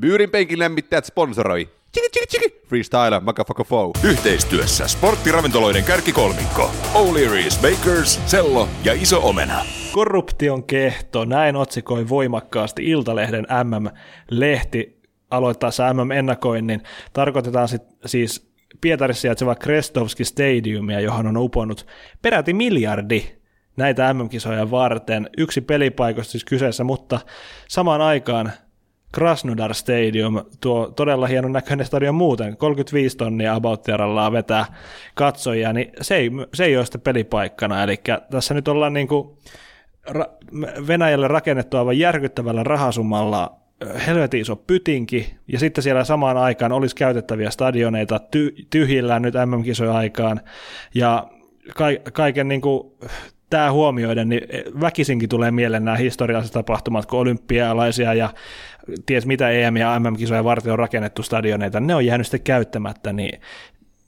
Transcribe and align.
Byyrin 0.00 0.30
penkin 0.30 0.58
lämmittäjät 0.58 1.04
sponsoroi. 1.04 1.68
Chiki 1.94 2.08
chiki 2.12 2.26
chiki. 2.26 2.60
Freestyle, 2.68 3.20
motherfucker 3.20 3.66
foe. 3.66 3.90
Yhteistyössä 4.04 4.88
sporttiravintoloiden 4.88 5.84
kärkikolmikko. 5.84 6.70
O'Leary's 6.94 7.60
Bakers, 7.62 8.20
Sello 8.26 8.68
ja 8.84 8.92
Iso 8.92 9.20
Omena. 9.28 9.64
Korruption 9.92 10.64
kehto, 10.64 11.24
näin 11.24 11.56
otsikoi 11.56 12.08
voimakkaasti 12.08 12.84
Iltalehden 12.84 13.46
MM-lehti 13.64 15.00
aloittaessa 15.30 15.94
MM-ennakoinnin. 15.94 16.82
Tarkoitetaan 17.12 17.68
sit, 17.68 17.82
siis 18.06 18.50
Pietarissa 18.80 19.20
sijaitseva 19.20 19.54
Krestovski 19.54 20.24
Stadiumia, 20.24 21.00
johon 21.00 21.26
on 21.26 21.36
uponnut 21.36 21.86
peräti 22.22 22.54
miljardi 22.54 23.24
näitä 23.76 24.14
MM-kisoja 24.14 24.70
varten. 24.70 25.30
Yksi 25.38 25.60
pelipaikoista 25.60 26.30
siis 26.30 26.44
kyseessä, 26.44 26.84
mutta 26.84 27.20
samaan 27.68 28.00
aikaan 28.00 28.52
Krasnodar 29.12 29.74
Stadium, 29.74 30.44
tuo 30.60 30.92
todella 30.96 31.26
hienon 31.26 31.52
näköinen 31.52 31.86
stadion 31.86 32.14
muuten, 32.14 32.56
35 32.56 33.16
tonnia 33.16 33.54
about 33.54 33.86
vetää 34.32 34.64
katsojia, 35.14 35.72
niin 35.72 35.92
se 36.00 36.16
ei, 36.16 36.30
se 36.54 36.64
ei 36.64 36.76
ole 36.76 36.84
sitten 36.84 37.00
pelipaikkana, 37.00 37.82
eli 37.82 38.00
tässä 38.30 38.54
nyt 38.54 38.68
ollaan 38.68 38.92
niin 38.92 39.08
kuin 39.08 39.38
Venäjälle 40.86 41.28
rakennettu 41.28 41.76
aivan 41.76 41.98
järkyttävällä 41.98 42.62
rahasummalla 42.62 43.56
helvetin 44.06 44.40
iso 44.40 44.56
pytinki, 44.56 45.36
ja 45.48 45.58
sitten 45.58 45.84
siellä 45.84 46.04
samaan 46.04 46.36
aikaan 46.36 46.72
olisi 46.72 46.96
käytettäviä 46.96 47.50
stadioneita 47.50 48.20
ty- 48.36 48.66
tyhjillään 48.70 49.22
nyt 49.22 49.34
MM-kisojen 49.34 49.92
aikaan, 49.92 50.40
ja 50.94 51.26
ka- 51.74 52.10
kaiken 52.12 52.48
niin 52.48 52.60
kuin, 52.60 52.92
tämä 53.50 53.72
huomioiden, 53.72 54.28
niin 54.28 54.42
väkisinkin 54.80 55.28
tulee 55.28 55.50
mieleen 55.50 55.84
nämä 55.84 55.96
historialliset 55.96 56.52
tapahtumat, 56.52 57.06
kun 57.06 57.18
olympialaisia 57.18 58.14
ja 58.14 58.30
ties 59.06 59.26
mitä 59.26 59.50
EM- 59.50 59.76
ja 59.76 60.00
MM-kisoja 60.00 60.44
varten 60.44 60.72
on 60.72 60.78
rakennettu 60.78 61.22
stadioneita, 61.22 61.80
ne 61.80 61.94
on 61.94 62.06
jäänyt 62.06 62.26
sitten 62.26 62.40
käyttämättä, 62.40 63.12
niin 63.12 63.40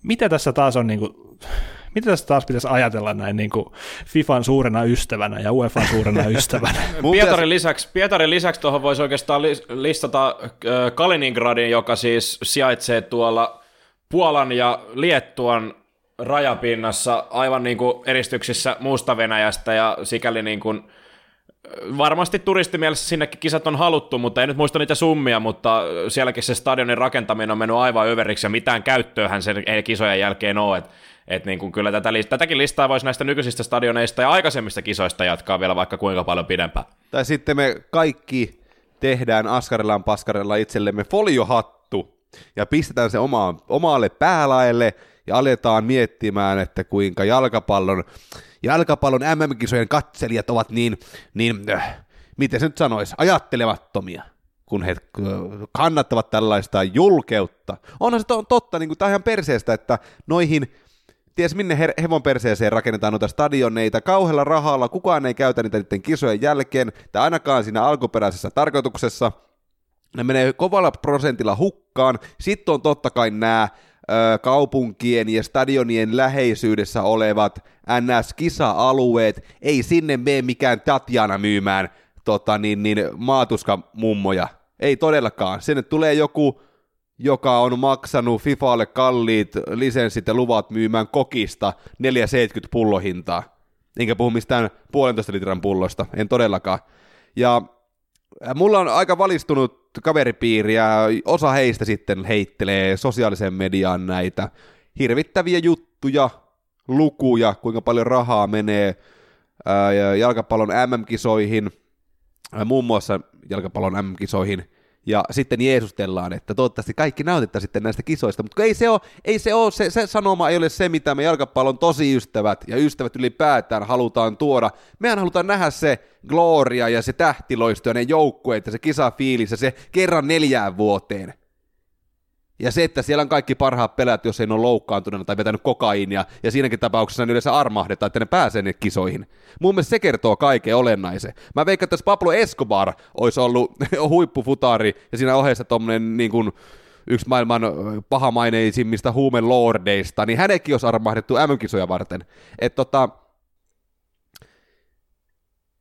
mitä 0.02 0.28
tässä 0.28 0.52
taas 0.52 0.76
on 0.76 0.86
niin 0.86 0.98
kuin, 0.98 1.12
mitä 1.94 2.10
tässä 2.10 2.26
taas 2.26 2.46
pitäisi 2.46 2.68
ajatella 2.70 3.14
näin 3.14 3.36
niin 3.36 3.50
kuin 3.50 3.66
FIFAn 4.06 4.44
suurena 4.44 4.84
ystävänä 4.84 5.40
ja 5.40 5.52
UEFan 5.52 5.86
suurena 5.86 6.26
ystävänä? 6.38 6.78
Pietarin 7.12 7.48
lisäksi, 7.48 7.88
Pietarin 7.92 8.30
lisäksi 8.30 8.60
tuohon 8.60 8.82
voisi 8.82 9.02
oikeastaan 9.02 9.42
listata 9.68 10.36
Kaliningradin, 10.94 11.70
joka 11.70 11.96
siis 11.96 12.38
sijaitsee 12.42 13.00
tuolla 13.00 13.64
Puolan 14.08 14.52
ja 14.52 14.80
Liettuan 14.94 15.74
rajapinnassa 16.18 17.26
aivan 17.30 17.62
niin 17.62 17.78
kuin 17.78 18.02
eristyksissä 18.06 18.76
muusta 18.80 19.16
Venäjästä 19.16 19.74
ja 19.74 19.98
sikäli 20.02 20.42
niin 20.42 20.60
kuin 20.60 20.82
varmasti 21.98 22.38
turistimielessä 22.38 23.08
sinnekin 23.08 23.40
kisat 23.40 23.66
on 23.66 23.76
haluttu, 23.76 24.18
mutta 24.18 24.40
ei 24.40 24.46
nyt 24.46 24.56
muista 24.56 24.78
niitä 24.78 24.94
summia, 24.94 25.40
mutta 25.40 25.82
sielläkin 26.08 26.42
se 26.42 26.54
stadionin 26.54 26.98
rakentaminen 26.98 27.50
on 27.50 27.58
mennyt 27.58 27.76
aivan 27.76 28.08
överiksi 28.08 28.46
ja 28.46 28.50
mitään 28.50 28.82
käyttöähän 28.82 29.42
sen 29.42 29.62
ei 29.66 29.82
kisojen 29.82 30.20
jälkeen 30.20 30.58
ole, 30.58 30.78
että 30.78 30.90
et 31.28 31.44
niin 31.44 31.58
kuin 31.58 31.72
kyllä 31.72 31.92
tätä, 31.92 32.10
tätäkin 32.28 32.58
listaa 32.58 32.88
voisi 32.88 33.04
näistä 33.04 33.24
nykyisistä 33.24 33.62
stadioneista 33.62 34.22
ja 34.22 34.30
aikaisemmista 34.30 34.82
kisoista 34.82 35.24
jatkaa 35.24 35.60
vielä 35.60 35.76
vaikka 35.76 35.98
kuinka 35.98 36.24
paljon 36.24 36.46
pidempään. 36.46 36.86
Tai 37.10 37.24
sitten 37.24 37.56
me 37.56 37.76
kaikki 37.90 38.60
tehdään 39.00 39.46
askarellaan 39.46 40.04
paskarella 40.04 40.56
itsellemme 40.56 41.04
foliohattu 41.04 42.18
ja 42.56 42.66
pistetään 42.66 43.10
se 43.10 43.18
oma, 43.18 43.54
omaalle 43.68 44.08
päälaelle 44.08 44.94
ja 45.26 45.36
aletaan 45.36 45.84
miettimään, 45.84 46.58
että 46.58 46.84
kuinka 46.84 47.24
jalkapallon, 47.24 48.04
jalkapallon 48.62 49.20
MM-kisojen 49.20 49.88
katselijat 49.88 50.50
ovat 50.50 50.70
niin, 50.70 50.98
niin 51.34 51.70
äh, 51.70 51.96
miten 52.36 52.60
se 52.60 52.66
nyt 52.66 52.78
sanoisi, 52.78 53.14
ajattelemattomia 53.18 54.22
kun 54.68 54.82
he 54.82 54.90
äh, 54.90 55.26
kannattavat 55.72 56.30
tällaista 56.30 56.82
julkeutta. 56.82 57.76
Onhan 58.00 58.20
se 58.20 58.26
to- 58.26 58.42
totta, 58.42 58.78
niin 58.78 58.88
kuin, 58.88 58.98
tämä 58.98 59.06
on 59.06 59.10
ihan 59.10 59.22
perseestä, 59.22 59.72
että 59.72 59.98
noihin 60.26 60.72
ties 61.34 61.54
minne 61.54 61.74
her- 61.74 62.02
hevon 62.02 62.22
perseeseen 62.22 62.72
rakennetaan 62.72 63.12
noita 63.12 63.28
stadioneita 63.28 64.00
kauhealla 64.00 64.44
rahalla, 64.44 64.88
kukaan 64.88 65.26
ei 65.26 65.34
käytä 65.34 65.62
niitä 65.62 65.78
niiden 65.78 66.02
kisojen 66.02 66.42
jälkeen, 66.42 66.92
tai 67.12 67.22
ainakaan 67.22 67.64
siinä 67.64 67.82
alkuperäisessä 67.82 68.50
tarkoituksessa, 68.50 69.32
ne 70.16 70.24
menee 70.24 70.52
kovalla 70.52 70.90
prosentilla 70.90 71.56
hukkaan, 71.56 72.18
sitten 72.40 72.74
on 72.74 72.82
totta 72.82 73.10
kai 73.10 73.30
nämä 73.30 73.68
kaupunkien 74.42 75.28
ja 75.28 75.42
stadionien 75.42 76.16
läheisyydessä 76.16 77.02
olevat 77.02 77.64
NS-kisa-alueet, 78.00 79.44
ei 79.62 79.82
sinne 79.82 80.16
mene 80.16 80.42
mikään 80.42 80.80
Tatjana 80.80 81.38
myymään 81.38 81.88
tota, 82.24 82.58
niin, 82.58 82.82
niin, 82.82 82.98
maatuskamummoja. 83.16 84.48
Ei 84.80 84.96
todellakaan. 84.96 85.62
Sinne 85.62 85.82
tulee 85.82 86.14
joku, 86.14 86.62
joka 87.18 87.58
on 87.58 87.78
maksanut 87.78 88.42
FIFAlle 88.42 88.86
kalliit 88.86 89.52
lisenssit 89.70 90.26
ja 90.26 90.34
luvat 90.34 90.70
myymään 90.70 91.08
kokista 91.08 91.72
4,70 92.02 92.68
pullohintaa. 92.70 93.42
Enkä 93.98 94.16
puhu 94.16 94.30
mistään 94.30 94.70
puolentoista 94.92 95.32
litran 95.32 95.60
pullosta, 95.60 96.06
en 96.16 96.28
todellakaan. 96.28 96.78
Ja 97.36 97.62
mulla 98.54 98.78
on 98.78 98.88
aika 98.88 99.18
valistunut 99.18 99.90
kaveripiiri 100.02 100.74
ja 100.74 100.98
osa 101.24 101.52
heistä 101.52 101.84
sitten 101.84 102.24
heittelee 102.24 102.96
sosiaalisen 102.96 103.54
mediaan 103.54 104.06
näitä 104.06 104.48
hirvittäviä 104.98 105.58
juttuja, 105.58 106.30
lukuja, 106.88 107.54
kuinka 107.54 107.80
paljon 107.80 108.06
rahaa 108.06 108.46
menee 108.46 108.96
ää, 109.64 109.92
jalkapallon 110.18 110.68
MM-kisoihin, 110.68 111.70
ää, 112.52 112.64
muun 112.64 112.84
muassa 112.84 113.20
jalkapallon 113.50 113.92
MM-kisoihin 113.92 114.70
ja 115.08 115.24
sitten 115.30 115.60
jeesustellaan, 115.60 116.32
että 116.32 116.54
toivottavasti 116.54 116.94
kaikki 116.94 117.22
nautitte 117.22 117.60
sitten 117.60 117.82
näistä 117.82 118.02
kisoista, 118.02 118.42
mutta 118.42 118.62
ei 118.62 118.74
se 118.74 118.88
ole, 118.88 119.00
ei 119.24 119.38
se, 119.38 119.54
ole 119.54 119.70
se, 119.70 119.90
se 119.90 120.06
sanoma 120.06 120.48
ei 120.48 120.56
ole 120.56 120.68
se, 120.68 120.88
mitä 120.88 121.14
me 121.14 121.22
jalkapallon 121.22 121.78
tosi 121.78 122.16
ystävät 122.16 122.64
ja 122.66 122.76
ystävät 122.76 123.16
ylipäätään 123.16 123.82
halutaan 123.82 124.36
tuoda. 124.36 124.70
Mehän 124.98 125.18
halutaan 125.18 125.46
nähdä 125.46 125.70
se 125.70 125.98
gloria 126.26 126.88
ja 126.88 127.02
se 127.02 127.12
tähtiloisto 127.12 127.90
ja 127.90 127.94
ne 127.94 128.02
joukkueet 128.02 128.66
ja 128.66 128.72
se 128.72 128.78
kisafiilis 128.78 129.50
ja 129.50 129.56
se 129.56 129.74
kerran 129.92 130.28
neljään 130.28 130.76
vuoteen. 130.76 131.34
Ja 132.58 132.72
se, 132.72 132.84
että 132.84 133.02
siellä 133.02 133.22
on 133.22 133.28
kaikki 133.28 133.54
parhaat 133.54 133.96
pelaajat, 133.96 134.24
jos 134.24 134.40
ei 134.40 134.46
ole 134.50 134.62
loukkaantuneena 134.62 135.24
tai 135.24 135.36
vetänyt 135.36 135.62
kokaiinia, 135.62 136.24
ja 136.42 136.50
siinäkin 136.50 136.78
tapauksessa 136.78 137.26
ne 137.26 137.32
yleensä 137.32 137.52
armahdetaan, 137.52 138.06
että 138.06 138.20
ne 138.20 138.26
pääsee 138.26 138.62
ne 138.62 138.72
kisoihin. 138.72 139.26
Mun 139.60 139.74
mielestä 139.74 139.90
se 139.90 139.98
kertoo 139.98 140.36
kaiken 140.36 140.76
olennaisen. 140.76 141.34
Mä 141.54 141.66
veikkaan, 141.66 141.86
että 141.86 141.94
jos 141.94 142.02
Pablo 142.02 142.32
Escobar 142.32 142.92
olisi 143.20 143.40
ollut 143.40 143.72
huippufutari, 144.08 144.94
ja 145.12 145.18
siinä 145.18 145.36
ohessa 145.36 145.64
tommonen 145.64 146.16
niin 146.16 146.30
kuin, 146.30 146.52
yksi 147.06 147.28
maailman 147.28 147.62
pahamaineisimmista 148.08 149.12
huumelordeista, 149.12 150.26
niin 150.26 150.38
hänetkin 150.38 150.74
olisi 150.74 150.86
armahdettu 150.86 151.34
M-kisoja 151.34 151.88
varten. 151.88 152.24
Että 152.58 152.76
tota, 152.76 153.08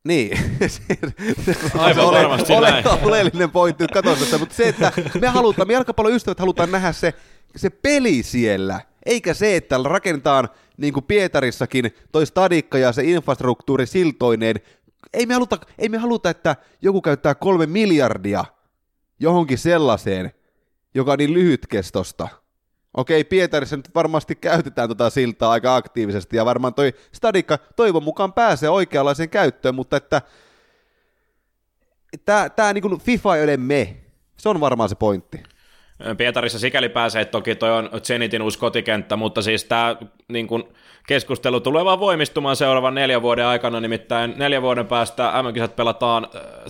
niin. 0.08 0.38
Aivan 1.78 2.04
ole, 2.04 2.18
varmasti 2.18 2.52
ole, 2.52 2.70
näin. 2.70 2.84
Oleellinen 3.02 3.50
pointti 3.50 3.84
nyt 3.84 3.90
katsotaan, 3.90 4.40
mutta 4.40 4.54
se, 4.54 4.68
että 4.68 4.92
me 5.20 5.28
halutaan, 5.28 5.68
me 5.68 5.74
jalkapallon 5.74 6.14
ystävät 6.14 6.38
halutaan 6.38 6.70
nähdä 6.70 6.92
se, 6.92 7.14
se 7.56 7.70
peli 7.70 8.22
siellä, 8.22 8.80
eikä 9.06 9.34
se, 9.34 9.56
että 9.56 9.80
rakennetaan 9.84 10.48
niin 10.76 10.92
kuin 10.92 11.04
Pietarissakin 11.04 11.94
toi 12.12 12.26
stadikka 12.26 12.78
ja 12.78 12.92
se 12.92 13.04
infrastruktuuri 13.04 13.86
siltoineen. 13.86 14.56
Ei 15.12 15.26
me, 15.26 15.34
haluta, 15.34 15.58
ei 15.78 15.88
me 15.88 15.98
haluta, 15.98 16.30
että 16.30 16.56
joku 16.82 17.02
käyttää 17.02 17.34
kolme 17.34 17.66
miljardia 17.66 18.44
johonkin 19.20 19.58
sellaiseen, 19.58 20.32
joka 20.94 21.12
on 21.12 21.18
niin 21.18 21.34
lyhytkestosta. 21.34 22.28
Okei, 22.94 23.24
Pietarissa 23.24 23.76
nyt 23.76 23.94
varmasti 23.94 24.34
käytetään 24.34 24.88
tota 24.88 25.10
siltaa 25.10 25.50
aika 25.50 25.76
aktiivisesti, 25.76 26.36
ja 26.36 26.44
varmaan 26.44 26.74
toi 26.74 26.94
stadikka 27.12 27.58
toivon 27.76 28.02
mukaan 28.02 28.32
pääsee 28.32 28.68
oikeanlaiseen 28.68 29.30
käyttöön, 29.30 29.74
mutta 29.74 29.96
että 29.96 30.22
tämä 32.24 32.48
tää 32.48 32.72
niinku 32.72 32.98
FIFA 32.98 33.36
ei 33.36 33.44
ole 33.44 33.56
me. 33.56 33.96
Se 34.36 34.48
on 34.48 34.60
varmaan 34.60 34.88
se 34.88 34.94
pointti. 34.94 35.42
Pietarissa 36.18 36.58
sikäli 36.58 36.88
pääsee, 36.88 37.22
että 37.22 37.32
toki 37.32 37.54
toi 37.54 37.70
on 37.70 37.90
Zenitin 38.02 38.42
uusi 38.42 38.58
kotikenttä, 38.58 39.16
mutta 39.16 39.42
siis 39.42 39.64
tämä 39.64 39.96
niin 40.28 40.46
kun, 40.46 40.72
keskustelu 41.06 41.60
tulee 41.60 41.84
vaan 41.84 42.00
voimistumaan 42.00 42.56
seuraavan 42.56 42.94
neljän 42.94 43.22
vuoden 43.22 43.46
aikana, 43.46 43.80
nimittäin 43.80 44.34
neljän 44.36 44.62
vuoden 44.62 44.86
päästä 44.86 45.32
MM-kisat 45.42 45.76
pelataan 45.76 46.28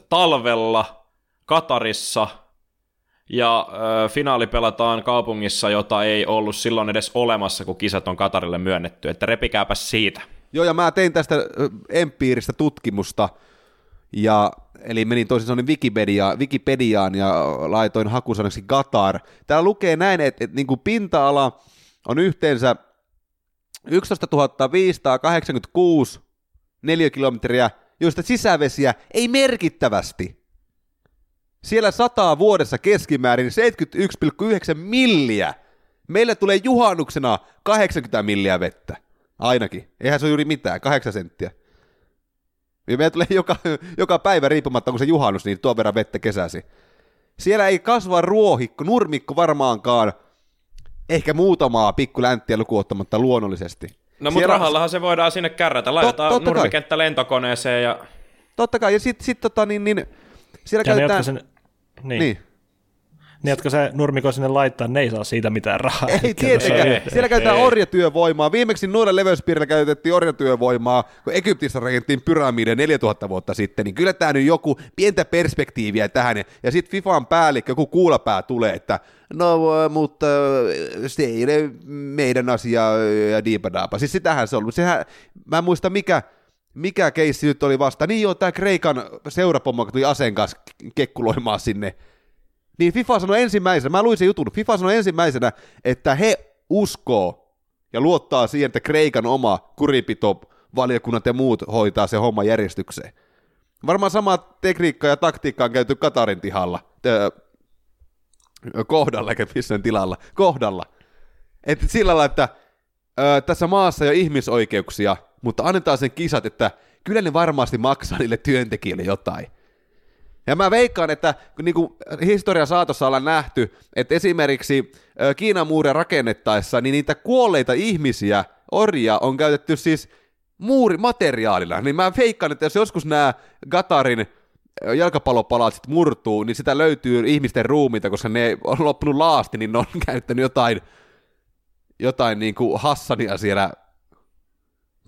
talvella 0.08 1.04
Katarissa– 1.46 2.26
ja 3.28 3.68
ö, 4.04 4.08
finaali 4.08 4.46
pelataan 4.46 5.02
kaupungissa, 5.02 5.70
jota 5.70 6.04
ei 6.04 6.26
ollut 6.26 6.56
silloin 6.56 6.88
edes 6.88 7.10
olemassa, 7.14 7.64
kun 7.64 7.76
kisat 7.76 8.08
on 8.08 8.16
Katarille 8.16 8.58
myönnetty, 8.58 9.08
että 9.08 9.26
repikääpä 9.26 9.74
siitä. 9.74 10.20
Joo, 10.52 10.64
ja 10.64 10.74
mä 10.74 10.90
tein 10.90 11.12
tästä 11.12 11.34
empiiristä 11.88 12.52
tutkimusta, 12.52 13.28
ja, 14.12 14.52
eli 14.84 15.04
menin 15.04 15.28
toisin 15.28 15.46
sanoen 15.46 15.66
Wikipedia, 15.66 16.36
Wikipediaan 16.38 17.14
ja 17.14 17.44
laitoin 17.70 18.08
hakusanaksi 18.08 18.64
Qatar. 18.72 19.20
Täällä 19.46 19.64
lukee 19.64 19.96
näin, 19.96 20.20
että, 20.20 20.44
että 20.44 20.56
niin 20.56 20.66
kuin 20.66 20.80
pinta-ala 20.80 21.60
on 22.08 22.18
yhteensä 22.18 22.76
11 23.90 24.72
586 24.72 26.20
neliökilometriä, 26.82 27.70
joista 28.00 28.22
sisävesiä 28.22 28.94
ei 29.14 29.28
merkittävästi 29.28 30.37
Siellä 31.64 31.90
sataa 31.90 32.38
vuodessa 32.38 32.78
keskimäärin 32.78 33.50
71,9 34.70 34.74
milliä. 34.74 35.54
Meillä 36.08 36.34
tulee 36.34 36.60
juhannuksena 36.64 37.38
80 37.62 38.22
milliä 38.22 38.60
vettä. 38.60 38.96
Ainakin. 39.38 39.88
Eihän 40.00 40.20
se 40.20 40.26
ole 40.26 40.30
juuri 40.30 40.44
mitään, 40.44 40.80
8 40.80 41.12
senttiä. 41.12 41.50
Ja 42.88 42.96
meillä 42.96 43.10
tulee 43.10 43.26
joka, 43.30 43.56
joka 43.98 44.18
päivä 44.18 44.48
riippumatta, 44.48 44.90
kun 44.90 44.98
se 44.98 45.04
juhannus, 45.04 45.44
niin 45.44 45.60
tuon 45.60 45.76
verran 45.76 45.94
vettä 45.94 46.18
kesäsi. 46.18 46.62
Siellä 47.38 47.68
ei 47.68 47.78
kasva 47.78 48.20
ruohikko, 48.20 48.84
nurmikko 48.84 49.36
varmaankaan, 49.36 50.12
ehkä 51.08 51.34
muutamaa 51.34 51.92
pikku 51.92 52.22
länttiä 52.22 52.56
lukuottamatta 52.56 53.18
luonnollisesti. 53.18 53.86
No 54.20 54.30
mutta 54.30 54.46
rahallahan 54.46 54.90
se 54.90 55.00
voidaan 55.00 55.32
sinne 55.32 55.50
kärrätä. 55.50 55.94
Laitetaan 55.94 56.44
nurmikenttä 56.44 56.98
lentokoneeseen 56.98 57.82
ja 57.82 57.98
Totta 58.58 58.78
kai, 58.78 58.92
ja 58.92 59.00
sitten 59.00 59.24
sit, 59.24 59.40
tota, 59.40 59.66
niin, 59.66 59.84
niin, 59.84 60.06
siellä 60.68 60.84
Ja 60.86 60.94
ne, 60.94 61.00
käytetään... 61.00 61.18
jotka 61.18 61.22
sen, 61.22 61.40
niin, 62.02 62.18
niin. 62.20 62.38
Ne, 63.42 63.50
jotka 63.50 63.70
se 63.70 63.90
nurmikon 63.94 64.32
sinne 64.32 64.48
laittaa, 64.48 64.88
ne 64.88 65.00
ei 65.00 65.10
saa 65.10 65.24
siitä 65.24 65.50
mitään 65.50 65.80
rahaa. 65.80 66.08
Ei 66.22 66.34
tietenkään. 66.34 66.88
ei, 66.88 67.02
Siellä 67.08 67.28
käytetään 67.28 67.56
ei. 67.56 67.62
orjatyövoimaa. 67.62 68.52
Viimeksi 68.52 68.86
noilla 68.86 69.16
leveyspiirillä 69.16 69.66
käytettiin 69.66 70.14
orjatyövoimaa, 70.14 71.04
kun 71.24 71.32
Egyptissä 71.32 71.80
rakennettiin 71.80 72.22
pyramidia 72.22 72.74
4000 72.74 73.28
vuotta 73.28 73.54
sitten, 73.54 73.84
niin 73.84 73.94
kyllä 73.94 74.12
tämä 74.12 74.32
nyt 74.32 74.46
joku 74.46 74.78
pientä 74.96 75.24
perspektiiviä 75.24 76.08
tähän. 76.08 76.36
Ja, 76.36 76.44
ja 76.62 76.70
sitten 76.70 76.90
FIFAn 76.90 77.26
päällikkö, 77.26 77.72
joku 77.72 77.86
kuulapää 77.86 78.42
tulee, 78.42 78.74
että 78.74 79.00
no, 79.34 79.84
äh, 79.84 79.90
mutta 79.90 80.26
äh, 80.26 81.02
se 81.06 81.24
ei 81.24 81.44
ole 81.44 81.70
meidän 81.86 82.48
asia 82.48 82.94
äh, 82.94 83.30
ja 83.30 83.44
diipadaapa. 83.44 83.98
Siis 83.98 84.12
sitähän 84.12 84.48
se 84.48 84.56
on 84.56 84.62
ollut. 84.62 84.74
Sehän, 84.74 85.04
mä 85.50 85.58
en 85.58 85.64
muista 85.64 85.90
mikä, 85.90 86.22
mikä 86.78 87.10
keissi 87.10 87.46
nyt 87.46 87.62
oli 87.62 87.78
vasta. 87.78 88.06
Niin 88.06 88.22
joo, 88.22 88.34
tämä 88.34 88.52
Kreikan 88.52 89.02
seurapommo, 89.28 89.84
kun 89.84 89.92
tuli 89.92 90.04
aseen 90.04 90.34
kanssa 90.34 90.56
kekkuloimaan 90.94 91.60
sinne 91.60 91.96
niin 92.78 92.92
FIFA 92.92 93.18
sanoi 93.18 93.42
ensimmäisenä, 93.42 93.90
mä 93.90 94.02
luin 94.02 94.18
sen 94.18 94.26
jutun, 94.26 94.52
FIFA 94.52 94.76
sanoi 94.76 94.96
ensimmäisenä, 94.96 95.52
että 95.84 96.14
he 96.14 96.54
uskoo 96.70 97.54
ja 97.92 98.00
luottaa 98.00 98.46
siihen, 98.46 98.66
että 98.66 98.80
Kreikan 98.80 99.26
oma 99.26 99.58
kuripito 99.76 100.40
valiokunnat 100.76 101.26
ja 101.26 101.32
muut 101.32 101.62
hoitaa 101.72 102.06
se 102.06 102.16
homma 102.16 102.44
järjestykseen. 102.44 103.12
Varmaan 103.86 104.10
sama 104.10 104.38
tekniikka 104.60 105.06
ja 105.06 105.16
taktiikka 105.16 105.64
on 105.64 105.72
käyty 105.72 105.94
Katarin 105.94 106.40
tihalla, 106.40 106.80
tö, 107.02 107.30
kohdalla, 108.86 109.30
eikä 109.30 109.46
missään 109.54 109.82
tilalla, 109.82 110.16
kohdalla. 110.34 110.82
Että 111.64 111.88
sillä 111.88 112.08
lailla, 112.08 112.24
että 112.24 112.48
ö, 113.20 113.40
tässä 113.40 113.66
maassa 113.66 114.04
ole 114.04 114.14
ihmisoikeuksia, 114.14 115.16
mutta 115.42 115.62
annetaan 115.62 115.98
sen 115.98 116.10
kisat, 116.10 116.46
että 116.46 116.70
kyllä 117.04 117.22
ne 117.22 117.32
varmasti 117.32 117.78
maksaa 117.78 118.18
niille 118.18 118.36
työntekijöille 118.36 119.02
jotain. 119.02 119.46
Ja 120.46 120.56
mä 120.56 120.70
veikkaan, 120.70 121.10
että 121.10 121.34
niin 121.62 121.74
kuin 121.74 121.92
historian 122.24 122.66
saatossa 122.66 123.06
ollaan 123.06 123.24
nähty, 123.24 123.74
että 123.96 124.14
esimerkiksi 124.14 124.92
Kiinan 125.36 125.66
muuria 125.66 125.92
rakennettaessa, 125.92 126.80
niin 126.80 126.92
niitä 126.92 127.14
kuolleita 127.14 127.72
ihmisiä, 127.72 128.44
orjia, 128.70 129.18
on 129.18 129.36
käytetty 129.36 129.76
siis 129.76 130.08
muurimateriaalina. 130.58 131.80
Niin 131.80 131.96
mä 131.96 132.12
veikkaan, 132.18 132.52
että 132.52 132.64
jos 132.64 132.74
joskus 132.74 133.06
nämä 133.06 133.34
Gatarin 133.70 134.26
jalkapallopalatsit 134.96 135.86
murtuu, 135.86 136.42
niin 136.44 136.56
sitä 136.56 136.78
löytyy 136.78 137.22
ihmisten 137.26 137.66
ruumiita, 137.66 138.10
koska 138.10 138.28
ne 138.28 138.58
on 138.64 138.76
loppunut 138.84 139.16
laasti, 139.16 139.58
niin 139.58 139.72
ne 139.72 139.78
on 139.78 139.86
käyttänyt 140.06 140.42
jotain, 140.42 140.80
jotain 141.98 142.38
niin 142.38 142.54
kuin 142.54 142.80
Hassania 142.80 143.38
siellä 143.38 143.72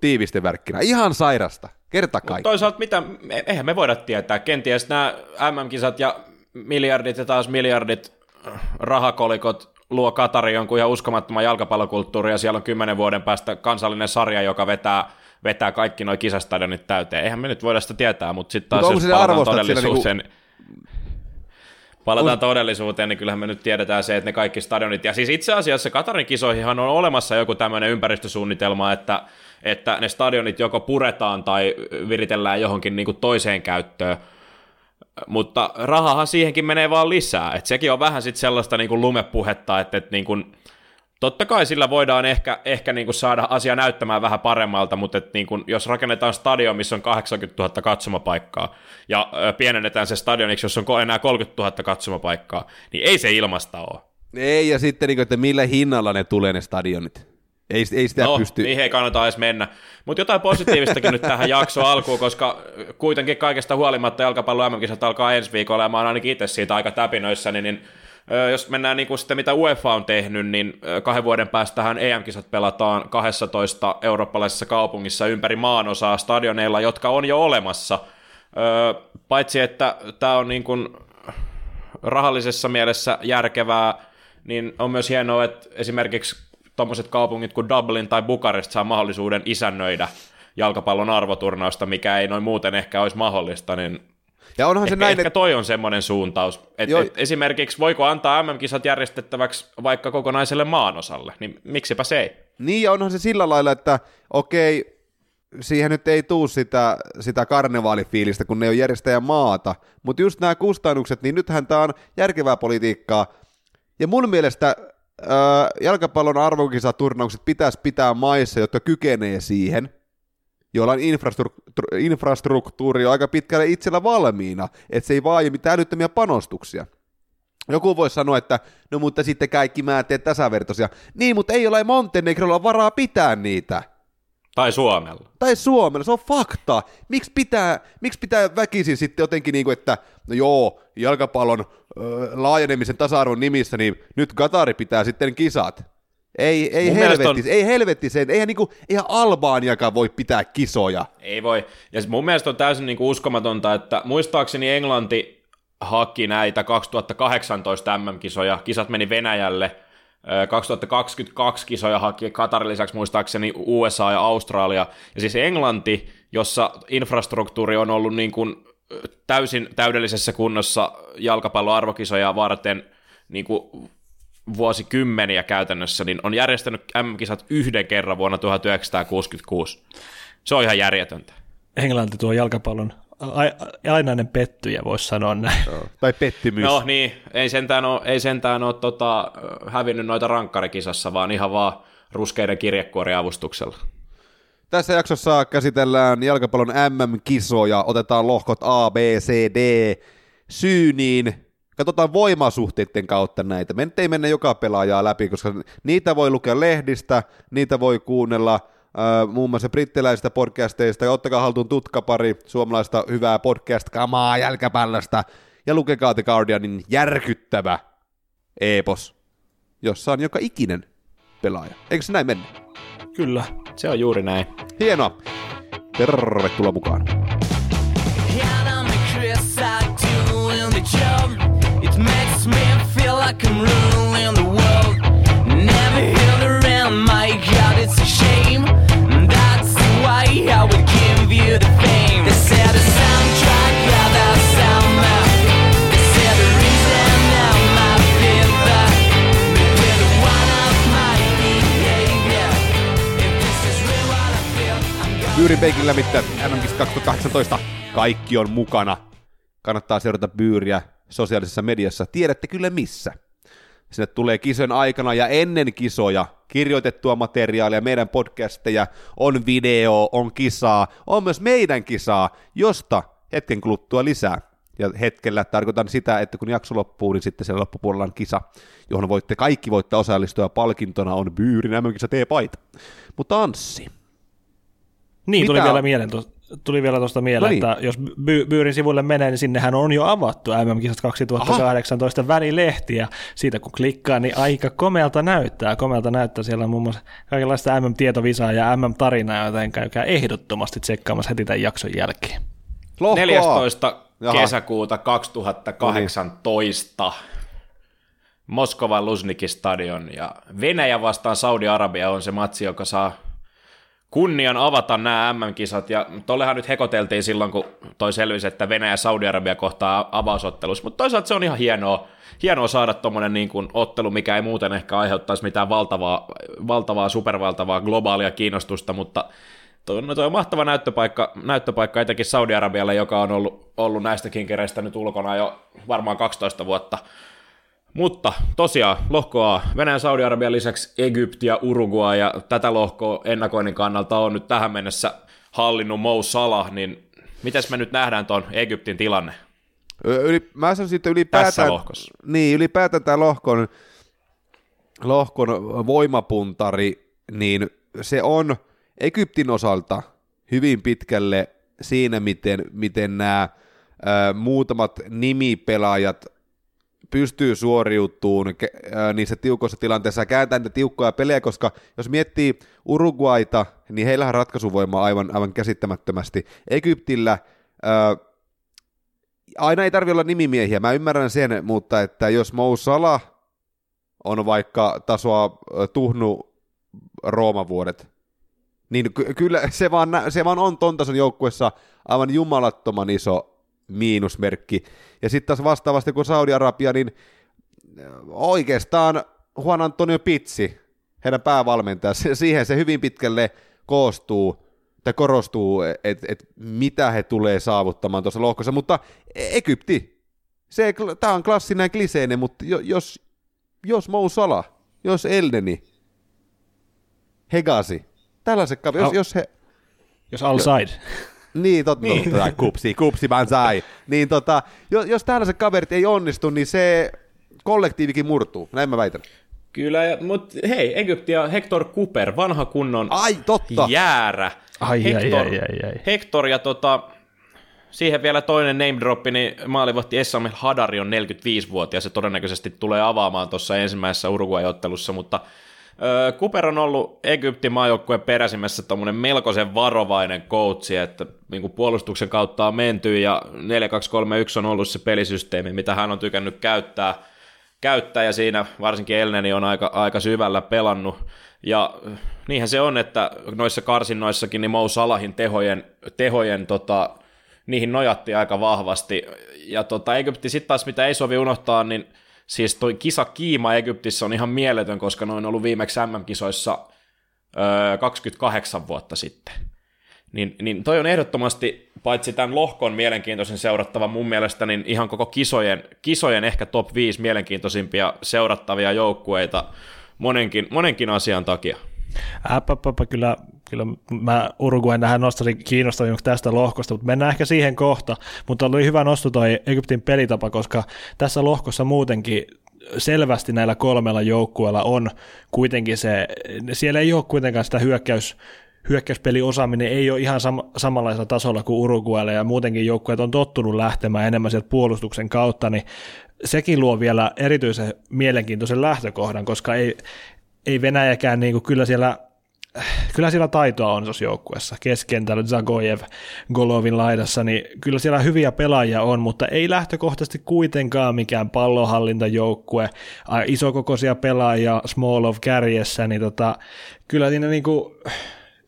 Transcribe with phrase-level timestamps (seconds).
[0.00, 0.78] tiivisteverkkinä.
[0.82, 1.68] Ihan sairasta.
[1.90, 2.42] Kerta Mut kaikki.
[2.42, 4.38] toisaalta mitä, me- eihän me voida tietää.
[4.38, 5.14] Kenties nämä
[5.50, 6.16] MM-kisat ja
[6.52, 8.12] miljardit ja taas miljardit
[8.46, 14.08] äh, rahakolikot luo Katari jonkun ihan uskomattoman jalkapallokulttuurin ja siellä on kymmenen vuoden päästä kansallinen
[14.08, 15.10] sarja, joka vetää,
[15.44, 17.24] vetää kaikki nuo kisastadionit täyteen.
[17.24, 19.82] Eihän me nyt voida sitä tietää, mutta sitten taas Mut onko jos palataan arvostat siellä
[19.82, 20.22] todellisuuteen,
[22.04, 25.52] Palataan todellisuuteen, niin kyllähän me nyt tiedetään se, että ne kaikki stadionit, ja siis itse
[25.52, 29.22] asiassa Katarin kisoihinhan on olemassa joku tämmöinen ympäristösuunnitelma, että,
[29.62, 31.74] että ne stadionit joko puretaan tai
[32.08, 34.16] viritellään johonkin niin kuin toiseen käyttöön,
[35.26, 39.80] mutta rahahan siihenkin menee vaan lisää, että sekin on vähän sitten sellaista niin kuin lumepuhetta,
[39.80, 40.52] että, että niin kuin,
[41.20, 45.30] totta kai sillä voidaan ehkä, ehkä niin kuin saada asia näyttämään vähän paremmalta, mutta että
[45.34, 48.74] niin kuin, jos rakennetaan stadion, missä on 80 000 katsomapaikkaa,
[49.08, 54.00] ja pienennetään se stadioniksi, jos on enää 30 000 katsomapaikkaa, niin ei se ilmasta ole.
[54.36, 57.29] Ei, ja sitten, niin kuin, että millä hinnalla ne tulee ne stadionit.
[57.70, 58.62] Ei, ei sitä No, pysty...
[58.62, 59.68] niihin ei kannata edes mennä.
[60.04, 62.58] Mutta jotain positiivistakin nyt tähän jaksoon alkuun, koska
[62.98, 66.90] kuitenkin kaikesta huolimatta jalkapallo MM-kisat alkaa ensi viikolla, ja mä oon ainakin itse siitä aika
[66.90, 67.84] täpinöissäni, niin
[68.50, 73.08] jos mennään niin kuin sitten mitä UEFA on tehnyt, niin kahden vuoden päästähän EM-kisat pelataan
[73.08, 77.98] 12 eurooppalaisessa kaupungissa ympäri maanosaa stadioneilla, jotka on jo olemassa.
[79.28, 80.88] Paitsi, että tämä on niin kuin
[82.02, 83.94] rahallisessa mielessä järkevää,
[84.44, 86.49] niin on myös hienoa, että esimerkiksi
[86.80, 90.08] tuommoiset kaupungit kuin Dublin tai Bukarest saa mahdollisuuden isännöidä
[90.56, 94.00] jalkapallon arvoturnausta, mikä ei noin muuten ehkä olisi mahdollista, niin
[94.58, 96.60] Ja onhan se ehkä, näin, ehkä toi on semmoinen suuntaus.
[96.78, 102.30] Et, et esimerkiksi voiko antaa MM-kisat järjestettäväksi vaikka kokonaiselle maanosalle, niin miksipä se ei?
[102.58, 103.98] Niin, ja onhan se sillä lailla, että
[104.32, 105.00] okei,
[105.60, 110.54] siihen nyt ei tuu sitä, sitä karnevaalifiilistä, kun ne on järjestäjä maata, mutta just nämä
[110.54, 113.26] kustannukset, niin nythän tämä on järkevää politiikkaa.
[113.98, 114.76] Ja mun mielestä
[115.80, 119.94] jalkapallon arvokisaturnaukset pitäisi pitää maissa, jotka kykenee siihen,
[120.74, 126.08] joilla on infrastruktu- infrastruktuuri jo aika pitkälle itsellä valmiina, että se ei vaadi mitään älyttömiä
[126.08, 126.86] panostuksia.
[127.68, 128.60] Joku voisi sanoa, että
[128.90, 130.88] no mutta sitten kaikki määnteet tasavertoisia.
[131.14, 133.82] Niin, mutta ei ole Montenegrolla varaa pitää niitä.
[134.54, 135.28] Tai Suomella.
[135.38, 136.82] Tai Suomella, se on fakta.
[137.08, 142.02] Miksi pitää, miksi pitää väkisin sitten jotenkin niin kuin, että no joo, jalkapallon ö,
[142.34, 145.84] laajenemisen tasa-arvon nimissä, niin nyt Katari pitää sitten kisat.
[146.38, 151.04] Ei, ei helvetti, on- ei helvetti sen, eihän, niinku, eihän Albaaniakaan voi pitää kisoja.
[151.20, 151.66] Ei voi.
[151.92, 155.44] Ja mun mielestä on täysin niinku uskomatonta, että muistaakseni Englanti
[155.80, 158.58] haki näitä 2018 MM-kisoja.
[158.64, 159.76] Kisat meni Venäjälle.
[160.26, 164.86] Ö, 2022 kisoja haki Katarin lisäksi muistaakseni USA ja Australia.
[165.14, 168.56] Ja siis Englanti, jossa infrastruktuuri on ollut niin kuin
[169.26, 172.84] täysin täydellisessä kunnossa jalkapalloarvokisoja varten
[173.28, 173.90] niin kuin
[174.56, 179.82] vuosikymmeniä käytännössä, niin on järjestänyt MM-kisat yhden kerran vuonna 1966.
[180.44, 181.32] Se on ihan järjetöntä.
[181.76, 182.92] Englanti tuo jalkapallon
[183.90, 185.64] ainainen pettyjä, voisi sanoa näin.
[186.00, 186.64] Tai pettymys.
[186.64, 189.32] No niin, ei sentään ole, ei sentään ole tota,
[189.66, 191.72] hävinnyt noita rankkarikisassa, vaan ihan vaan
[192.12, 193.76] ruskeiden kirjekuoriavustuksella.
[194.70, 199.94] Tässä jaksossa käsitellään jalkapallon MM-kisoja, otetaan lohkot A, B, C, D
[200.50, 201.34] syyniin,
[201.76, 203.74] katsotaan voimasuhteiden kautta näitä.
[203.74, 208.60] Me ei mennä joka pelaajaa läpi, koska niitä voi lukea lehdistä, niitä voi kuunnella
[208.98, 215.22] äh, muun muassa brittiläisistä podcasteista, ja ottakaa haltuun tutkapari suomalaista hyvää podcast-kamaa jalkapallosta,
[215.66, 217.78] ja lukekaa The Guardianin järkyttävä
[218.60, 219.14] epos,
[219.82, 220.84] jossa on joka ikinen
[221.42, 221.74] pelaaja.
[221.90, 222.44] Eikö se näin mennä?
[223.16, 223.44] Kyllä.
[223.76, 224.46] Se on juuri näin.
[224.80, 225.18] Hienoa.
[225.96, 227.04] Tervetuloa mukaan.
[228.40, 229.86] And I'm a Chris, I
[230.32, 231.30] do in the job.
[231.82, 233.99] It makes me feel like I'm ruling
[255.50, 257.58] Byyrin peikillä mitään MM 2018.
[257.94, 258.96] Kaikki on mukana.
[259.62, 262.06] Kannattaa seurata Byyriä sosiaalisessa mediassa.
[262.06, 263.12] Tiedätte kyllä missä.
[263.90, 270.88] Sinne tulee kisojen aikana ja ennen kisoja kirjoitettua materiaalia, meidän podcasteja, on video, on kisaa,
[271.06, 273.02] on myös meidän kisaa, josta
[273.32, 274.40] hetken kuluttua lisää.
[274.78, 278.40] Ja hetkellä tarkoitan sitä, että kun jakso loppuu, niin sitten siellä loppupuolella on kisa,
[278.90, 282.58] johon voitte, kaikki voitte osallistua, ja palkintona on Byyrin MM-kisa T-paita.
[283.16, 283.86] Mutta Anssi,
[285.30, 286.32] Niin, tuli vielä, mieleen, tuosta-
[286.64, 287.72] tuli vielä tuosta mieleen, No niin.
[287.72, 293.08] että jos By- Byyrin sivuille menee, niin sinnehän on jo avattu MM-kisat 2018 välilehti, ja
[293.34, 295.76] siitä kun klikkaa, niin aika komealta näyttää.
[295.76, 301.44] Komealta näyttää, siellä on muun muassa kaikenlaista MM-tietovisaa ja MM-tarinaa, joten käykää ehdottomasti tsekkaamassa heti
[301.44, 302.42] tämän jakson jälkeen.
[303.00, 303.26] lohko A.
[303.26, 303.96] 14.
[304.20, 304.40] Jaha.
[304.40, 307.12] kesäkuuta 2018
[308.46, 313.12] Moskovan Luzhniki stadion ja Venäjä vastaan Saudi-Arabia on se matsi, joka saa
[314.10, 317.64] kunnian avata nämä MM-kisat, ja tollehan nyt hekoteltiin silloin, kun
[317.98, 322.08] toi selvisi, että Venäjä ja Saudi-Arabia kohtaa avausottelussa, mutta toisaalta se on ihan hienoa,
[322.42, 326.26] hienoa saada tuommoinen niin ottelu, mikä ei muuten ehkä aiheuttaisi mitään valtavaa,
[326.68, 329.24] valtavaa supervaltavaa globaalia kiinnostusta, mutta
[329.86, 334.82] Toi, no toi on mahtava näyttöpaikka, näyttöpaikka etenkin Saudi-Arabialle, joka on ollut, ollut näistä kinkereistä
[334.82, 336.98] nyt ulkona jo varmaan 12 vuotta.
[337.94, 344.32] Mutta tosiaan lohkoa Venäjän Saudi-Arabian lisäksi Egypti ja Uruguay ja tätä lohkoa ennakoinnin kannalta on
[344.32, 345.14] nyt tähän mennessä
[345.52, 347.10] hallinnut Mo Salah, niin
[347.42, 349.32] miten me nyt nähdään tuon Egyptin tilanne?
[350.06, 352.12] Ö, Yli, mä sanoisin, että ylipäätään, Tässä.
[352.26, 353.68] Niin, ylipäätään tämä lohkon,
[355.04, 355.48] lohkon
[355.86, 357.70] voimapuntari, niin
[358.00, 358.56] se on
[359.00, 360.02] Egyptin osalta
[360.50, 361.48] hyvin pitkälle
[361.80, 363.48] siinä, miten, miten nämä ä,
[364.32, 366.26] muutamat nimipelaajat
[367.10, 368.54] pystyy suoriutumaan
[369.14, 375.02] niissä tiukoissa tilanteissa ja kääntää niitä tiukkoja pelejä, koska jos miettii Uruguaita, niin heillähän ratkaisuvoima
[375.02, 376.46] aivan, aivan käsittämättömästi.
[376.70, 377.38] Egyptillä
[377.82, 378.16] ää,
[379.58, 383.32] aina ei tarvitse olla nimimiehiä, mä ymmärrän sen, mutta että jos Mo Salah
[384.24, 385.58] on vaikka tasoa
[385.92, 386.54] tuhnu
[387.22, 388.08] Roomavuodet,
[388.90, 391.72] niin ky- kyllä se vaan, se vaan on ton tason joukkuessa
[392.08, 393.59] aivan jumalattoman iso
[393.90, 394.84] miinusmerkki.
[395.22, 397.12] Ja sitten taas vastaavasti kuin Saudi-Arabia, niin
[397.98, 399.24] ö, oikeastaan
[399.64, 400.80] Juan Antonio Pitsi,
[401.24, 403.50] heidän päävalmentaja, siihen se hyvin pitkälle
[403.86, 404.70] koostuu
[405.04, 408.98] tai korostuu, että et mitä he tulee saavuttamaan tuossa lohkossa, mutta
[409.34, 410.24] Egypti,
[410.70, 413.22] se, tämä on klassinen kliseinen, mutta jo- jos,
[413.86, 414.70] jos Mou Salah,
[415.04, 415.82] jos Eldeni,
[417.52, 418.04] Hegasi,
[418.44, 419.44] tällaiset kaverit, jos, jos he,
[420.32, 421.00] Jos all side.
[421.54, 422.30] Niin, totta, niin.
[422.30, 423.84] totta kupsi, kupsi man sai.
[424.06, 427.12] Niin tota, jos, jos tällaiset kaverit ei onnistu, niin se
[427.64, 429.22] kollektiivikin murtuu, näin mä väitän.
[429.72, 433.86] Kyllä, mutta hei, Egypti ja Hector Cooper, vanha kunnon Ai, totta.
[433.88, 434.50] jäärä.
[434.80, 436.00] Ai, ai, Hector, ai, ai, ai.
[436.06, 437.02] Hector ja tota,
[437.90, 443.48] siihen vielä toinen name droppi, niin maalivahti Essamel Hadari on 45-vuotias ja todennäköisesti tulee avaamaan
[443.48, 445.40] tuossa ensimmäisessä Uruguay-ottelussa, mutta
[446.38, 452.66] Cooper on ollut Egyptin maajoukkueen peräsimmässä tommonen melkoisen varovainen coachi, että niin kuin puolustuksen kautta
[452.66, 453.50] on menty ja 4-2-3-1
[454.58, 457.14] on ollut se pelisysteemi, mitä hän on tykännyt käyttää,
[457.80, 461.18] käyttää ja siinä varsinkin Elneni on aika, aika syvällä pelannut.
[461.62, 461.94] Ja
[462.48, 465.84] niinhän se on, että noissa karsinnoissakin niin Mo Salahin tehojen,
[466.16, 467.10] tehojen tota,
[467.66, 469.22] niihin nojattiin aika vahvasti.
[469.66, 472.06] Ja tota, Egypti sitten taas, mitä ei sovi unohtaa, niin
[472.50, 476.78] siis toi kisa kiima Egyptissä on ihan mieletön, koska noin ollut viimeksi MM-kisoissa
[477.56, 479.54] öö, 28 vuotta sitten.
[480.32, 485.26] Niin, niin toi on ehdottomasti paitsi tämän lohkon mielenkiintoisin seurattava mun mielestä, niin ihan koko
[485.26, 489.64] kisojen, kisojen ehkä top 5 mielenkiintoisimpia seurattavia joukkueita
[490.18, 491.76] monenkin, monenkin asian takia.
[492.50, 493.36] Äppäppäpä, kyllä,
[493.70, 493.86] kyllä
[494.20, 498.16] mä Uruguayn tähän nostaisin kiinnostavimmaksi tästä lohkosta, mutta mennään ehkä siihen kohta.
[498.48, 500.82] Mutta oli hyvä nosto toi Egyptin pelitapa, koska
[501.18, 502.44] tässä lohkossa muutenkin
[502.98, 505.10] selvästi näillä kolmella joukkueella on
[505.50, 506.28] kuitenkin se,
[506.72, 508.36] siellä ei ole kuitenkaan sitä hyökkäys,
[508.88, 514.26] hyökkäyspeliosaaminen ei ole ihan sam- samanlaisella tasolla kuin Uruguaylla ja muutenkin joukkueet on tottunut lähtemään
[514.26, 515.82] enemmän sieltä puolustuksen kautta, niin
[516.44, 519.96] sekin luo vielä erityisen mielenkiintoisen lähtökohdan, koska ei,
[520.66, 522.18] ei Venäjäkään niin kuin, kyllä siellä
[523.14, 524.76] kyllä siellä taitoa on tuossa joukkueessa.
[524.80, 526.00] Keskentällä Zagojev
[526.52, 532.90] Golovin laidassa, niin kyllä siellä hyviä pelaajia on, mutta ei lähtökohtaisesti kuitenkaan mikään pallonhallintajoukkue.
[533.46, 536.58] Isokokoisia pelaajia Small of kärjessä, niin tota,
[537.08, 537.96] kyllä siinä niinku,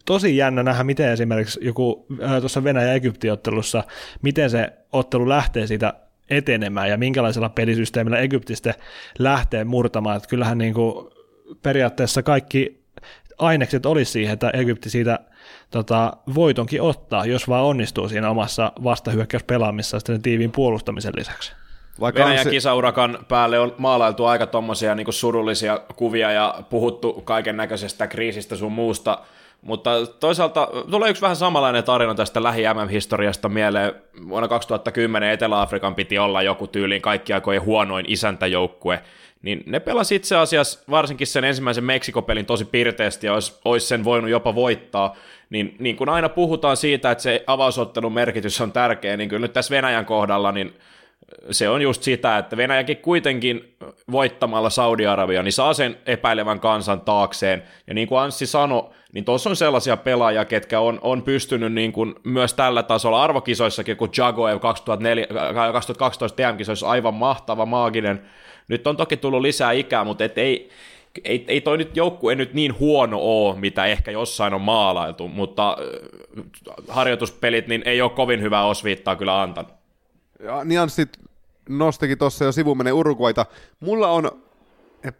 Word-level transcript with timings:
tosi 0.04 0.36
jännä 0.36 0.62
nähdä, 0.62 0.84
miten 0.84 1.12
esimerkiksi 1.12 1.60
joku 1.62 2.06
tuossa 2.40 2.64
Venäjä-Egypti-ottelussa, 2.64 3.84
miten 4.22 4.50
se 4.50 4.72
ottelu 4.92 5.28
lähtee 5.28 5.66
siitä 5.66 5.94
etenemään 6.30 6.88
ja 6.88 6.96
minkälaisella 6.96 7.48
pelisysteemillä 7.48 8.18
Egyptistä 8.18 8.74
lähtee 9.18 9.64
murtamaan. 9.64 10.16
Että 10.16 10.28
kyllähän 10.28 10.58
niin 10.58 10.74
kuin 10.74 11.08
periaatteessa 11.62 12.22
kaikki 12.22 12.81
ainekset 13.38 13.86
olisi 13.86 14.12
siihen, 14.12 14.32
että 14.32 14.50
Egypti 14.50 14.90
siitä 14.90 15.18
tota, 15.70 16.12
voitonkin 16.34 16.82
ottaa, 16.82 17.26
jos 17.26 17.48
vaan 17.48 17.64
onnistuu 17.64 18.08
siinä 18.08 18.30
omassa 18.30 18.72
vastahyökkäyspelaamissa 18.84 19.98
sitten 19.98 20.22
tiiviin 20.22 20.52
puolustamisen 20.52 21.12
lisäksi. 21.16 21.52
Vaikka 22.00 22.24
Venäjän 22.24 22.44
se... 22.44 22.50
kisaurakan 22.50 23.18
päälle 23.28 23.58
on 23.58 23.74
maalailtu 23.78 24.24
aika 24.24 24.46
tommosia 24.46 24.94
niin 24.94 25.12
surullisia 25.12 25.80
kuvia 25.96 26.32
ja 26.32 26.54
puhuttu 26.70 27.12
kaiken 27.12 27.56
näköisestä 27.56 28.06
kriisistä 28.06 28.56
sun 28.56 28.72
muusta, 28.72 29.18
mutta 29.62 29.90
toisaalta 30.06 30.68
tulee 30.90 31.10
yksi 31.10 31.22
vähän 31.22 31.36
samanlainen 31.36 31.84
tarina 31.84 32.14
tästä 32.14 32.42
lähi 32.42 32.62
historiasta 32.90 33.48
mieleen. 33.48 33.94
Vuonna 34.28 34.48
2010 34.48 35.30
Etelä-Afrikan 35.30 35.94
piti 35.94 36.18
olla 36.18 36.42
joku 36.42 36.66
tyyliin 36.66 37.02
kaikki 37.02 37.32
aikojen 37.32 37.62
huonoin 37.62 38.04
isäntäjoukkue, 38.08 39.02
niin 39.42 39.62
ne 39.66 39.80
pelasi 39.80 40.14
itse 40.14 40.36
asiassa 40.36 40.80
varsinkin 40.90 41.26
sen 41.26 41.44
ensimmäisen 41.44 41.84
Meksikopelin 41.84 42.46
tosi 42.46 42.64
pirteästi 42.64 43.26
ja 43.26 43.34
olisi, 43.34 43.60
olisi 43.64 43.86
sen 43.86 44.04
voinut 44.04 44.30
jopa 44.30 44.54
voittaa, 44.54 45.16
niin, 45.50 45.76
niin 45.78 45.96
kun 45.96 46.08
aina 46.08 46.28
puhutaan 46.28 46.76
siitä, 46.76 47.10
että 47.10 47.22
se 47.22 47.44
avausottelun 47.46 48.12
merkitys 48.12 48.60
on 48.60 48.72
tärkeä, 48.72 49.16
niin 49.16 49.28
kyllä 49.28 49.44
nyt 49.44 49.52
tässä 49.52 49.74
Venäjän 49.74 50.06
kohdalla, 50.06 50.52
niin 50.52 50.74
se 51.50 51.68
on 51.68 51.82
just 51.82 52.02
sitä, 52.02 52.38
että 52.38 52.56
Venäjäkin 52.56 52.96
kuitenkin 52.96 53.76
voittamalla 54.10 54.70
Saudi-Arabia, 54.70 55.42
niin 55.42 55.52
saa 55.52 55.74
sen 55.74 55.98
epäilevän 56.06 56.60
kansan 56.60 57.00
taakseen. 57.00 57.62
Ja 57.86 57.94
niin 57.94 58.08
kuin 58.08 58.20
Anssi 58.20 58.46
sanoi, 58.46 58.90
niin 59.12 59.24
tuossa 59.24 59.50
on 59.50 59.56
sellaisia 59.56 59.96
pelaajia, 59.96 60.44
ketkä 60.44 60.80
on, 60.80 60.98
on 61.02 61.22
pystynyt 61.22 61.72
niin 61.72 61.92
kuin 61.92 62.14
myös 62.24 62.54
tällä 62.54 62.82
tasolla 62.82 63.22
arvokisoissakin, 63.22 63.96
kun 63.96 64.10
Jagoev 64.16 64.60
2004, 64.60 65.26
2012 65.72 66.36
TM-kisoissa 66.36 66.88
aivan 66.88 67.14
mahtava, 67.14 67.66
maaginen. 67.66 68.22
Nyt 68.68 68.86
on 68.86 68.96
toki 68.96 69.16
tullut 69.16 69.40
lisää 69.40 69.72
ikää, 69.72 70.04
mutta 70.04 70.24
et 70.24 70.38
ei, 70.38 70.70
ei, 71.24 71.44
ei 71.48 71.60
toi 71.60 71.78
nyt 71.78 71.96
joukkue 71.96 72.34
nyt 72.34 72.54
niin 72.54 72.78
huono 72.78 73.18
ole, 73.20 73.58
mitä 73.60 73.86
ehkä 73.86 74.10
jossain 74.10 74.54
on 74.54 74.60
maalailtu, 74.60 75.28
mutta 75.28 75.76
äh, 75.80 76.44
harjoituspelit 76.88 77.66
niin 77.66 77.82
ei 77.84 78.02
ole 78.02 78.10
kovin 78.10 78.42
hyvää 78.42 78.66
osviittaa 78.66 79.16
kyllä 79.16 79.42
antanut. 79.42 79.72
Ja 80.44 80.64
Nianssit 80.64 81.08
nostikin 81.68 82.18
tuossa 82.18 82.44
jo 82.44 82.52
sivumenen 82.52 82.94
Uruguaita. 82.94 83.46
Mulla 83.80 84.08
on 84.08 84.42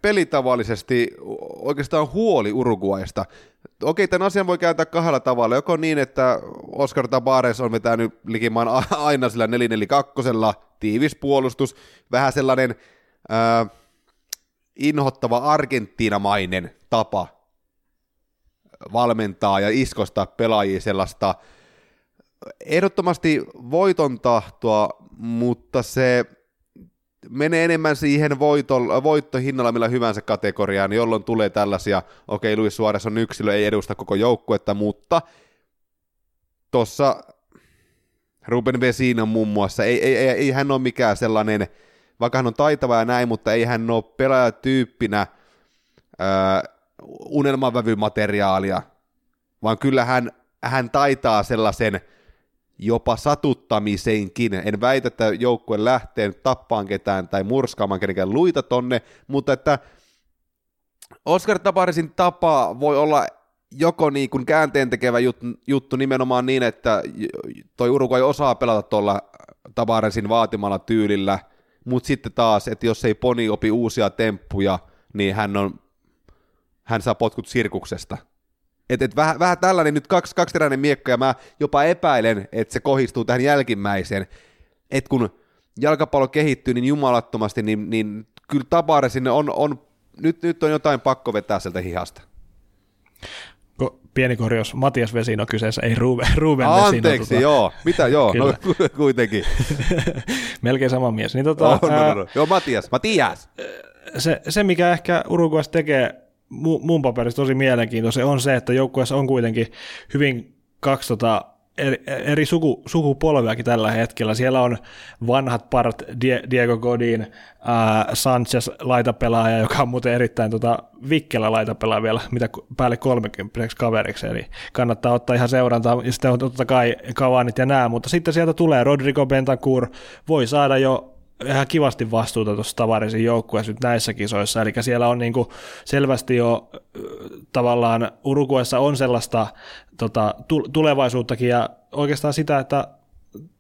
pelitavallisesti 0.03 1.09
oikeastaan 1.57 2.13
huoli 2.13 2.53
Uruguaista. 2.53 3.25
Okei, 3.83 4.09
tämän 4.09 4.27
asian 4.27 4.47
voi 4.47 4.59
kääntää 4.59 4.87
kahdella 4.87 5.21
tavalla. 5.21 5.55
Joko 5.55 5.77
niin, 5.77 5.99
että 5.99 6.41
Oscar 6.73 7.09
Tabares 7.09 7.61
on 7.61 7.73
vetänyt 7.73 8.15
likimaan 8.27 8.69
aina 8.91 9.29
sillä 9.29 9.47
442, 9.47 10.13
tiivis 10.81 11.17
puolustus, 11.17 11.77
vähän 12.13 12.33
sellainen 12.33 12.75
äh, 13.31 13.71
inhottava 14.77 15.39
argentiinamainen 15.39 16.75
tapa 16.91 17.29
valmentaa 18.93 19.61
ja 19.61 19.69
iskostaa 19.71 20.27
pelaajia 20.27 20.81
sellaista 20.81 21.35
ehdottomasti 22.67 23.41
voiton 23.71 24.21
tahtoa, 24.21 24.89
mutta 25.17 25.83
se 25.83 26.25
menee 27.31 27.65
enemmän 27.65 27.97
siihen 27.97 28.39
voittohinnalla 29.03 29.73
millä 29.73 29.89
hyvänsä 29.89 30.23
kategoriaan, 30.23 30.93
jolloin 30.93 31.25
tulee 31.25 31.51
tällaisia, 31.51 32.03
okei, 32.29 32.57
Luis 32.57 32.77
Suarez 32.77 33.07
on 33.07 33.19
yksilö, 33.19 33.55
ei 33.55 33.65
edusta 33.65 33.95
koko 33.95 34.15
joukkuetta, 34.15 34.75
mutta 34.75 35.23
tuossa 36.71 37.25
Ruben 38.49 38.81
Vesino 38.81 39.27
muun 39.27 39.49
muassa, 39.49 39.85
ei, 39.85 40.03
ei, 40.03 40.17
ei, 40.17 40.29
ei 40.29 40.51
hän 40.51 40.71
ole 40.71 40.79
mikään 40.81 41.17
sellainen, 41.17 41.67
vaikka 42.23 42.39
hän 42.39 42.47
on 42.47 42.55
taitava 42.55 42.97
ja 42.97 43.05
näin, 43.05 43.29
mutta 43.29 43.53
ei 43.53 43.65
hän 43.65 43.91
ole 43.91 44.03
pelaajatyyppinä 44.17 45.27
öö, 46.21 46.27
unelmavävymateriaalia, 47.29 48.83
vaan 49.63 49.79
kyllä 49.79 50.05
hän, 50.05 50.31
hän 50.63 50.91
taitaa 50.91 51.43
sellaisen– 51.43 52.01
jopa 52.83 53.17
satuttamiseenkin. 53.17 54.55
En 54.55 54.81
väitä, 54.81 55.09
että 55.09 55.25
joukkue 55.25 55.85
lähtee 55.85 56.33
tappaan 56.33 56.87
ketään 56.87 57.29
tai 57.29 57.45
murskaamaan 57.45 58.01
kenenkään 58.01 58.31
luita 58.31 58.63
tonne, 58.63 59.03
mutta 59.27 59.53
että 59.53 59.79
Oscar 61.27 61.59
Tabarisin 61.59 62.11
tapa 62.11 62.81
voi 62.81 62.99
olla 62.99 63.27
joko 63.71 64.11
niin 64.11 64.31
kuin 64.31 64.47
käänteen 64.47 64.91
tekevä 64.91 65.19
juttu, 65.19 65.47
juttu 65.67 65.97
nimenomaan 65.97 66.47
niin, 66.47 66.63
että 66.63 67.03
toi 67.77 67.91
Uruguay 67.91 68.23
osaa 68.23 68.55
pelata 68.55 68.83
tuolla 68.83 69.21
Tabarisin 69.75 70.29
vaatimalla 70.29 70.79
tyylillä, 70.79 71.39
mutta 71.85 72.07
sitten 72.07 72.33
taas, 72.33 72.69
että 72.69 72.87
jos 72.87 73.05
ei 73.05 73.15
Poni 73.15 73.49
opi 73.49 73.71
uusia 73.71 74.11
temppuja, 74.11 74.79
niin 75.15 75.35
hän, 75.35 75.57
on, 75.57 75.81
hän 76.83 77.03
saa 77.03 77.15
potkut 77.15 77.47
sirkuksesta– 77.47 78.19
et, 78.93 79.03
et 79.03 79.17
vähän, 79.17 79.39
vähän 79.39 79.59
tällainen 79.59 79.95
nyt 79.95 80.07
kaksi, 80.07 80.35
kaksiteräinen 80.35 80.81
miekka, 80.81 81.11
ja 81.11 81.17
mä 81.17 81.35
jopa 81.61 81.85
epäilen, 81.85 82.49
että 82.53 82.73
se 82.73 82.81
kohistuu 82.81 83.25
tähän 83.25 83.41
jälkimmäiseen. 83.41 84.27
Että 84.91 85.09
kun 85.09 85.31
jalkapallo 85.81 86.29
kehittyy 86.29 86.75
niin 86.75 86.85
jumalattomasti, 86.85 87.63
niin, 87.63 87.91
niin 87.91 88.27
kyllä 88.51 88.65
Tabare 88.71 89.09
sinne 89.09 89.31
on, 89.31 89.51
on 89.51 89.83
nyt, 90.21 90.43
nyt 90.43 90.63
on 90.63 90.71
jotain 90.71 91.01
pakko 91.01 91.33
vetää 91.33 91.59
sieltä 91.59 91.81
hihasta. 91.81 92.23
Pieni 94.15 94.37
korjaus, 94.37 94.75
Matias 94.75 95.15
Vesino 95.15 95.47
kyseessä, 95.47 95.83
ei 95.85 95.95
Ruben, 95.95 96.27
Ruben 96.37 96.67
Anteeksi, 96.67 96.85
Vesino. 96.85 96.97
Anteeksi, 96.97 97.35
tota... 97.35 97.43
joo. 97.43 97.73
Mitä 97.85 98.09
joo? 98.09 98.35
No 98.35 98.55
kuitenkin. 98.97 99.45
Melkein 100.63 100.91
sama 100.91 101.11
mies. 101.11 101.35
Niin, 101.35 101.45
tota, 101.45 101.69
oh, 101.69 101.81
no, 101.83 102.09
no, 102.09 102.15
no. 102.15 102.27
Joo, 102.35 102.47
Matias, 102.47 102.91
Matias. 102.91 103.49
Se, 104.19 104.41
se, 104.49 104.65
mikä 104.65 104.93
ehkä 104.93 105.25
Uruguas 105.29 105.69
tekee 105.69 106.15
mun 106.81 107.03
paperissa 107.03 107.37
tosi 107.37 107.55
mielenkiintoista 107.55 108.27
on 108.27 108.41
se, 108.41 108.55
että 108.55 108.73
joukkueessa 108.73 109.17
on 109.17 109.27
kuitenkin 109.27 109.67
hyvin 110.15 110.55
kaksi 110.81 111.09
tota, 111.09 111.45
eri, 111.79 112.03
eri 112.07 112.47
suku, 112.47 112.83
sukupolveakin 112.87 113.65
tällä 113.65 113.91
hetkellä. 113.91 114.35
Siellä 114.35 114.61
on 114.61 114.79
vanhat 115.27 115.71
parat, 115.71 116.03
Diego 116.51 116.79
Godin, 116.79 117.23
äh, 117.23 118.07
Sanchez 118.13 118.69
laitapelaaja, 118.81 119.59
joka 119.59 119.83
on 119.83 119.89
muuten 119.89 120.13
erittäin 120.13 120.51
tota, 120.51 120.79
vikkelä 121.09 121.53
laitapelaaja 121.53 122.03
vielä, 122.03 122.21
mitä 122.31 122.49
päälle 122.77 122.97
30 122.97 123.61
kaveriksi, 123.79 124.27
eli 124.27 124.47
kannattaa 124.73 125.13
ottaa 125.13 125.37
ihan 125.37 125.49
seurantaa, 125.49 126.03
ja 126.05 126.13
sitten 126.13 126.31
on 126.31 126.39
totta 126.39 126.65
kai 126.65 126.97
Kavanit 127.15 127.59
ja 127.59 127.67
nämä, 127.67 127.89
mutta 127.89 128.09
sitten 128.09 128.35
sieltä 128.35 128.53
tulee 128.53 128.85
Rodrigo 128.85 129.27
Bentancur, 129.27 129.87
voi 130.29 130.47
saada 130.47 130.79
jo 130.79 131.13
ihan 131.47 131.67
kivasti 131.67 132.11
vastuuta 132.11 132.55
tuossa 132.55 132.77
Tavarisin 132.77 133.25
joukkueessa 133.25 133.73
nyt 133.73 133.83
näissä 133.83 134.15
kisoissa, 134.15 134.63
eli 134.63 134.73
siellä 134.81 135.09
on 135.09 135.19
niin 135.19 135.35
selvästi 135.85 136.37
jo 136.37 136.71
tavallaan 137.53 138.13
Uruguayssa 138.25 138.79
on 138.79 138.97
sellaista 138.97 139.47
tota, 139.99 140.35
tulevaisuuttakin 140.73 141.49
ja 141.49 141.71
oikeastaan 141.93 142.35
sitä, 142.35 142.59
että 142.59 142.89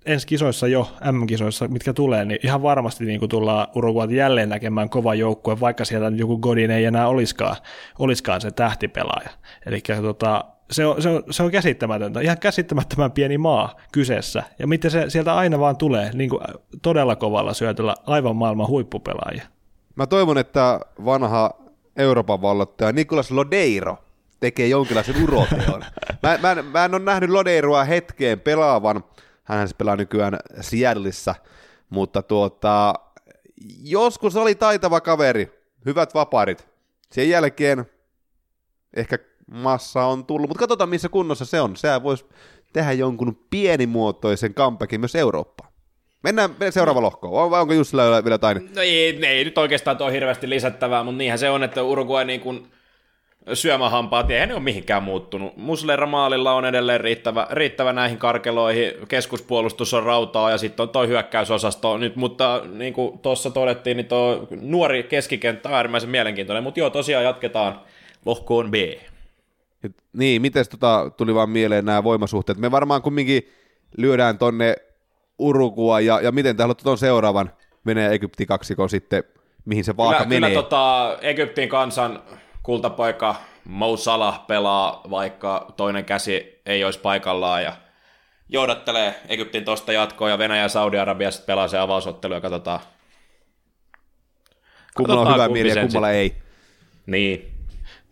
ensi 0.07 0.27
kisoissa 0.27 0.69
jo, 0.69 0.89
M-kisoissa, 1.13 1.69
mitkä 1.69 1.93
tulee, 1.93 2.25
niin 2.25 2.41
ihan 2.45 2.63
varmasti 2.63 3.05
niin 3.05 3.19
kuin 3.19 3.29
tullaan 3.29 3.67
Uruguayt 3.75 4.11
jälleen 4.11 4.49
näkemään 4.49 4.91
kova 4.91 5.15
joukkue, 5.15 5.61
vaikka 5.61 5.85
sieltä 5.85 6.17
joku 6.17 6.39
Godin 6.39 6.71
ei 6.71 6.85
enää 6.85 7.09
olisikaan, 7.09 7.57
olisikaan 7.99 8.41
se 8.41 8.51
tähtipelaaja. 8.51 9.31
Eli 9.67 9.83
tota, 10.03 10.45
se 10.71 10.87
on, 10.87 11.03
se, 11.03 11.09
on, 11.09 11.23
se 11.31 11.43
on 11.43 11.51
käsittämätöntä. 11.51 12.21
Ihan 12.21 12.39
käsittämättömän 12.39 13.13
pieni 13.13 13.39
maa 13.39 13.77
kyseessä. 13.93 14.43
Ja 14.59 14.67
miten 14.67 14.91
se 14.91 15.11
sieltä 15.11 15.35
aina 15.35 15.59
vaan 15.59 15.77
tulee 15.77 16.11
niin 16.15 16.31
kuin 16.31 16.41
todella 16.83 17.17
kovalla 17.17 17.55
syötöllä 17.55 17.95
aivan 18.07 18.37
maailman 18.37 18.69
huippupelaajia. 18.69 19.47
Mä 19.95 20.07
toivon, 20.07 20.39
että 20.39 20.81
vanha 21.05 21.51
Euroopan 21.97 22.43
vallottaja 22.43 22.93
Nicolas 22.93 23.31
Lodeiro 23.31 23.99
tekee 24.43 24.67
jonkinlaisen 24.67 25.23
uroteon. 25.23 25.85
Mä, 26.23 26.39
mä, 26.43 26.53
en- 26.53 26.65
mä 26.65 26.85
en 26.85 26.95
ole 26.95 27.03
nähnyt 27.03 27.31
Lodeiroa 27.31 27.85
hetkeen 27.85 28.41
pelaavan, 28.41 29.05
hän 29.43 29.69
se 29.69 29.75
pelaa 29.75 29.97
nykyään 29.97 30.39
Seattleissa, 30.61 31.35
mutta 31.91 32.23
tuota, 32.23 32.95
joskus 33.83 34.37
oli 34.37 34.55
taitava 34.55 35.01
kaveri, 35.01 35.71
hyvät 35.87 36.15
vaparit. 36.15 36.69
Sen 37.13 37.29
jälkeen 37.29 37.87
ehkä 38.97 39.19
massa 39.51 40.05
on 40.05 40.27
tullut, 40.27 40.49
mutta 40.49 40.59
katsotaan 40.59 40.91
missä 40.91 41.09
kunnossa 41.09 41.45
se 41.45 41.61
on. 41.61 41.77
Sehän 41.77 42.03
voisi 42.03 42.25
tehdä 42.73 42.93
jonkun 42.93 43.47
pienimuotoisen 43.51 44.55
comebackin 44.55 45.01
myös 45.01 45.15
Eurooppaan. 45.15 45.73
Mennään 46.23 46.51
seuraava 46.71 47.03
lohkoon, 47.03 47.51
vai 47.51 47.61
onko 47.61 47.75
Jussilla 47.75 48.23
vielä 48.25 48.35
jotain? 48.35 48.71
No 48.75 48.83
ei, 48.83 49.27
ei 49.27 49.45
nyt 49.45 49.59
oikeastaan 49.59 49.97
tuo 49.97 50.09
hirveästi 50.09 50.49
lisättävää, 50.51 51.05
mutta 51.05 51.19
niinhän 51.19 51.39
se 51.39 51.51
on, 51.51 51.63
että 51.63 51.83
Uruguay 51.83 52.25
niin 52.25 52.41
kuin 52.41 52.73
syömähampaat, 53.55 54.31
eihän 54.31 54.49
ne 54.49 54.55
ole 54.55 54.63
mihinkään 54.63 55.03
muuttunut. 55.03 55.57
Muslera 55.57 56.07
maalilla 56.07 56.53
on 56.53 56.65
edelleen 56.65 57.01
riittävä, 57.01 57.47
riittävä 57.51 57.93
näihin 57.93 58.19
karkeloihin, 58.19 58.93
keskuspuolustus 59.09 59.95
on 59.95 60.03
rautaa 60.03 60.51
ja 60.51 60.59
sitten 60.59 60.83
on 60.83 60.89
toi 60.89 61.09
hyökkäysosasto 61.09 61.99
nyt, 61.99 62.17
mutta 62.17 62.63
niin 62.73 62.93
kuin 62.93 63.19
tuossa 63.19 63.51
todettiin, 63.51 63.97
niin 63.97 64.07
tuo 64.07 64.49
nuori 64.61 65.03
keskikenttä 65.03 65.69
on 65.69 65.75
äärimmäisen 65.75 66.11
mielenkiintoinen, 66.11 66.63
mutta 66.63 66.81
joo, 66.81 66.91
tosiaan 66.91 67.25
jatketaan 67.25 67.81
lohkoon 68.25 68.71
B. 68.71 68.75
Et, 69.85 69.93
niin, 70.13 70.43
miten 70.43 70.65
tota, 70.71 71.11
tuli 71.17 71.35
vaan 71.35 71.51
mieleen 71.51 71.85
nämä 71.85 72.05
voimasuhteet? 72.05 72.59
Me 72.59 72.71
varmaan 72.71 73.03
kumminkin 73.03 73.49
lyödään 73.99 74.39
tonne 74.39 74.77
Urugua 75.39 76.01
ja, 76.01 76.21
ja 76.21 76.33
miten 76.33 76.57
te 76.57 76.63
haluatte 76.63 76.85
ton 76.85 76.99
seuraavan 76.99 77.51
Venäjä 77.87 78.11
Egypti 78.11 78.47
kaksikon 78.47 78.91
sitten, 78.91 79.25
mihin 79.65 79.85
se 79.85 79.97
vaaka 79.97 80.19
Kyllä, 80.19 80.29
menee? 80.29 80.51
kyllä 80.51 80.63
tota, 80.63 81.19
Egyptin 81.21 81.69
kansan 81.69 82.23
kultapoika 82.63 83.35
Mo 83.65 83.97
Salah 83.97 84.47
pelaa, 84.47 85.01
vaikka 85.11 85.73
toinen 85.77 86.05
käsi 86.05 86.61
ei 86.67 86.85
olisi 86.85 86.99
paikallaan 86.99 87.63
ja 87.63 87.73
johdattelee 88.49 89.15
Egyptin 89.29 89.65
tosta 89.65 89.93
jatkoa 89.93 90.31
ja 90.31 90.39
Venäjä 90.39 90.63
ja 90.63 90.69
Saudi-Arabia 90.69 91.31
sitten 91.31 91.47
pelaa 91.47 91.69
se 91.69 91.79
avausottelu 91.79 92.35
ja 92.35 92.41
katsotaan. 92.41 92.81
kummalla 94.97 95.21
on 95.21 95.35
hyvä 95.35 95.49
mieli 95.49 95.69
ja 95.69 95.83
kummalla 95.83 96.11
ei. 96.11 96.37
Niin. 97.07 97.49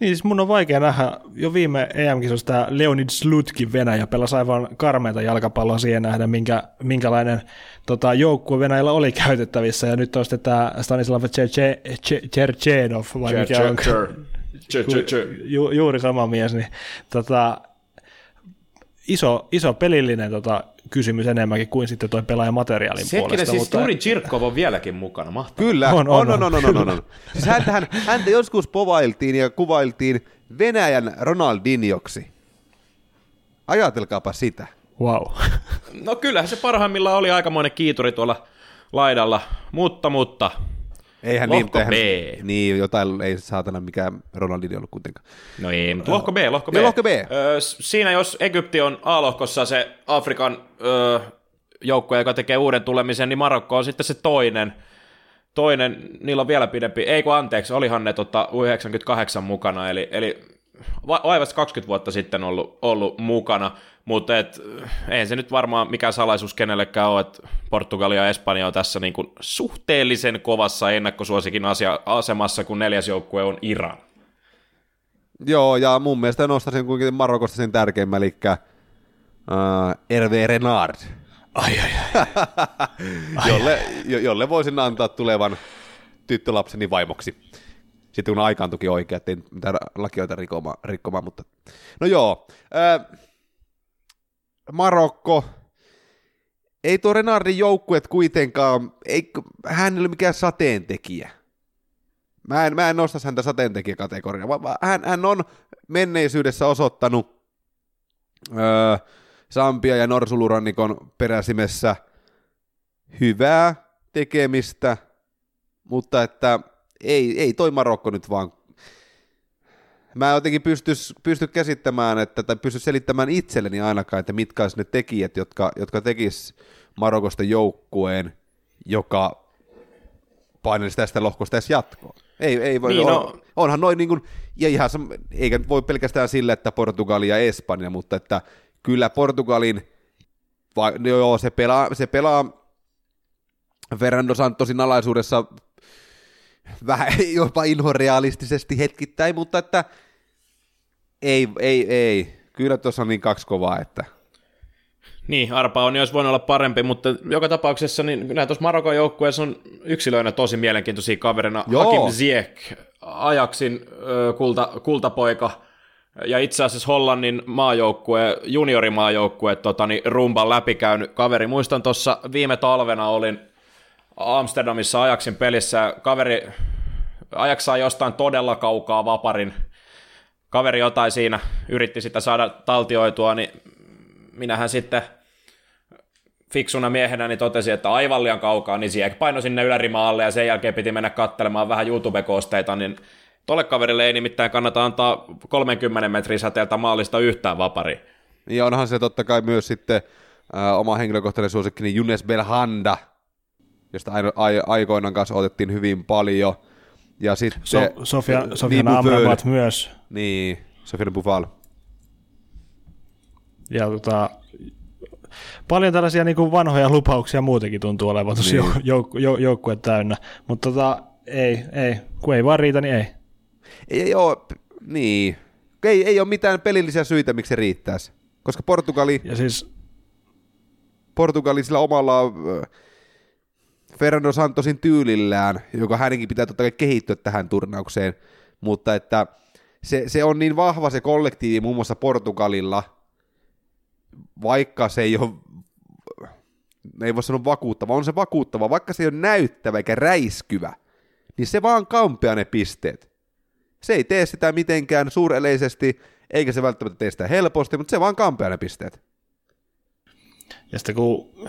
Niin 0.01 0.09
siis 0.09 0.25
mun 0.25 0.41
on 0.41 0.49
vaikea 0.49 0.81
nähdä, 0.81 1.13
jo 1.35 1.53
viime 1.53 1.89
EM-kisossa 1.95 2.47
tämä 2.47 2.67
Leonid 2.71 3.09
Slutkin 3.11 3.73
Venäjä 3.73 4.07
pelasi 4.07 4.37
aivan 4.37 4.69
karmeita 4.77 5.23
jalkapalloa 5.23 5.79
siihen 5.79 6.03
nähdä, 6.03 6.27
minkä, 6.27 6.63
minkälainen 6.83 7.41
tota, 7.87 8.15
joukkue 8.15 8.59
Venäjällä 8.59 8.93
oli 8.93 9.13
käytettävissä, 9.13 9.87
ja 9.87 9.97
nyt 9.97 10.17
on 10.17 10.25
sitten 10.25 10.41
tämä 10.41 10.73
Stanislav 10.81 11.23
Cherchenov, 12.31 13.05
vai 13.21 13.35
mikä 13.35 13.63
on, 13.63 13.77
ju, 15.45 15.71
juuri 15.71 16.01
sama 16.01 16.27
mies, 16.27 16.55
niin 16.55 16.67
tota, 17.11 17.61
iso, 19.09 19.49
iso 19.53 19.75
pelillinen 19.75 20.31
tota, 20.31 20.65
kysymys 20.91 21.27
enemmänkin 21.27 21.69
kuin 21.69 21.89
sitten 21.89 22.11
tuo 22.11 22.23
pelaajamateriaalin 22.23 23.05
Setkinen 23.05 23.29
puolesta. 23.29 23.51
siis 23.51 23.63
mutta, 23.63 23.79
Turi 23.79 23.97
Chirkov 23.97 24.43
on 24.43 24.55
vieläkin 24.55 24.95
mukana, 24.95 25.31
mahtavaa. 25.31 25.71
Kyllä, 25.71 25.93
On, 25.93 26.09
on, 26.09 26.31
on, 26.31 26.43
on, 26.43 26.43
on, 26.43 26.55
on, 26.55 26.65
on, 26.65 26.77
on, 26.77 26.89
on. 26.89 27.03
Siis 27.33 27.47
häntähän, 27.47 27.87
häntä 28.07 28.31
joskus 28.31 28.69
povailtiin 28.69 29.35
ja 29.37 29.51
kuvailtiin 29.51 30.25
Venäjän 30.59 31.15
Ronaldinhoksi. 31.21 32.27
Ajatelkaapa 33.67 34.33
sitä. 34.33 34.67
wow. 35.01 35.23
No 36.05 36.17
kyllähän 36.17 36.49
se 36.49 36.57
parhaimmillaan 36.57 37.17
oli 37.17 37.31
aikamoinen 37.31 37.73
kiituri 37.73 38.13
tuolla 38.13 38.47
laidalla, 38.93 39.41
mutta, 39.73 40.11
mutta 40.11 40.51
Eihän 41.23 41.51
Lohko 41.51 41.79
niin, 41.79 42.39
B. 42.39 42.43
niin, 42.43 42.79
jotain 42.79 43.21
ei 43.21 43.39
saatana 43.39 43.81
mikään 43.81 44.23
Ronaldinho 44.35 44.77
ollut 44.77 44.91
kuitenkaan. 44.91 45.27
No 45.59 45.71
ei, 45.71 45.95
mutta 45.95 46.13
lohko 46.13 46.33
B, 46.33 46.39
lohko 46.51 46.73
B. 46.73 46.75
Joo, 46.75 46.85
lohko 46.85 47.03
B. 47.03 47.07
Öö, 47.07 47.61
siinä 47.61 48.13
jos 48.13 48.37
Egypti 48.41 48.81
on 48.81 48.99
A-lohkossa 49.03 49.65
se 49.65 49.89
Afrikan 50.07 50.59
öö, 50.85 51.19
joukkue, 51.81 52.19
joka 52.19 52.35
tekee 52.35 52.57
uuden 52.57 52.83
tulemisen, 52.83 53.29
niin 53.29 53.39
Marokko 53.39 53.77
on 53.77 53.85
sitten 53.85 54.05
se 54.05 54.15
toinen. 54.15 54.73
Toinen, 55.55 56.11
niillä 56.21 56.41
on 56.41 56.49
vielä 56.49 56.67
pidempi, 56.67 57.03
ei 57.03 57.23
kun 57.23 57.35
anteeksi, 57.35 57.73
olihan 57.73 58.05
ne 58.05 58.13
tota, 58.13 58.49
U98 58.53 59.41
mukana, 59.41 59.91
eli, 59.91 60.09
eli 60.11 60.41
va- 61.07 61.21
vaivasti 61.25 61.55
20 61.55 61.89
vuotta 61.89 62.11
sitten 62.11 62.45
ollut, 62.45 62.79
ollut 62.83 63.19
mukana, 63.19 63.77
mutta 64.05 64.39
et, 64.39 64.61
eihän 65.09 65.27
se 65.27 65.37
nyt 65.37 65.51
varmaan 65.51 65.91
mikään 65.91 66.13
salaisuus 66.13 66.55
kenellekään 66.55 67.09
ole, 67.09 67.21
että 67.21 67.49
Portugali 67.71 68.17
ja 68.17 68.29
Espanja 68.29 68.67
on 68.67 68.73
tässä 68.73 69.01
niin 69.01 69.13
kuin 69.13 69.33
suhteellisen 69.41 70.41
kovassa 70.41 70.91
ennakkosuosikin 70.91 71.65
asia, 71.65 72.01
asemassa, 72.07 72.65
kun 72.65 72.79
neljäs 72.79 73.09
joukkue 73.09 73.43
on 73.43 73.59
Iran. 73.63 73.99
Joo, 75.47 75.77
ja 75.77 75.99
mun 75.99 76.21
mielestä 76.21 76.47
nostaisin 76.47 76.87
kuitenkin 76.87 77.15
Marokosta 77.15 77.57
sen 77.57 77.73
tärkeimmän, 77.73 78.23
eli 78.23 78.37
uh, 78.45 79.95
Hervé 80.11 80.47
Renard, 80.47 80.97
Ai, 81.55 81.79
ai, 81.79 81.91
ai. 82.15 83.49
jolle, 83.51 83.79
jo, 84.05 84.19
jolle 84.19 84.49
voisin 84.49 84.79
antaa 84.79 85.09
tulevan 85.09 85.57
tyttölapseni 86.27 86.91
vaimoksi. 86.91 87.41
Sitten 88.13 88.35
kun 88.35 88.45
aikaan 88.45 88.71
toki 88.71 88.89
oikein, 88.89 89.17
ettei 89.17 89.37
mitään 89.51 89.75
lakioita 89.99 90.35
rikkomaan, 90.35 90.77
rikkomaan 90.85 91.25
mutta... 91.25 91.45
No 92.01 92.07
joo, 92.07 92.47
äh, 92.77 93.19
Marokko, 94.73 95.45
ei 96.85 96.99
tuo 96.99 97.13
Renardin 97.13 97.59
joukkuet 97.59 98.09
kuitenkaan, 98.09 98.93
ei, 99.07 99.31
hän 99.67 99.95
ei 99.95 100.01
ole 100.01 100.09
mikään 100.09 100.35
sateentekijä. 100.35 101.31
Mä 102.49 102.67
en, 102.67 102.75
mä 102.75 102.91
en 102.91 102.97
nosta 102.97 103.19
häntä 103.25 103.43
sateentekijäkategoriaan, 103.43 104.49
vaan 104.49 104.77
hän, 104.83 105.05
hän 105.05 105.25
on 105.25 105.45
menneisyydessä 105.89 106.67
osoittanut 106.67 107.43
öö, 108.59 108.97
Sampia 109.51 109.97
ja 109.97 110.07
Norsulurannikon 110.07 111.13
peräsimessä 111.19 111.97
hyvää 113.21 113.75
tekemistä, 114.13 114.97
mutta 115.85 116.23
että 116.23 116.61
ei, 117.05 117.41
ei 117.41 117.55
toi 117.55 117.71
Marokko 117.71 118.11
nyt 118.11 118.31
vaan 118.31 118.53
mä 120.15 120.31
en 120.31 120.35
jotenkin 120.35 120.63
pysty, 120.63 120.93
pysty 121.23 121.47
käsittämään, 121.47 122.19
että, 122.19 122.43
tai 122.43 122.57
pysty 122.57 122.79
selittämään 122.79 123.29
itselleni 123.29 123.81
ainakaan, 123.81 124.21
että 124.21 124.33
mitkä 124.33 124.63
olisi 124.63 124.77
ne 124.77 124.85
tekijät, 124.85 125.37
jotka, 125.37 125.73
jotka 125.77 126.01
tekis 126.01 126.55
Marokosta 126.97 127.43
joukkueen, 127.43 128.33
joka 128.87 129.45
painelisi 130.63 130.97
tästä 130.97 131.23
lohkosta 131.23 131.57
edes 131.57 131.71
jatkoon. 131.71 132.15
Ei, 132.41 132.57
ei 132.57 132.81
voi, 132.81 132.93
Niin, 132.95 133.07
on, 133.07 133.13
no- 133.13 133.41
onhan 133.57 133.81
noin 133.81 133.99
niin 133.99 134.09
kuin, 134.09 134.23
ja 134.57 134.69
ihan, 134.69 134.91
eikä 135.31 135.61
voi 135.69 135.83
pelkästään 135.83 136.29
sillä, 136.29 136.53
että 136.53 136.73
Portugali 136.73 137.29
ja 137.29 137.39
Espanja, 137.39 137.91
mutta 137.91 138.17
että 138.17 138.43
kyllä 138.83 139.11
Portugalin, 139.11 139.89
vai, 140.77 140.93
no 140.99 141.09
joo, 141.09 141.39
se 141.39 141.51
pelaa, 141.51 141.95
se 141.95 142.07
pelaa 142.07 142.61
Fernando 143.99 144.35
Santosin 144.35 144.81
alaisuudessa 144.81 145.45
vähän 146.87 147.13
jopa 147.35 147.65
inhorealistisesti 147.65 148.79
hetkittäin, 148.79 149.35
mutta 149.35 149.59
että 149.59 149.85
ei, 151.23 151.49
ei, 151.59 151.95
ei. 151.95 152.41
Kyllä 152.53 152.79
tuossa 152.79 153.03
on 153.03 153.09
niin 153.09 153.21
kaksi 153.21 153.47
kovaa, 153.47 153.81
että 153.81 154.05
Niin, 155.29 155.53
Arpa 155.53 155.85
on 155.85 155.97
olisi 155.97 156.13
voinut 156.13 156.29
olla 156.29 156.39
parempi, 156.39 156.83
mutta 156.83 157.09
joka 157.31 157.49
tapauksessa 157.49 158.03
niin 158.03 158.35
näin 158.35 158.49
tuossa 158.49 158.63
Marokon 158.63 158.97
joukkueessa 158.97 159.43
on 159.43 159.57
yksilöinä 159.85 160.33
tosi 160.33 160.57
mielenkiintoisia 160.57 161.17
kaverina. 161.17 161.65
Joo. 161.69 161.85
Hakim 161.85 162.13
Ziyech, 162.13 162.77
Ajaksin 163.01 163.81
kulta, 164.37 164.73
kultapoika, 164.83 165.51
ja 166.27 166.39
itse 166.39 166.65
asiassa 166.65 166.87
Hollannin 166.87 167.43
maajoukkue, 167.47 168.39
juniorimaajoukkue, 168.45 169.57
tota, 169.57 169.87
niin 169.87 170.03
rumban 170.05 170.49
läpikäynyt 170.49 171.13
kaveri. 171.13 171.47
Muistan 171.47 171.83
tuossa 171.83 172.19
viime 172.33 172.57
talvena 172.57 173.09
olin 173.09 173.41
Amsterdamissa 174.21 175.03
Ajaksin 175.03 175.37
pelissä, 175.37 175.95
kaveri 176.03 176.49
Ajax 177.35 177.61
saa 177.63 177.77
jostain 177.77 178.13
todella 178.13 178.57
kaukaa 178.57 179.05
vaparin. 179.05 179.55
Kaveri 180.51 180.79
jotain 180.79 181.13
siinä 181.13 181.41
yritti 181.69 182.01
sitä 182.01 182.21
saada 182.21 182.49
taltioitua, 182.49 183.35
niin 183.35 183.51
minähän 184.33 184.69
sitten 184.69 185.03
fiksuna 186.53 186.91
miehenä 186.91 187.29
niin 187.29 187.39
totesin, 187.39 187.75
että 187.75 187.93
aivan 187.93 188.23
liian 188.23 188.41
kaukaa, 188.41 188.79
niin 188.79 188.91
Ziyech 188.91 189.19
painoi 189.19 189.43
sinne 189.43 189.65
ylärimaalle 189.65 190.23
ja 190.23 190.31
sen 190.31 190.47
jälkeen 190.47 190.75
piti 190.75 190.93
mennä 190.93 191.11
katselemaan 191.11 191.69
vähän 191.69 191.89
YouTube-koosteita, 191.89 192.77
niin 192.77 192.97
tolle 193.47 193.65
kaverille 193.65 194.07
ei 194.07 194.13
nimittäin 194.13 194.51
kannata 194.51 194.85
antaa 194.85 195.25
30 195.49 196.09
metrin 196.09 196.39
säteeltä 196.39 196.77
maalista 196.77 197.19
yhtään 197.19 197.59
vapari. 197.59 198.01
Ja 198.47 198.67
onhan 198.67 198.89
se 198.89 198.99
totta 198.99 199.25
kai 199.25 199.41
myös 199.41 199.67
sitten 199.67 200.03
ää, 200.53 200.77
oma 200.77 200.97
henkilökohtainen 200.97 201.51
suosikkini 201.51 201.89
niin 201.89 201.97
Junes 201.97 202.25
Belhanda, 202.25 202.97
josta 203.93 204.13
aikoinaan 204.67 205.15
kanssa 205.15 205.35
otettiin 205.35 205.73
hyvin 205.73 206.05
paljon. 206.05 206.55
Ja 207.21 207.35
sitten... 207.37 207.61
So, 207.65 207.79
Sofia, 208.03 208.47
Sofia. 208.55 208.83
Amrabat 208.99 209.45
myös. 209.45 209.91
Niin, 210.11 210.59
Sofiane 210.85 211.11
Buffal. 211.11 211.47
Ja 213.71 213.87
tota, 213.87 214.31
paljon 215.69 215.93
tällaisia 215.93 216.25
niin 216.25 216.37
kuin 216.37 216.51
vanhoja 216.53 216.89
lupauksia 216.91 217.41
muutenkin 217.41 217.81
tuntuu 217.81 218.09
olevan 218.09 218.35
tuossa 218.37 218.57
Niin. 218.57 218.65
jouk- 218.75 219.19
jou- 219.21 219.41
joukkue 219.41 219.77
täynnä, 219.77 220.17
mutta 220.49 220.69
tota, 220.71 221.03
ei, 221.27 221.65
ei, 221.73 221.95
kun 222.21 222.35
ei 222.35 222.45
vaan 222.45 222.59
riitä, 222.61 222.81
niin 222.81 222.95
ei. 222.95 223.07
Ei, 223.89 224.03
ei 224.03 224.15
ole, 224.15 224.37
niin. 224.87 225.37
Ei, 225.83 226.05
ei 226.05 226.21
ole 226.21 226.29
mitään 226.29 226.61
pelillisiä 226.61 227.05
syitä, 227.05 227.33
miksi 227.33 227.49
se 227.49 227.57
riittäisi. 227.57 228.13
Koska 228.43 228.63
Portugali, 228.63 229.21
Ja 229.25 229.37
siis 229.37 229.73
Portugali 231.15 231.65
sillä 231.65 231.79
omalla 231.79 232.21
Fernando 233.99 234.33
Santosin 234.33 234.79
tyylillään, 234.79 235.61
joka 235.75 235.97
hänenkin 235.97 236.29
pitää 236.29 236.47
totta 236.47 236.63
kai 236.63 236.73
kehittyä 236.73 237.17
tähän 237.17 237.49
turnaukseen, 237.49 238.15
mutta 238.61 238.95
että 238.95 239.27
se, 239.83 240.05
se 240.07 240.25
on 240.25 240.39
niin 240.39 240.57
vahva 240.57 240.91
se 240.91 241.01
kollektiivi 241.01 241.61
muun 241.61 241.75
muassa 241.75 241.97
Portugalilla, 241.97 242.83
vaikka 244.43 244.89
se 244.89 245.03
ei 245.03 245.17
ole, 245.17 245.31
ei 247.03 247.15
voi 247.15 247.23
sanoa 247.23 247.45
vakuuttava, 247.45 247.95
on 247.95 248.05
se 248.05 248.15
vakuuttava, 248.15 248.71
vaikka 248.71 248.93
se 248.93 249.03
ei 249.03 249.07
ole 249.07 249.17
näyttävä 249.17 249.79
eikä 249.79 249.95
räiskyvä, 249.95 250.73
niin 251.37 251.47
se 251.47 251.63
vaan 251.63 251.87
kampea 251.87 252.35
ne 252.35 252.45
pisteet. 252.45 253.11
Se 253.83 253.95
ei 253.95 254.05
tee 254.05 254.27
sitä 254.27 254.53
mitenkään 254.53 255.11
suureleisesti, 255.11 256.01
eikä 256.31 256.53
se 256.53 256.63
välttämättä 256.63 256.99
tee 256.99 257.11
sitä 257.11 257.27
helposti, 257.27 257.77
mutta 257.77 257.91
se 257.91 258.01
vaan 258.01 258.17
kampea 258.17 258.49
ne 258.49 258.57
pisteet. 258.57 259.03
Ja 260.73 260.79
sitten 260.79 260.95
kun 260.95 261.49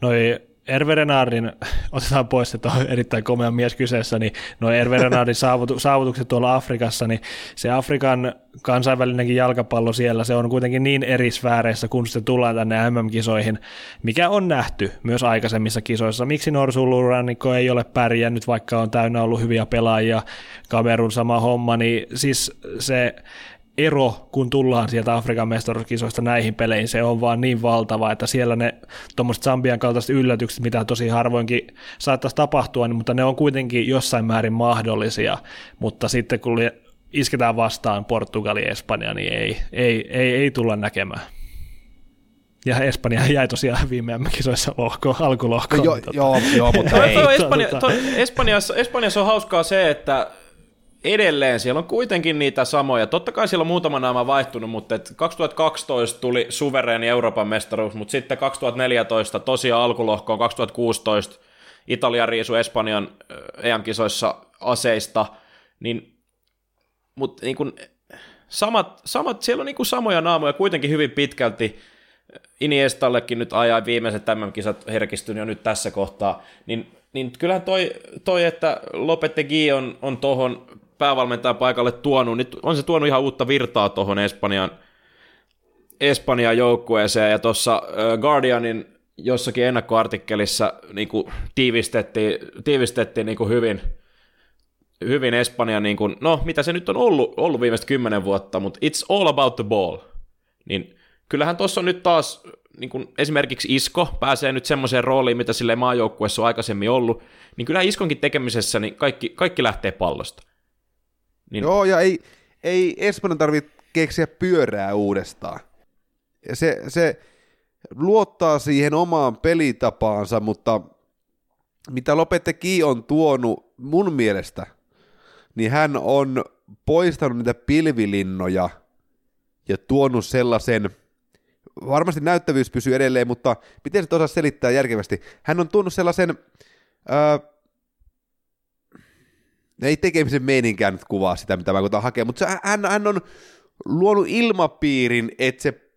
noi 0.00 0.40
Erve 0.68 0.94
Renardin, 0.94 1.52
otetaan 1.92 2.28
pois, 2.28 2.54
että 2.54 2.68
on 2.68 2.86
erittäin 2.86 3.24
komea 3.24 3.50
mies 3.50 3.74
kyseessä, 3.74 4.18
niin 4.18 4.32
noi 4.60 4.78
Erve 4.78 4.98
Renardin 4.98 5.34
saavutu, 5.34 5.78
saavutukset 5.78 6.28
tuolla 6.28 6.54
Afrikassa, 6.54 7.06
niin 7.06 7.20
se 7.56 7.70
Afrikan 7.70 8.34
kansainvälinenkin 8.62 9.36
jalkapallo 9.36 9.92
siellä, 9.92 10.24
se 10.24 10.34
on 10.34 10.50
kuitenkin 10.50 10.82
niin 10.82 11.02
eri 11.02 11.30
sfääreissä, 11.30 11.88
kun 11.88 12.06
sitten 12.06 12.24
tullaan 12.24 12.56
tänne 12.56 12.90
MM-kisoihin, 12.90 13.58
mikä 14.02 14.28
on 14.28 14.48
nähty 14.48 14.92
myös 15.02 15.22
aikaisemmissa 15.22 15.80
kisoissa. 15.80 16.26
Miksi 16.26 16.50
Norsulurannikko 16.50 17.54
ei 17.54 17.70
ole 17.70 17.84
pärjännyt, 17.84 18.46
vaikka 18.46 18.80
on 18.80 18.90
täynnä 18.90 19.22
ollut 19.22 19.40
hyviä 19.40 19.66
pelaajia, 19.66 20.22
Kamerun 20.68 21.12
sama 21.12 21.40
homma, 21.40 21.76
niin 21.76 22.06
siis 22.14 22.60
se 22.78 23.14
ero, 23.78 24.28
kun 24.32 24.50
tullaan 24.50 24.88
sieltä 24.88 25.14
Afrikan 25.14 25.48
mestaruuskisoista 25.48 26.22
näihin 26.22 26.54
peleihin, 26.54 26.88
se 26.88 27.02
on 27.02 27.20
vaan 27.20 27.40
niin 27.40 27.62
valtava, 27.62 28.12
että 28.12 28.26
siellä 28.26 28.56
ne 28.56 28.74
tuommoiset 29.16 29.44
Zambian 29.44 29.78
kaltaiset 29.78 30.10
yllätykset, 30.16 30.60
mitä 30.64 30.84
tosi 30.84 31.08
harvoinkin 31.08 31.66
saattaisi 31.98 32.36
tapahtua, 32.36 32.88
niin, 32.88 32.96
mutta 32.96 33.14
ne 33.14 33.24
on 33.24 33.36
kuitenkin 33.36 33.88
jossain 33.88 34.24
määrin 34.24 34.52
mahdollisia, 34.52 35.38
mutta 35.78 36.08
sitten 36.08 36.40
kun 36.40 36.58
li- 36.58 36.70
isketään 37.12 37.56
vastaan 37.56 38.04
Portugali 38.04 38.62
ja 38.62 38.70
Espanja, 38.70 39.14
niin 39.14 39.32
ei, 39.32 39.56
ei, 39.72 40.08
ei, 40.10 40.34
ei 40.34 40.50
tulla 40.50 40.76
näkemään. 40.76 41.20
Ja 42.66 42.78
Espanja 42.80 43.26
jäi 43.26 43.48
tosiaan 43.48 43.90
viime 43.90 44.18
kisoissa 44.32 44.74
lohko, 44.78 45.16
alkulohkoon. 45.20 45.78
No, 45.78 45.84
joo, 45.84 45.96
tota- 45.96 46.10
joo, 46.16 46.36
joo, 46.56 46.72
mutta 46.72 46.90
Toi, 46.90 47.06
ei. 47.08 47.14
toi 47.14 47.32
Ei, 47.34 47.36
Espanja, 47.42 47.68
tota- 47.68 47.78
toi 47.80 47.92
Espanjassa, 48.16 48.74
Espanjassa 48.74 49.20
on 49.20 49.26
hauskaa 49.26 49.62
se, 49.62 49.90
että 49.90 50.30
edelleen 51.04 51.60
siellä 51.60 51.78
on 51.78 51.84
kuitenkin 51.84 52.38
niitä 52.38 52.64
samoja. 52.64 53.06
Totta 53.06 53.32
kai 53.32 53.48
siellä 53.48 53.62
on 53.62 53.66
muutama 53.66 54.00
naama 54.00 54.26
vaihtunut, 54.26 54.70
mutta 54.70 54.94
et 54.94 55.12
2012 55.16 56.20
tuli 56.20 56.46
suvereeni 56.48 57.08
Euroopan 57.08 57.48
mestaruus, 57.48 57.94
mutta 57.94 58.12
sitten 58.12 58.38
2014 58.38 59.38
tosiaan 59.38 59.82
alkulohkoon, 59.82 60.38
2016 60.38 61.40
Italia 61.86 62.26
riisu 62.26 62.54
Espanjan 62.54 63.08
EM-kisoissa 63.62 64.34
aseista, 64.60 65.26
niin, 65.80 66.18
mutta 67.14 67.46
niin 67.46 67.56
kun, 67.56 67.74
samat, 68.48 69.00
samat, 69.04 69.42
siellä 69.42 69.62
on 69.62 69.66
niin 69.66 69.86
samoja 69.86 70.20
naamoja 70.20 70.52
kuitenkin 70.52 70.90
hyvin 70.90 71.10
pitkälti. 71.10 71.78
Iniestallekin 72.60 73.38
nyt 73.38 73.52
ajaa 73.52 73.84
viimeiset 73.84 74.24
tämän 74.24 74.52
kisat 74.52 74.86
herkistynyt 74.86 75.38
jo 75.38 75.44
nyt 75.44 75.62
tässä 75.62 75.90
kohtaa, 75.90 76.42
niin, 76.66 76.96
niin 77.12 77.32
kyllähän 77.38 77.62
toi, 77.62 77.90
toi 78.24 78.44
että 78.44 78.80
Lopetegui 78.92 79.72
on, 79.72 79.98
on 80.02 80.16
tuohon 80.16 80.66
päävalmentajan 81.02 81.56
paikalle 81.56 81.92
tuonut, 81.92 82.36
niin 82.36 82.48
on 82.62 82.76
se 82.76 82.82
tuonut 82.82 83.06
ihan 83.06 83.20
uutta 83.20 83.48
virtaa 83.48 83.88
tuohon 83.88 84.18
Espanjan, 84.18 84.70
Espanjan 86.00 86.56
joukkueeseen, 86.56 87.30
ja 87.30 87.38
tuossa 87.38 87.82
Guardianin 88.20 88.86
jossakin 89.16 89.64
ennakkoartikkelissa 89.64 90.74
niin 90.92 91.08
kuin 91.08 91.32
tiivistettiin, 91.54 92.38
tiivistettiin 92.64 93.26
niin 93.26 93.36
kuin 93.36 93.50
hyvin, 93.50 93.80
hyvin 95.04 95.34
Espanja, 95.34 95.80
niin 95.80 95.96
kuin, 95.96 96.16
no 96.20 96.40
mitä 96.44 96.62
se 96.62 96.72
nyt 96.72 96.88
on 96.88 96.96
ollut, 96.96 97.34
ollut 97.36 97.60
viimeiset 97.60 97.86
kymmenen 97.86 98.24
vuotta, 98.24 98.60
mutta 98.60 98.80
it's 98.84 99.04
all 99.08 99.26
about 99.26 99.56
the 99.56 99.64
ball. 99.64 99.96
Niin 100.64 100.96
kyllähän 101.28 101.56
tuossa 101.56 101.80
on 101.80 101.84
nyt 101.84 102.02
taas 102.02 102.42
niin 102.78 102.90
kuin 102.90 103.08
esimerkiksi 103.18 103.74
Isko 103.74 104.08
pääsee 104.20 104.52
nyt 104.52 104.64
semmoiseen 104.64 105.04
rooliin, 105.04 105.36
mitä 105.36 105.52
sille 105.52 105.76
maajoukkueessa 105.76 106.42
on 106.42 106.46
aikaisemmin 106.46 106.90
ollut, 106.90 107.22
niin 107.56 107.66
kyllä 107.66 107.80
Iskonkin 107.80 108.18
tekemisessä 108.18 108.80
niin 108.80 108.94
kaikki, 108.94 109.28
kaikki 109.28 109.62
lähtee 109.62 109.92
pallosta. 109.92 110.51
Niin, 111.52 111.62
Joo, 111.62 111.84
ja 111.84 112.00
ei, 112.00 112.18
ei 112.62 112.94
Espanjan 112.96 113.38
tarvitse 113.38 113.70
keksiä 113.92 114.26
pyörää 114.26 114.94
uudestaan. 114.94 115.60
Se, 116.52 116.82
se 116.88 117.20
luottaa 117.94 118.58
siihen 118.58 118.94
omaan 118.94 119.36
pelitapaansa, 119.36 120.40
mutta 120.40 120.80
mitä 121.90 122.16
Lopetegi 122.16 122.82
on 122.82 123.04
tuonut 123.04 123.72
mun 123.76 124.12
mielestä, 124.12 124.66
niin 125.54 125.70
hän 125.70 125.96
on 125.96 126.44
poistanut 126.86 127.36
niitä 127.38 127.54
pilvilinnoja 127.54 128.70
ja 129.68 129.78
tuonut 129.78 130.26
sellaisen, 130.26 130.90
varmasti 131.86 132.20
näyttävyys 132.20 132.70
pysyy 132.70 132.94
edelleen, 132.94 133.26
mutta 133.26 133.56
miten 133.84 134.06
se 134.10 134.14
osaa 134.14 134.26
selittää 134.26 134.70
järkevästi? 134.70 135.20
Hän 135.42 135.60
on 135.60 135.68
tuonut 135.68 135.92
sellaisen, 135.92 136.38
ää, 139.82 139.88
ei 139.88 139.96
tekemisen 139.96 140.42
meininkään 140.42 140.94
nyt 140.94 141.04
kuvaa 141.04 141.36
sitä, 141.36 141.56
mitä 141.56 141.72
mä 141.72 141.80
koitan 141.80 142.02
hakea, 142.02 142.24
mutta 142.24 142.46
hän, 142.62 142.84
hän 142.84 143.06
on 143.06 143.20
luonut 143.84 144.26
ilmapiirin, 144.28 145.30
että 145.38 145.62
se 145.62 145.92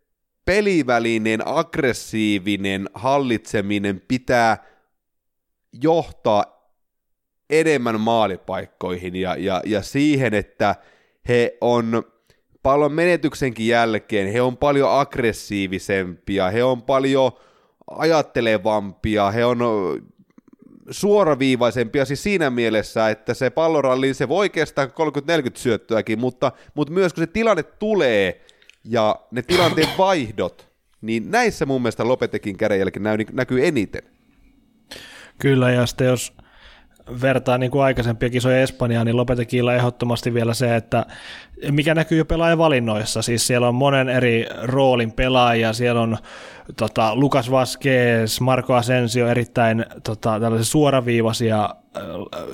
pelivälinen, 0.46 1.48
aggressiivinen 1.48 2.90
hallitseminen 2.94 4.02
pitää 4.08 4.66
johtaa 5.82 6.56
enemmän 7.50 8.00
maalipaikkoihin 8.00 9.16
ja, 9.16 9.36
ja, 9.36 9.62
ja 9.66 9.82
siihen, 9.82 10.34
että 10.34 10.76
he 11.28 11.58
on 11.62 12.04
pallon 12.64 12.92
menetyksenkin 12.92 13.68
jälkeen, 13.68 14.34
he 14.34 14.42
on 14.42 14.58
paljon 14.58 15.00
aggressiivisempia, 15.00 16.50
he 16.50 16.64
on 16.64 16.82
paljon 16.82 17.32
ajattelevampia, 17.88 19.32
he 19.32 19.46
on 19.46 19.60
suoraviivaisempia 20.90 22.06
siis 22.06 22.24
siinä 22.24 22.50
mielessä, 22.50 23.10
että 23.10 23.34
se 23.34 23.50
palloralli, 23.50 24.14
se 24.14 24.30
voi 24.30 24.50
kestää 24.50 24.86
30-40 24.86 24.90
syöttöäkin, 25.56 26.20
mutta, 26.20 26.52
mutta 26.74 26.94
myös 26.94 27.14
kun 27.14 27.22
se 27.22 27.28
tilanne 27.28 27.64
tulee 27.64 28.46
ja 28.84 29.16
ne 29.32 29.42
tilanteen 29.42 29.90
vaihdot, 29.98 30.70
niin 31.02 31.32
näissä 31.32 31.66
mun 31.66 31.82
mielestä 31.82 32.08
Lopetekin 32.08 32.58
kädenjälki 32.58 33.00
näkyy 33.32 33.68
eniten. 33.68 34.04
Kyllä, 35.40 35.72
ja 35.72 35.86
sitten 35.86 36.08
jos 36.08 36.34
vertaa 37.22 37.58
niin 37.58 37.72
kuin 37.72 37.84
aikaisempia 37.84 38.30
kisoja 38.30 38.62
Espanjaan, 38.62 39.06
niin 39.06 39.18
Lopetekilla 39.18 39.74
ehdottomasti 39.74 40.34
vielä 40.34 40.54
se, 40.54 40.76
että 40.76 41.06
mikä 41.72 41.96
näkyy 41.96 42.18
jo 42.18 42.26
pelaajavalinnoissa, 42.26 43.22
siis 43.22 43.48
siellä 43.48 43.68
on 43.68 43.76
monen 43.76 44.10
eri 44.10 44.46
roolin 44.62 45.12
pelaajia, 45.12 45.74
siellä 45.74 46.02
on 46.02 46.18
tota, 46.78 47.16
Lukas 47.16 47.52
Vasquez, 47.52 48.40
Marco 48.40 48.74
Asensio, 48.74 49.28
erittäin 49.28 49.86
tota, 50.04 50.40
tällaisia 50.40 50.66
suoraviivaisia 50.66 51.70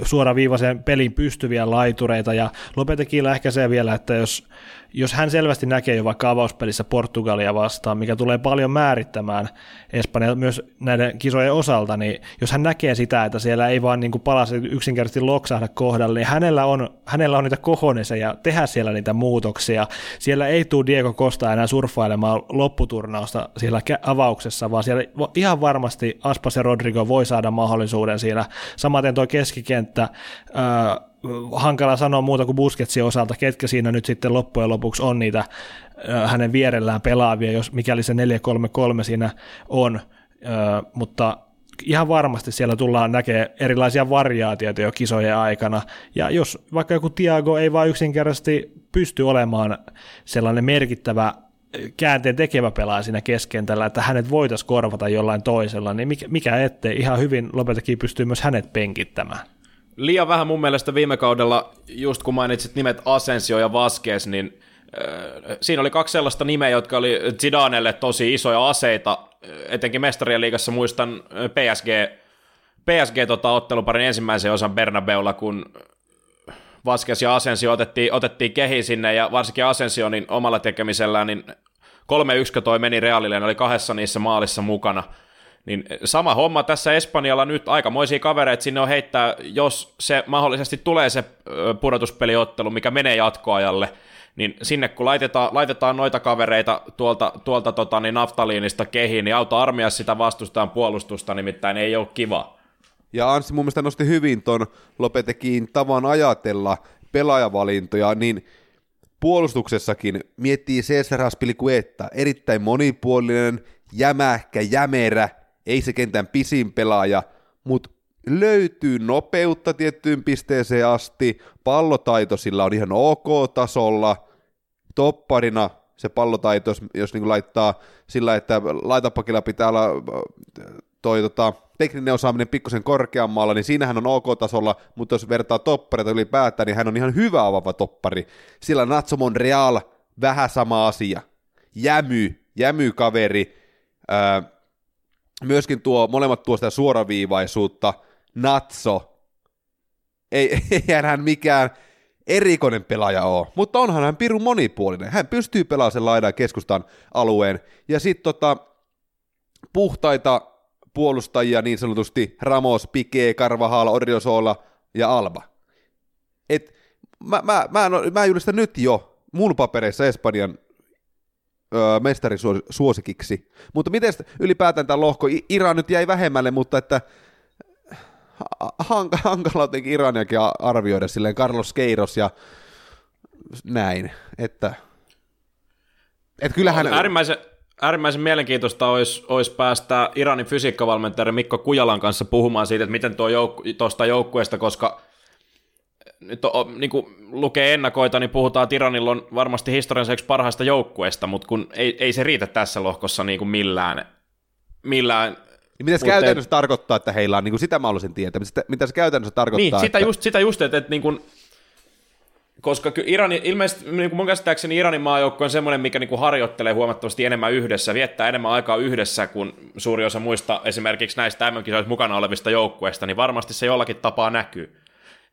suoraviivaisen 0.03 0.83
pelin 0.83 1.13
pystyviä 1.13 1.69
laitureita, 1.69 2.33
ja 2.33 2.49
Lopetekilla 2.75 3.31
ehkä 3.31 3.51
se 3.51 3.69
vielä, 3.69 3.93
että 3.93 4.13
jos, 4.13 4.47
jos 4.93 5.13
hän 5.13 5.31
selvästi 5.31 5.65
näkee 5.65 5.95
jo 5.95 6.03
vaikka 6.03 6.29
avauspelissä 6.29 6.83
Portugalia 6.83 7.53
vastaan, 7.53 7.97
mikä 7.97 8.15
tulee 8.15 8.37
paljon 8.37 8.71
määrittämään 8.71 9.49
Espanja 9.93 10.35
myös 10.35 10.61
näiden 10.79 11.19
kisojen 11.19 11.53
osalta, 11.53 11.97
niin 11.97 12.21
jos 12.41 12.51
hän 12.51 12.63
näkee 12.63 12.95
sitä, 12.95 13.25
että 13.25 13.39
siellä 13.39 13.67
ei 13.67 13.81
vaan 13.81 13.99
niin 13.99 14.11
kuin 14.11 14.23
yksinkertaisesti 14.71 15.21
loksahda 15.21 15.67
kohdalle, 15.67 16.19
niin 16.19 16.27
hänellä 16.27 16.65
on, 16.65 16.89
hänellä 17.05 17.37
on 17.37 17.43
niitä 17.43 17.57
kohoneseja 17.57 18.35
tehdä 18.43 18.65
siellä 18.65 18.91
niitä 18.91 19.13
muutoksia. 19.13 19.87
Siellä 20.19 20.47
ei 20.47 20.65
tule 20.65 20.85
Diego 20.85 21.13
Costa 21.13 21.53
enää 21.53 21.67
surffailemaan 21.67 22.41
lopputurnausta 22.49 23.49
siellä 23.57 23.81
avauksessa, 24.01 24.71
vaan 24.71 24.83
siellä 24.83 25.03
ihan 25.35 25.61
varmasti 25.61 26.19
Aspas 26.23 26.55
ja 26.55 26.63
Rodrigo 26.63 27.07
voi 27.07 27.25
saada 27.25 27.51
mahdollisuuden 27.51 28.19
siinä. 28.19 28.45
Samaten 28.75 29.13
tuo 29.13 29.27
keskikenttä, 29.27 30.03
äh, 30.03 31.10
hankala 31.51 31.97
sanoa 31.97 32.21
muuta 32.21 32.45
kuin 32.45 32.55
Busketsin 32.55 33.03
osalta, 33.03 33.35
ketkä 33.39 33.67
siinä 33.67 33.91
nyt 33.91 34.05
sitten 34.05 34.33
loppujen 34.33 34.69
lopuksi 34.69 35.01
on 35.01 35.19
niitä 35.19 35.43
hänen 36.25 36.51
vierellään 36.51 37.01
pelaavia, 37.01 37.51
jos 37.51 37.71
mikäli 37.71 38.03
se 38.03 38.13
4-3-3 38.13 39.03
siinä 39.03 39.29
on, 39.69 39.99
mutta 40.93 41.37
ihan 41.83 42.07
varmasti 42.07 42.51
siellä 42.51 42.75
tullaan 42.75 43.11
näkemään 43.11 43.47
erilaisia 43.59 44.09
variaatioita 44.09 44.81
jo 44.81 44.91
kisojen 44.91 45.37
aikana, 45.37 45.81
ja 46.15 46.29
jos 46.29 46.65
vaikka 46.73 46.93
joku 46.93 47.09
Tiago 47.09 47.57
ei 47.57 47.73
vaan 47.73 47.89
yksinkertaisesti 47.89 48.71
pysty 48.91 49.23
olemaan 49.23 49.77
sellainen 50.25 50.63
merkittävä 50.63 51.33
käänteen 51.97 52.35
tekevä 52.35 52.71
pelaaja 52.71 53.03
siinä 53.03 53.21
keskentällä, 53.21 53.85
että 53.85 54.01
hänet 54.01 54.29
voitaisiin 54.29 54.67
korvata 54.67 55.09
jollain 55.09 55.43
toisella, 55.43 55.93
niin 55.93 56.07
mikä, 56.07 56.27
mikä 56.27 56.63
ettei. 56.63 56.97
Ihan 56.97 57.19
hyvin 57.19 57.49
Lopetekin 57.53 57.97
pystyy 57.97 58.25
myös 58.25 58.41
hänet 58.41 58.73
penkittämään. 58.73 59.39
Liian 59.95 60.27
vähän 60.27 60.47
mun 60.47 60.61
mielestä 60.61 60.93
viime 60.93 61.17
kaudella, 61.17 61.73
just 61.87 62.23
kun 62.23 62.33
mainitsit 62.33 62.75
nimet 62.75 63.01
Asensio 63.05 63.59
ja 63.59 63.73
Vasquez, 63.73 64.27
niin 64.27 64.59
äh, 64.97 65.57
siinä 65.61 65.81
oli 65.81 65.89
kaksi 65.89 66.11
sellaista 66.11 66.45
nimeä, 66.45 66.69
jotka 66.69 66.97
oli 66.97 67.19
Zidanelle 67.39 67.93
tosi 67.93 68.33
isoja 68.33 68.69
aseita, 68.69 69.17
etenkin 69.69 70.01
mestarien 70.01 70.41
liigassa 70.41 70.71
muistan 70.71 71.13
äh, 71.13 71.49
PSG, 71.49 71.87
PSG 72.85 73.17
tota, 73.27 73.51
otteluparin 73.51 74.05
ensimmäisen 74.05 74.51
osan 74.51 74.75
Bernabeulla, 74.75 75.33
kun 75.33 75.65
Vasquez 76.85 77.21
ja 77.21 77.35
Asensio 77.35 77.71
otettiin, 77.71 78.13
otettiin 78.13 78.53
kehi 78.53 78.83
sinne, 78.83 79.13
ja 79.13 79.29
varsinkin 79.31 79.65
Asensio 79.65 80.09
niin 80.09 80.25
omalla 80.27 80.59
tekemisellään, 80.59 81.27
niin 81.27 81.43
3-1 82.59 82.61
toi 82.63 82.79
meni 82.79 82.99
Realille, 82.99 83.39
ne 83.39 83.45
oli 83.45 83.55
kahdessa 83.55 83.93
niissä 83.93 84.19
maalissa 84.19 84.61
mukana. 84.61 85.03
Niin 85.65 85.83
sama 86.03 86.35
homma 86.35 86.63
tässä 86.63 86.93
Espanjalla 86.93 87.45
nyt, 87.45 87.67
aikamoisia 87.67 88.19
kavereita 88.19 88.63
sinne 88.63 88.79
on 88.79 88.87
heittää, 88.87 89.35
jos 89.39 89.95
se 89.99 90.23
mahdollisesti 90.27 90.77
tulee 90.77 91.09
se 91.09 91.23
pudotuspeliottelu, 91.81 92.69
mikä 92.69 92.91
menee 92.91 93.15
jatkoajalle, 93.15 93.93
niin 94.35 94.55
sinne 94.61 94.87
kun 94.87 95.05
laitetaan, 95.05 95.49
laitetaan 95.53 95.97
noita 95.97 96.19
kavereita 96.19 96.81
tuolta, 96.97 97.33
tuolta 97.43 97.71
tota, 97.71 97.99
niin 97.99 98.13
naftaliinista 98.13 98.85
kehiin, 98.85 99.25
niin 99.25 99.35
auta 99.35 99.61
armia 99.61 99.89
sitä 99.89 100.17
vastustajan 100.17 100.69
puolustusta, 100.69 101.33
nimittäin 101.33 101.77
ei 101.77 101.95
ole 101.95 102.07
kiva. 102.13 102.57
Ja 103.13 103.33
Anssi 103.33 103.53
mun 103.53 103.65
mielestä 103.65 103.81
nosti 103.81 104.05
hyvin 104.05 104.43
ton 104.43 104.67
Lopetekin 104.99 105.69
tavan 105.73 106.05
ajatella 106.05 106.77
pelaajavalintoja, 107.11 108.15
niin 108.15 108.45
puolustuksessakin 109.19 110.19
miettii 110.37 110.81
Cesar 110.81 111.21
Aspilicueta, 111.21 112.07
erittäin 112.13 112.61
monipuolinen, 112.61 113.63
jämähkä, 113.93 114.61
jämerä, 114.61 115.29
ei 115.65 115.81
se 115.81 115.93
kentän 115.93 116.27
pisin 116.27 116.73
pelaaja, 116.73 117.23
mutta 117.63 117.89
löytyy 118.29 118.99
nopeutta 118.99 119.73
tiettyyn 119.73 120.23
pisteeseen 120.23 120.87
asti, 120.87 121.37
pallotaito 121.63 122.37
sillä 122.37 122.63
on 122.63 122.73
ihan 122.73 122.91
ok-tasolla, 122.91 124.27
topparina 124.95 125.69
se 125.97 126.09
pallotaito, 126.09 126.73
jos, 126.93 127.13
niin 127.13 127.29
laittaa 127.29 127.73
sillä, 128.07 128.35
että 128.35 128.61
laitapakilla 128.83 129.41
pitää 129.41 129.69
olla 129.69 129.87
toi 131.01 131.21
tota, 131.21 131.53
tekninen 131.77 132.13
osaaminen 132.13 132.47
pikkusen 132.47 132.83
korkeammalla, 132.83 133.53
niin 133.53 133.63
siinähän 133.63 133.97
on 133.97 134.07
ok-tasolla, 134.07 134.75
mutta 134.95 135.15
jos 135.15 135.29
vertaa 135.29 135.59
toppareita 135.59 136.11
ylipäätään, 136.11 136.67
niin 136.67 136.75
hän 136.75 136.87
on 136.87 136.97
ihan 136.97 137.15
hyvä 137.15 137.45
avava 137.45 137.73
toppari. 137.73 138.27
Sillä 138.61 138.85
Natso 138.85 139.17
Monreal, 139.17 139.81
vähän 140.21 140.49
sama 140.49 140.87
asia. 140.87 141.21
Jämy, 141.75 142.35
jämy 142.55 142.91
kaveri, 142.91 143.57
öö, 144.11 144.41
myöskin 145.43 145.81
tuo, 145.81 146.07
molemmat 146.07 146.43
tuo 146.43 146.57
sitä 146.57 146.69
suoraviivaisuutta, 146.69 147.93
Natso, 148.35 149.11
ei, 150.31 150.61
eihän 150.71 151.05
hän 151.05 151.21
mikään 151.21 151.69
erikoinen 152.27 152.83
pelaaja 152.83 153.23
ole, 153.23 153.47
mutta 153.55 153.79
onhan 153.79 154.03
hän 154.03 154.17
pirun 154.17 154.43
monipuolinen. 154.43 155.11
Hän 155.11 155.27
pystyy 155.27 155.63
pelaamaan 155.63 155.91
sen 155.91 156.05
laidan 156.05 156.33
keskustan 156.33 156.85
alueen. 157.13 157.59
Ja 157.87 157.99
sitten 157.99 158.23
tota, 158.23 158.57
puhtaita 159.73 160.41
puolustajia 160.93 161.61
niin 161.61 161.77
sanotusti 161.77 162.37
Ramos, 162.41 162.87
Pique, 162.91 163.33
Carvajal, 163.33 163.87
Oriosola 163.87 164.63
ja 164.93 165.17
Alba. 165.17 165.41
Et 166.49 166.73
mä, 167.23 167.41
mä, 167.43 167.65
mä, 167.71 167.89
no, 167.89 168.01
mä 168.13 168.25
julistan 168.25 168.55
nyt 168.55 168.77
jo 168.77 169.17
mun 169.31 169.55
papereissa 169.55 170.05
Espanjan 170.05 170.57
öö, 171.75 171.99
mestarisuosikiksi. 171.99 173.51
Mutta 173.73 173.91
miten 173.91 174.13
ylipäätään 174.39 174.87
tämä 174.87 175.01
lohko, 175.01 175.27
Iran 175.49 175.75
nyt 175.75 175.89
jäi 175.89 176.07
vähemmälle, 176.07 176.51
mutta 176.51 176.77
että 176.77 177.01
hank- 178.83 179.19
hankala 179.23 179.63
jotenkin 179.63 179.93
Iraniakin 179.93 180.39
arvioida 180.59 181.07
silleen 181.07 181.35
Carlos 181.35 181.73
Keiros 181.73 182.17
ja 182.17 182.29
näin, 183.63 184.11
että 184.37 184.73
et 186.41 186.53
kyllähän... 186.53 186.87
Äärimmäisen, 186.87 187.37
äärimmäisen 187.81 188.21
mielenkiintoista 188.21 188.87
olisi, 188.87 189.25
olisi 189.27 189.51
päästä 189.51 190.11
Iranin 190.15 190.45
fysiikkavalmentaja 190.45 191.31
Mikko 191.31 191.57
Kujalan 191.57 191.99
kanssa 191.99 192.25
puhumaan 192.25 192.67
siitä, 192.67 192.83
että 192.83 192.91
miten 192.91 193.15
tuo 193.15 193.29
jouk- 193.29 193.73
tuosta 193.77 194.05
joukkueesta, 194.05 194.57
koska 194.57 195.01
nyt 196.21 196.45
on, 196.45 196.79
niin 196.79 196.89
kuin 196.89 197.05
lukee 197.31 197.73
ennakoita, 197.73 198.19
niin 198.19 198.29
puhutaan, 198.29 198.63
että 198.63 198.75
Iranilla 198.75 199.11
on 199.11 199.27
varmasti 199.35 199.71
historiansa 199.71 200.13
yksi 200.13 200.25
parhaista 200.25 200.63
joukkueista, 200.63 201.27
mutta 201.27 201.47
kun 201.47 201.67
ei, 201.73 201.97
ei 201.99 202.13
se 202.13 202.23
riitä 202.23 202.47
tässä 202.47 202.83
lohkossa 202.83 203.23
niin 203.23 203.37
kuin 203.37 203.47
millään, 203.47 204.05
millään 204.83 205.37
niin 205.77 205.85
mitä 205.85 205.97
se 205.97 206.05
käytännössä 206.05 206.47
et... 206.47 206.49
tarkoittaa, 206.49 206.97
että 206.97 207.11
heillä 207.11 207.37
on, 207.37 207.43
niin 207.43 207.51
kuin 207.51 207.59
sitä 207.59 207.79
mä 207.79 207.87
haluaisin 207.87 208.13
tietää, 208.13 208.39
mitä, 208.39 208.63
mitä 208.67 208.87
se 208.87 208.93
käytännössä 208.93 209.35
tarkoittaa? 209.35 209.79
Niin, 209.79 209.87
sitä 209.87 209.97
että... 209.97 210.07
just, 210.07 210.21
sitä 210.21 210.39
just 210.39 210.61
että, 210.61 210.77
että 210.77 210.89
niin 210.89 211.01
kuin, 211.01 211.21
koska 212.61 212.91
Irani, 213.05 213.41
ilmeisesti 213.43 213.91
niin 213.91 214.09
kuin 214.09 214.17
mun 214.17 214.27
käsittääkseni 214.27 214.77
Iranin 214.77 215.01
maajoukko 215.01 215.43
on 215.43 215.49
semmoinen, 215.49 215.81
mikä 215.81 215.99
niin 215.99 216.07
kuin 216.07 216.19
harjoittelee 216.19 216.73
huomattavasti 216.73 217.25
enemmän 217.25 217.53
yhdessä, 217.53 217.93
viettää 217.93 218.29
enemmän 218.29 218.51
aikaa 218.51 218.77
yhdessä 218.77 219.27
kuin 219.27 219.53
suuri 219.77 220.05
osa 220.05 220.19
muista 220.19 220.61
esimerkiksi 220.65 221.17
näistä 221.17 221.51
mm 221.51 221.63
mukana 221.87 222.17
olevista 222.17 222.51
joukkueista, 222.51 223.05
niin 223.05 223.17
varmasti 223.17 223.53
se 223.53 223.65
jollakin 223.65 223.95
tapaa 223.95 224.29
näkyy. 224.29 224.75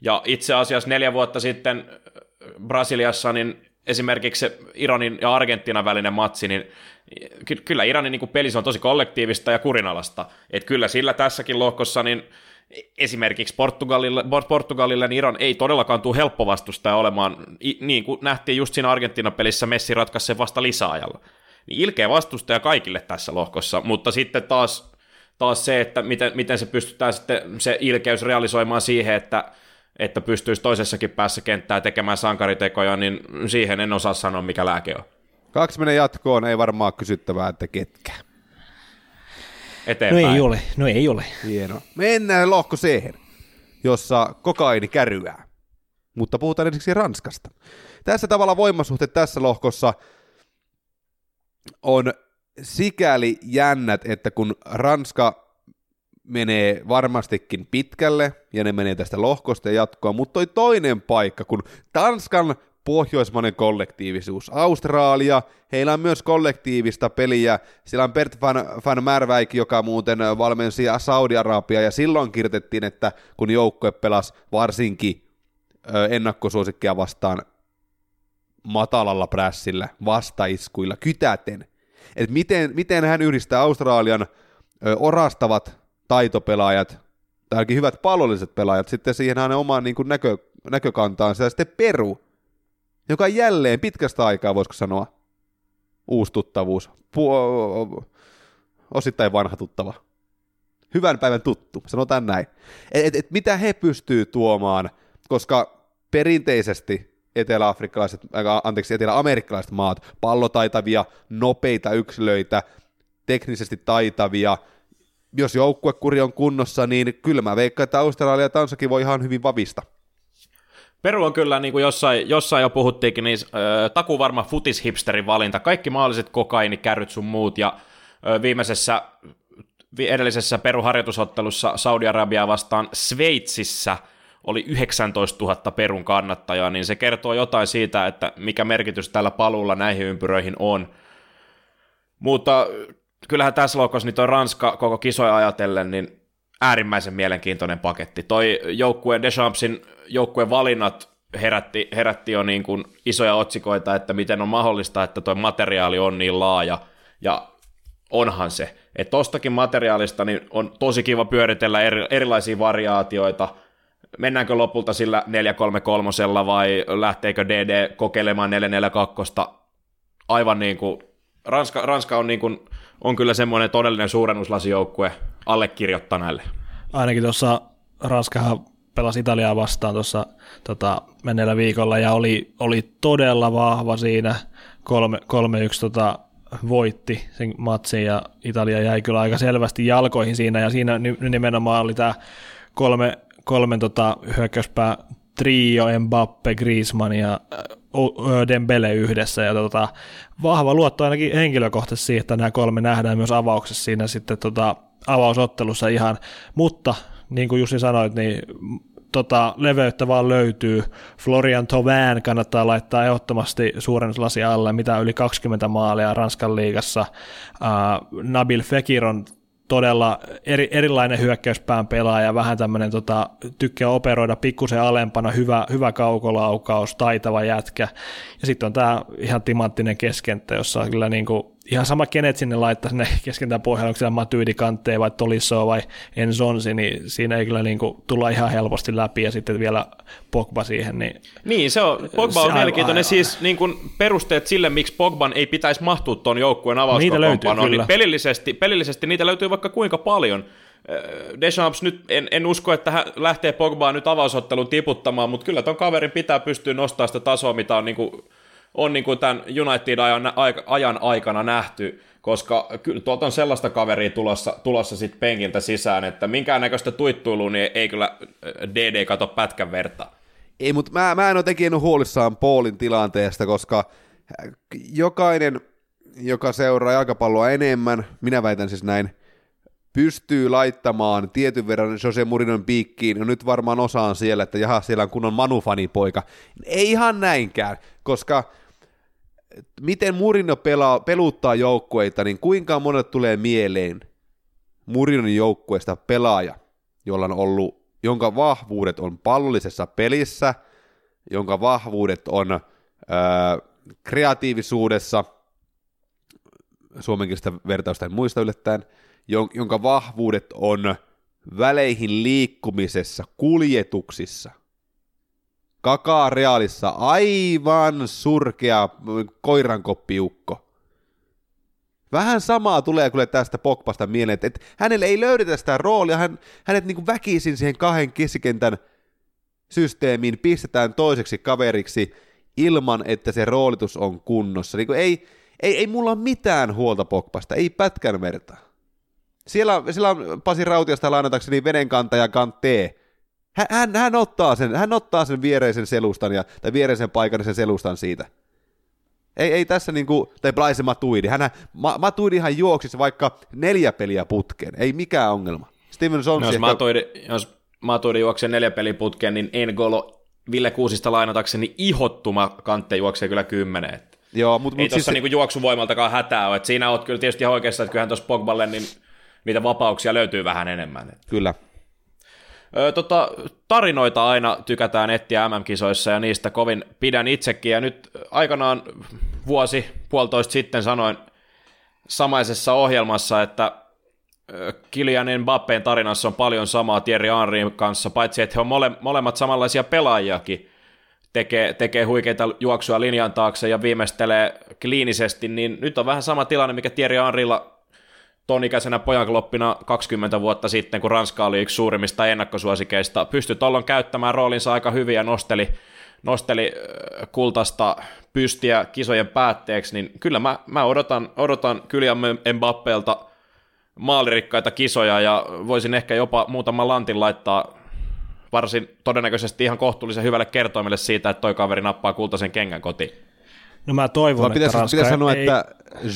Ja 0.01 0.23
itse 0.25 0.55
asiassa 0.55 0.89
neljä 0.89 1.13
vuotta 1.13 1.41
sitten 1.41 1.91
Brasiliassa, 2.67 3.33
niin 3.33 3.69
esimerkiksi 3.87 4.41
se 4.41 4.59
Iranin 4.75 5.19
ja 5.21 5.35
Argentiinan 5.35 5.85
välinen 5.85 6.13
matsi, 6.13 6.49
niin 6.49 6.65
kyllä 7.65 7.85
Iranin 7.85 8.13
niin 8.13 8.29
peli 8.29 8.49
on 8.57 8.65
tosi 8.65 8.79
kollektiivista 8.79 9.53
ja 9.53 9.59
kurinalasta. 9.59 10.27
Et 10.51 10.65
kyllä 10.65 10.89
sillä 10.89 11.13
tässäkin 11.13 11.59
lohkossa, 11.59 12.03
niin 12.03 12.23
esimerkiksi 12.99 13.55
Portugalille, 13.55 14.25
Portugalille 14.49 15.09
niin 15.09 15.19
Iran 15.19 15.37
ei 15.39 15.55
todellakaan 15.55 16.01
tule 16.01 16.17
helppo 16.17 16.47
vastustaja 16.47 16.97
olemaan, 16.97 17.37
niin 17.81 18.05
kuin 18.05 18.19
nähtiin 18.23 18.57
just 18.57 18.75
siinä 18.75 18.91
Argentiinan 18.91 19.33
pelissä 19.33 19.67
Messi 19.67 19.95
ratkaisi 19.95 20.27
sen 20.27 20.39
vasta 20.39 20.63
lisäajalla. 20.63 21.21
Niin 21.67 21.81
ilkeä 21.81 22.09
vastustaja 22.09 22.61
kaikille 22.61 23.01
tässä 23.01 23.35
lohkossa, 23.35 23.81
mutta 23.81 24.11
sitten 24.11 24.43
taas, 24.43 24.93
taas 25.39 25.65
se, 25.65 25.81
että 25.81 26.03
miten, 26.03 26.33
miten 26.35 26.59
se 26.59 26.67
pystytään 26.67 27.13
sitten 27.13 27.61
se 27.61 27.79
ilkeys 27.81 28.23
realisoimaan 28.23 28.81
siihen, 28.81 29.15
että 29.15 29.45
että 29.99 30.21
pystyisi 30.21 30.63
toisessakin 30.63 31.11
päässä 31.11 31.41
kenttää 31.41 31.81
tekemään 31.81 32.17
sankaritekoja, 32.17 32.97
niin 32.97 33.21
siihen 33.47 33.81
en 33.81 33.93
osaa 33.93 34.15
sanoa, 34.15 34.43
mikä 34.43 34.67
lääke 34.67 34.95
on. 34.99 35.05
Kaksi 35.51 35.79
menee 35.79 35.95
jatkoon, 35.95 36.45
ei 36.45 36.59
varmaan 36.59 36.93
kysyttävää, 36.93 37.49
että 37.49 37.69
ketkä. 37.69 38.13
Eteenpäin. 39.87 40.27
No 40.27 40.33
ei 40.35 40.41
ole, 40.41 40.63
no 40.77 40.87
ei 40.87 41.09
ole. 41.09 41.25
Hienoa. 41.45 41.81
Mennään 41.95 42.51
lohko 42.51 42.77
siihen, 42.77 43.15
jossa 43.85 44.35
kokaini 44.43 44.89
käryää. 44.89 45.49
Mutta 46.15 46.39
puhutaan 46.39 46.67
ensiksi 46.67 46.95
Ranskasta. 46.95 47.51
Tässä 48.05 48.29
tavalla 48.29 48.57
voimasuhteet 48.57 49.13
tässä 49.13 49.43
lohkossa 49.43 49.95
on 51.83 52.13
sikäli 52.63 53.39
jännät, 53.43 54.01
että 54.05 54.31
kun 54.31 54.57
Ranska 54.65 55.48
menee 56.29 56.83
varmastikin 56.89 57.67
pitkälle, 57.71 58.33
ja 58.53 58.65
ne 58.65 58.73
menee 58.73 58.95
tästä 58.95 59.23
lohkosta 59.23 59.69
ja 59.69 59.75
jatkoa, 59.75 60.13
mutta 60.13 60.33
toi 60.33 60.47
toinen 60.47 61.01
paikka, 61.01 61.45
kun 61.45 61.63
Tanskan 61.93 62.55
pohjoismainen 62.85 63.55
kollektiivisuus. 63.55 64.51
Australia, 64.51 65.43
heillä 65.73 65.93
on 65.93 66.01
myös 66.01 66.23
kollektiivista 66.23 67.11
peliä. 67.11 67.59
Siellä 67.85 68.05
on 68.05 68.13
Bert 68.13 68.41
van, 68.41 68.57
van 68.85 69.05
Märväik, 69.05 69.55
joka 69.55 69.83
muuten 69.83 70.19
valmensi 70.19 70.83
Saudi-Arabia, 70.99 71.81
ja 71.81 71.91
silloin 71.91 72.33
kirjoitettiin, 72.33 72.85
että 72.85 73.13
kun 73.37 73.51
joukkue 73.51 73.93
pelasi 73.93 74.35
varsinkin 74.53 75.29
ennakkosuosikkia 76.11 76.97
vastaan 76.97 77.43
matalalla 78.63 79.27
prässillä, 79.27 79.89
vastaiskuilla, 80.05 80.97
kytäten, 80.97 81.67
että 82.17 82.33
miten, 82.33 82.71
miten 82.75 83.05
hän 83.05 83.23
yhdistää 83.23 83.61
Australian 83.61 84.27
orastavat 84.97 85.78
taitopelaajat, 86.09 86.89
tai 86.89 87.57
ainakin 87.57 87.77
hyvät 87.77 88.03
pallolliset 88.03 88.55
pelaajat, 88.55 88.89
sitten 88.89 89.15
siihen 89.15 89.39
hänen 89.39 89.57
omaan 89.57 89.85
niin 89.85 89.95
näkö, 90.05 90.39
näkökantaansa, 90.71 91.45
ja 91.45 91.51
sitten 91.51 91.73
Peru, 91.77 92.21
joka 93.09 93.29
jälleen 93.29 93.81
pitkästä 93.81 94.27
aikaa, 94.27 94.55
voisiko 94.55 94.73
sanoa, 94.73 95.07
uusi 96.09 96.33
tuttavuus, 96.33 96.91
Pu- 97.17 98.05
osittain 98.95 99.33
vanha 99.33 99.57
tuttava. 99.57 99.95
Hyvän 100.95 101.19
päivän 101.19 101.43
tuttu, 101.43 101.83
sanotaan 101.87 102.27
näin. 102.27 102.47
Et, 102.93 103.07
et, 103.07 103.17
et 103.17 103.31
mitä 103.31 103.57
he 103.57 103.73
pystyy 103.73 104.27
tuomaan, 104.27 104.91
koska 105.29 105.85
perinteisesti 106.11 107.19
etelä-afrikkalaiset, 107.37 108.21
äh, 108.25 108.45
anteeksi, 108.65 108.95
etelä-amerikkalaiset 108.95 109.73
maat, 109.73 110.17
pallotaitavia, 110.21 111.05
nopeita 111.29 111.93
yksilöitä, 111.93 112.63
teknisesti 113.27 113.77
taitavia, 113.77 114.59
jos 115.33 115.55
joukkuekuri 115.55 116.21
on 116.21 116.33
kunnossa, 116.33 116.87
niin 116.87 117.19
kyllä 117.23 117.43
mä 117.43 117.57
veikkaan, 117.57 117.85
että 117.85 118.01
Australia 118.01 118.49
Tansakin 118.49 118.91
voi 118.91 119.03
ihan 119.03 119.23
hyvin 119.23 119.43
vavista. 119.43 119.83
Peru 121.03 121.25
on 121.25 121.33
kyllä, 121.33 121.61
niin 121.61 121.73
kuin 121.73 121.83
jossain, 121.83 122.29
jossain 122.29 122.63
jo 122.63 122.71
puhuttiinkin, 122.71 123.25
niin 123.25 123.39
äh, 123.43 123.91
takuvarma 123.95 124.43
futishipsterin 124.43 125.27
valinta. 125.27 125.61
Kaikki 125.61 125.91
mahdolliset 125.91 126.29
kokainikäryt 126.29 127.11
sun 127.11 127.25
muut, 127.25 127.59
ja 127.59 127.79
viimeisessä, 128.43 129.03
vi- 129.99 130.09
edellisessä 130.09 130.59
Peru-harjoitusottelussa 130.59 131.77
Saudi-Arabiaa 131.77 132.47
vastaan 132.47 132.89
Sveitsissä 132.93 133.97
oli 134.45 134.65
19 134.67 135.45
000 135.45 135.71
Perun 135.71 136.05
kannattajaa, 136.05 136.71
niin 136.71 136.85
se 136.85 136.97
kertoo 136.97 137.35
jotain 137.35 137.67
siitä, 137.67 138.07
että 138.07 138.33
mikä 138.37 138.65
merkitys 138.65 139.09
tällä 139.09 139.31
paluulla 139.31 139.75
näihin 139.75 140.07
ympyröihin 140.07 140.57
on. 140.59 140.89
Mutta 142.19 142.67
kyllähän 143.29 143.55
tässä 143.55 143.79
loukossa 143.79 144.07
niin 144.07 144.15
toi 144.15 144.27
Ranska 144.27 144.77
koko 144.77 144.99
kisoja 144.99 145.37
ajatellen, 145.37 145.91
niin 145.91 146.21
äärimmäisen 146.61 147.15
mielenkiintoinen 147.15 147.79
paketti. 147.79 148.23
Toi 148.23 148.61
joukkueen 148.65 149.23
Deschampsin 149.23 149.83
joukkueen 150.09 150.51
valinnat 150.51 151.09
herätti, 151.41 151.89
herätti 151.97 152.33
jo 152.33 152.43
niin 152.43 152.63
kuin 152.63 152.85
isoja 153.07 153.35
otsikoita, 153.35 153.95
että 153.95 154.13
miten 154.13 154.43
on 154.43 154.49
mahdollista, 154.49 155.03
että 155.03 155.21
tuo 155.21 155.35
materiaali 155.35 155.99
on 155.99 156.19
niin 156.19 156.41
laaja, 156.41 156.79
ja 157.21 157.49
onhan 158.11 158.51
se. 158.51 158.75
Että 158.97 159.11
tostakin 159.11 159.53
materiaalista 159.53 160.25
niin 160.25 160.41
on 160.51 160.73
tosi 160.79 161.03
kiva 161.03 161.25
pyöritellä 161.25 161.83
eri, 161.83 162.07
erilaisia 162.11 162.59
variaatioita, 162.59 163.49
mennäänkö 164.19 164.55
lopulta 164.55 164.93
sillä 164.93 165.23
433 165.27 166.11
vai 166.47 166.85
lähteekö 166.87 167.49
DD 167.49 167.95
kokeilemaan 167.97 168.51
442, 168.51 169.33
aivan 170.29 170.59
niin 170.59 170.77
kuin, 170.77 170.99
Ranska, 171.45 171.83
Ranska 171.83 172.19
on, 172.19 172.27
niin 172.27 172.41
kuin, 172.41 172.59
on 173.01 173.17
kyllä 173.17 173.35
semmoinen 173.35 173.71
todellinen 173.71 174.09
suurennuslasijoukkue 174.09 175.13
allekirjoittaneelle. 175.47 176.43
Ainakin 176.93 177.23
tuossa 177.23 177.61
Ranskahan 178.01 178.59
pelasi 178.95 179.21
Italiaa 179.21 179.57
vastaan 179.57 179.95
tuossa 179.95 180.27
tota, 180.65 181.03
menneellä 181.25 181.57
viikolla 181.57 181.99
ja 181.99 182.13
oli, 182.13 182.55
oli 182.61 182.93
todella 183.01 183.53
vahva 183.53 183.97
siinä. 183.97 184.35
3-1 184.35 185.81
tota, 185.81 186.19
voitti 186.69 187.29
sen 187.31 187.55
matsin 187.59 188.05
ja 188.05 188.23
Italia 188.45 188.83
jäi 188.83 189.03
kyllä 189.03 189.21
aika 189.21 189.39
selvästi 189.39 189.87
jalkoihin 189.87 190.37
siinä 190.37 190.61
ja 190.61 190.71
siinä 190.71 191.01
nimenomaan 191.31 191.83
oli 191.83 191.95
tämä 191.95 192.15
kolme, 192.75 193.19
kolmen 193.45 193.81
tota, 193.81 194.17
hyökkäyspää 194.37 194.97
trio, 195.39 195.99
Mbappe, 195.99 196.55
Griezmann 196.55 197.15
ja 197.15 197.41
Dembele 198.49 198.95
yhdessä 198.95 199.43
ja 199.43 199.55
tota, 199.55 199.89
vahva 200.43 200.75
luotto 200.75 201.05
ainakin 201.05 201.35
henkilökohtaisesti 201.35 202.07
siihen, 202.07 202.21
että 202.21 202.37
nämä 202.37 202.51
kolme 202.51 202.81
nähdään 202.81 203.17
myös 203.17 203.33
avauksessa 203.33 203.85
siinä 203.85 204.07
sitten 204.07 204.39
tota, 204.39 204.77
avausottelussa 205.07 205.89
ihan, 205.89 206.19
mutta 206.55 206.95
niin 207.31 207.49
kuin 207.49 207.61
Jussi 207.61 207.79
sanoit, 207.79 208.15
niin 208.15 208.43
tota, 209.13 209.55
leveyttä 209.57 210.09
vaan 210.09 210.29
löytyy. 210.29 210.83
Florian 211.19 211.67
Thauvin 211.67 212.23
kannattaa 212.23 212.67
laittaa 212.67 213.05
ehdottomasti 213.05 213.73
suurennuslasi 213.79 214.43
alle, 214.43 214.73
mitä 214.73 214.99
yli 214.99 215.13
20 215.13 215.69
maalia 215.69 216.15
Ranskan 216.15 216.57
liigassa. 216.57 217.01
Uh, 217.01 218.23
Nabil 218.23 218.63
Fekir 218.63 219.05
on 219.05 219.25
todella 219.69 220.21
eri, 220.47 220.69
erilainen 220.71 221.21
hyökkäyspään 221.21 221.87
pelaaja, 221.87 222.35
vähän 222.35 222.59
tämmöinen 222.59 222.91
tota, 222.91 223.31
tykkää 223.59 223.89
operoida 223.89 224.37
pikkusen 224.37 224.81
alempana, 224.81 225.31
hyvä, 225.31 225.67
hyvä 225.73 225.93
kaukolaukaus, 225.93 226.95
taitava 226.95 227.45
jätkä. 227.45 227.89
Ja 228.41 228.47
sitten 228.47 228.67
on 228.67 228.73
tämä 228.73 229.03
ihan 229.19 229.43
timanttinen 229.43 229.97
keskenttä, 229.97 230.55
jossa 230.55 230.81
on 230.81 230.91
kyllä 230.91 231.09
niinku, 231.09 231.58
ihan 231.71 231.87
sama 231.87 232.07
kenet 232.07 232.37
sinne 232.37 232.57
laittaa 232.57 232.89
sinne 232.89 233.09
keskentän 233.25 233.63
pohjalle, 233.63 233.89
onko 233.89 233.99
siellä 233.99 234.11
Matyidi 234.11 234.55
Kantteja 234.55 235.01
vai 235.01 235.11
Tolisso 235.11 235.67
vai 235.67 235.83
Enzonsi, 236.17 236.75
niin 236.75 237.11
siinä 237.11 237.37
ei 237.37 237.47
kyllä 237.47 237.63
niinku 237.63 238.05
tulla 238.07 238.29
ihan 238.29 238.51
helposti 238.51 238.97
läpi 238.97 239.23
ja 239.23 239.31
sitten 239.31 239.59
vielä 239.59 239.87
Pogba 240.31 240.65
siihen. 240.65 240.99
Niin, 240.99 241.23
niin 241.45 241.71
se 241.71 241.83
on, 241.83 242.11
Pogba 242.17 242.41
on 242.41 242.47
Se 242.47 242.53
mielenkiintoinen 242.53 243.01
aivan- 243.01 243.05
siis 243.05 243.41
niin 243.41 243.57
kuin 243.57 243.75
perusteet 243.99 244.47
sille, 244.47 244.71
miksi 244.71 244.93
Pogban 244.93 245.33
ei 245.33 245.47
pitäisi 245.47 245.83
mahtua 245.83 246.17
tuon 246.17 246.39
joukkueen 246.39 246.79
avauskokoonpanoon, 246.79 247.71
niin 247.71 247.87
pelillisesti, 247.87 248.55
pelillisesti 248.55 249.07
niitä 249.07 249.27
löytyy 249.27 249.51
vaikka 249.51 249.69
kuinka 249.69 249.99
paljon. 249.99 250.45
Deschamps 251.41 251.83
nyt, 251.83 252.01
en, 252.09 252.29
en 252.31 252.47
usko, 252.47 252.73
että 252.73 252.91
hän 252.91 253.05
lähtee 253.17 253.53
Pogbaa 253.53 253.93
nyt 253.93 254.07
avausottelun 254.07 254.69
tiputtamaan, 254.69 255.31
mutta 255.31 255.47
kyllä 255.47 255.63
ton 255.63 255.77
kaverin 255.77 256.11
pitää 256.11 256.41
pystyä 256.41 256.75
nostamaan 256.75 257.09
sitä 257.09 257.21
tasoa, 257.21 257.53
mitä 257.53 257.77
on, 257.77 257.85
niin 257.85 257.97
kuin, 257.97 258.11
on 258.75 258.93
niin 258.93 259.05
kuin 259.05 259.19
tämän 259.19 259.43
United-ajan 259.47 260.33
ajan 260.67 260.99
aikana 261.03 261.43
nähty, 261.43 262.01
koska 262.21 262.69
kyllä 262.83 263.01
tuolta 263.01 263.27
on 263.27 263.33
sellaista 263.33 263.71
kaveria 263.71 264.11
tulossa, 264.11 264.57
tulossa 264.65 264.97
sit 264.97 265.21
penkiltä 265.21 265.61
sisään, 265.61 266.05
että 266.05 266.29
minkäännäköistä 266.29 266.91
tuittuilua 266.91 267.51
niin 267.51 267.71
ei 267.75 267.89
kyllä 267.89 268.17
DD 268.75 269.05
kato 269.05 269.27
pätkän 269.27 269.73
verta. 269.73 270.07
Ei, 270.61 270.73
mutta 270.73 270.93
mä, 270.93 271.15
mä 271.15 271.31
en 271.31 271.37
ole 271.37 271.43
tekin 271.43 271.81
huolissaan 271.81 272.37
Paulin 272.37 272.79
tilanteesta, 272.79 273.47
koska 273.47 273.85
jokainen, 274.93 275.61
joka 276.17 276.53
seuraa 276.53 276.93
jalkapalloa 276.93 277.51
enemmän, 277.51 278.07
minä 278.21 278.43
väitän 278.43 278.69
siis 278.69 278.85
näin, 278.85 279.11
pystyy 279.99 280.49
laittamaan 280.49 281.31
tietyn 281.31 281.67
verran 281.67 281.99
Jose 282.05 282.25
Murinon 282.25 282.65
piikkiin, 282.65 283.17
ja 283.17 283.25
nyt 283.25 283.47
varmaan 283.47 283.81
osaan 283.81 284.17
siellä, 284.17 284.43
että 284.43 284.59
jaha, 284.59 284.81
siellä 284.81 285.03
on 285.03 285.11
kunnon 285.11 285.33
Manufani-poika. 285.33 286.23
Ei 286.65 286.91
ihan 286.91 287.21
näinkään, 287.21 287.77
koska 288.03 288.45
miten 289.81 290.15
Murino 290.15 290.57
pelaa, 290.57 291.01
peluttaa 291.01 291.55
joukkueita, 291.55 292.25
niin 292.25 292.39
kuinka 292.39 292.81
monelle 292.81 293.05
tulee 293.05 293.37
mieleen 293.37 294.01
Murinon 294.87 295.35
joukkueesta 295.35 295.97
pelaaja, 295.97 296.55
jolla 297.07 297.25
on 297.25 297.33
ollut, 297.33 297.83
jonka 298.03 298.35
vahvuudet 298.35 299.01
on 299.01 299.19
pallollisessa 299.19 299.87
pelissä, 299.87 300.55
jonka 301.31 301.61
vahvuudet 301.61 302.29
on 302.29 302.53
öö, 302.53 302.61
kreatiivisuudessa, 304.05 305.25
suomenkielistä 307.01 307.53
vertausta 307.67 308.07
en 308.07 308.13
muista 308.13 308.41
yllättäen, 308.41 308.85
jonka 309.29 309.83
vahvuudet 309.83 310.47
on 310.55 310.95
väleihin 311.59 312.23
liikkumisessa, 312.23 313.25
kuljetuksissa. 313.37 314.51
Kakaa 315.81 316.31
Realissa 316.31 316.89
aivan 316.89 318.09
surkea 318.09 318.89
koirankoppiukko. 319.41 320.65
Vähän 322.13 322.41
samaa 322.41 322.83
tulee 322.83 323.11
kyllä 323.11 323.27
tästä 323.27 323.59
Pogbasta 323.59 324.07
mieleen, 324.07 324.39
että, 324.43 324.61
hänelle 324.79 325.07
ei 325.07 325.21
löydetä 325.21 325.57
sitä 325.57 325.79
roolia, 325.79 326.17
hän, 326.17 326.39
hänet 326.65 326.85
niin 326.85 327.07
väkisin 327.07 327.57
siihen 327.57 327.79
kahden 327.79 328.13
keskikentän 328.13 328.79
systeemiin 329.69 330.39
pistetään 330.39 330.95
toiseksi 330.95 331.39
kaveriksi 331.39 332.13
ilman, 332.57 333.03
että 333.07 333.33
se 333.33 333.45
roolitus 333.45 333.97
on 333.97 334.21
kunnossa. 334.21 334.79
Niin 334.79 334.95
ei, 334.95 335.27
ei, 335.63 335.77
ei 335.77 335.87
mulla 335.87 336.11
ole 336.11 336.19
mitään 336.19 336.75
huolta 336.75 337.05
Pogbasta, 337.05 337.55
ei 337.55 337.71
pätkän 337.71 338.21
vertaa. 338.21 338.68
Siellä, 339.49 339.83
siellä 339.91 340.11
on 340.11 340.43
Pasi 340.43 340.65
Rautiosta 340.65 341.11
lainatakseni 341.11 341.65
vedenkantaja 341.65 342.29
Kanttee. 342.29 342.95
Hän, 343.53 343.67
hän, 343.71 343.97
hän, 343.97 344.15
ottaa 344.15 344.57
sen, 344.57 344.75
hän 344.77 344.93
ottaa 344.93 345.25
sen 345.25 345.43
viereisen 345.43 345.87
selustan, 345.87 346.33
ja, 346.33 346.45
tai 346.63 346.73
viereisen 346.73 347.11
paikallisen 347.11 347.55
selustan 347.55 347.97
siitä. 347.97 348.25
Ei, 349.37 349.53
ei 349.53 349.65
tässä 349.65 349.93
niinku, 349.93 350.33
tai 350.43 350.53
Blaise 350.53 350.83
Matuidi. 350.83 351.29
Hän, 351.29 351.51
Ma, 351.73 351.99
Matuidihan 351.99 352.59
juoksisi 352.59 352.99
vaikka 352.99 353.39
neljä 353.53 353.93
peliä 353.93 354.25
putkeen, 354.25 354.73
ei 354.77 354.93
mikään 354.93 355.33
ongelma. 355.33 355.69
Steven 355.91 356.25
Sonsi 356.25 356.41
No, 356.41 356.47
jos 356.47 356.55
ehkä- 356.55 356.61
Matuidi, 356.61 357.05
jos 357.29 357.59
Matuidi 357.81 358.21
juoksee 358.21 358.49
neljä 358.49 358.71
peliputkeen, 358.71 359.35
niin 359.35 359.51
Engolo 359.53 360.21
Ville 360.51 360.71
Kuusista 360.71 361.13
lainatakseni 361.13 361.75
ihottuma 361.79 362.57
kantte 362.63 362.97
juoksee 362.97 363.29
kyllä 363.29 363.45
kymmenen. 363.45 363.95
Että 363.95 364.19
Joo, 364.33 364.59
mutta 364.59 364.81
ei 364.81 364.85
mut 364.85 364.91
tuossa 364.91 365.05
siis, 365.05 365.15
niinku 365.15 365.27
juoksuvoimaltakaan 365.27 366.11
hätää 366.11 366.49
ole. 366.49 366.57
Et 366.57 366.65
siinä 366.65 366.91
oot 366.91 367.05
kyllä 367.05 367.19
tietysti 367.19 367.45
ihan 367.45 367.55
oikeassa, 367.55 367.83
että 367.83 367.93
kyllähän 367.93 368.09
tuossa 368.09 368.25
Pogballe 368.25 368.67
niin 368.67 368.83
niitä 369.45 369.63
vapauksia 369.63 370.15
löytyy 370.15 370.45
vähän 370.45 370.69
enemmän. 370.69 371.13
Kyllä. 371.29 371.55
Ö, 372.77 372.93
tota, 372.93 373.31
tarinoita 373.69 374.29
aina 374.29 374.59
tykätään 374.67 375.11
etsiä 375.11 375.49
MM-kisoissa 375.49 376.11
ja 376.11 376.21
niistä 376.21 376.51
kovin 376.51 376.85
pidän 377.01 377.29
itsekin. 377.29 377.73
Ja 377.73 377.81
nyt 377.81 378.11
aikanaan 378.31 378.83
vuosi, 379.47 379.85
puolitoista 380.09 380.53
sitten 380.53 380.83
sanoin 380.83 381.17
samaisessa 382.09 382.73
ohjelmassa, 382.73 383.43
että 383.43 383.73
ö, 384.53 384.73
Kylian 384.91 385.41
Mbappeen 385.41 385.83
tarinassa 385.83 386.29
on 386.29 386.35
paljon 386.35 386.67
samaa 386.67 387.01
Thierry 387.01 387.29
Henryn 387.41 387.73
kanssa, 387.73 388.11
paitsi 388.11 388.43
että 388.43 388.55
he 388.55 388.61
on 388.61 388.67
mole, 388.67 388.91
molemmat 389.01 389.37
samanlaisia 389.37 389.85
pelaajiakin. 389.85 390.71
Tekee, 391.33 391.73
tekee 391.73 392.05
huikeita 392.05 392.49
juoksuja 392.61 393.01
linjan 393.01 393.33
taakse 393.33 393.69
ja 393.69 393.83
viimeistelee 393.83 394.61
kliinisesti, 394.81 395.49
niin 395.49 395.79
nyt 395.81 395.99
on 395.99 396.07
vähän 396.07 396.23
sama 396.23 396.45
tilanne, 396.45 396.73
mikä 396.73 396.91
Thierry 396.91 397.17
Henrylla 397.17 397.78
ton 398.49 398.65
ikäisenä 398.65 398.99
pojankloppina 398.99 399.77
20 399.87 400.41
vuotta 400.41 400.69
sitten, 400.69 401.01
kun 401.01 401.11
Ranska 401.11 401.47
oli 401.47 401.61
yksi 401.61 401.75
suurimmista 401.75 402.27
ennakkosuosikeista, 402.27 403.25
pystyi 403.25 403.57
tollon 403.57 403.85
käyttämään 403.85 404.35
roolinsa 404.35 404.73
aika 404.73 404.91
hyvin 404.91 405.15
ja 405.15 405.23
nosteli, 405.23 405.69
nosteli 406.23 406.73
kultasta 407.33 407.97
pystiä 408.33 408.85
kisojen 408.85 409.27
päätteeksi, 409.27 409.95
niin 409.95 410.13
kyllä 410.21 410.39
mä, 410.39 410.59
mä 410.67 410.85
odotan, 410.85 411.31
odotan 411.37 411.83
Kylian 411.89 412.19
Mbappelta 412.55 413.19
maalirikkaita 413.95 414.71
kisoja 414.71 415.21
ja 415.21 415.47
voisin 415.49 415.95
ehkä 415.95 416.15
jopa 416.15 416.45
muutaman 416.49 416.89
lantin 416.89 417.21
laittaa 417.21 417.79
varsin 418.53 418.89
todennäköisesti 419.05 419.65
ihan 419.65 419.79
kohtuullisen 419.79 420.25
hyvälle 420.25 420.45
kertoimelle 420.45 420.97
siitä, 420.97 421.31
että 421.31 421.41
toi 421.41 421.55
kaveri 421.55 421.83
nappaa 421.83 422.13
kultaisen 422.13 422.51
kengän 422.51 422.81
kotiin. 422.81 423.11
No 423.87 423.95
mä 423.95 424.09
toivon, 424.09 424.43
Vaan 424.43 424.53
että 424.53 424.55
pitäisi, 424.55 424.79
Ranska 424.79 424.97
pitäisi 424.97 425.11
sanoa, 425.11 425.33
ei, 425.33 425.41
että 425.41 425.65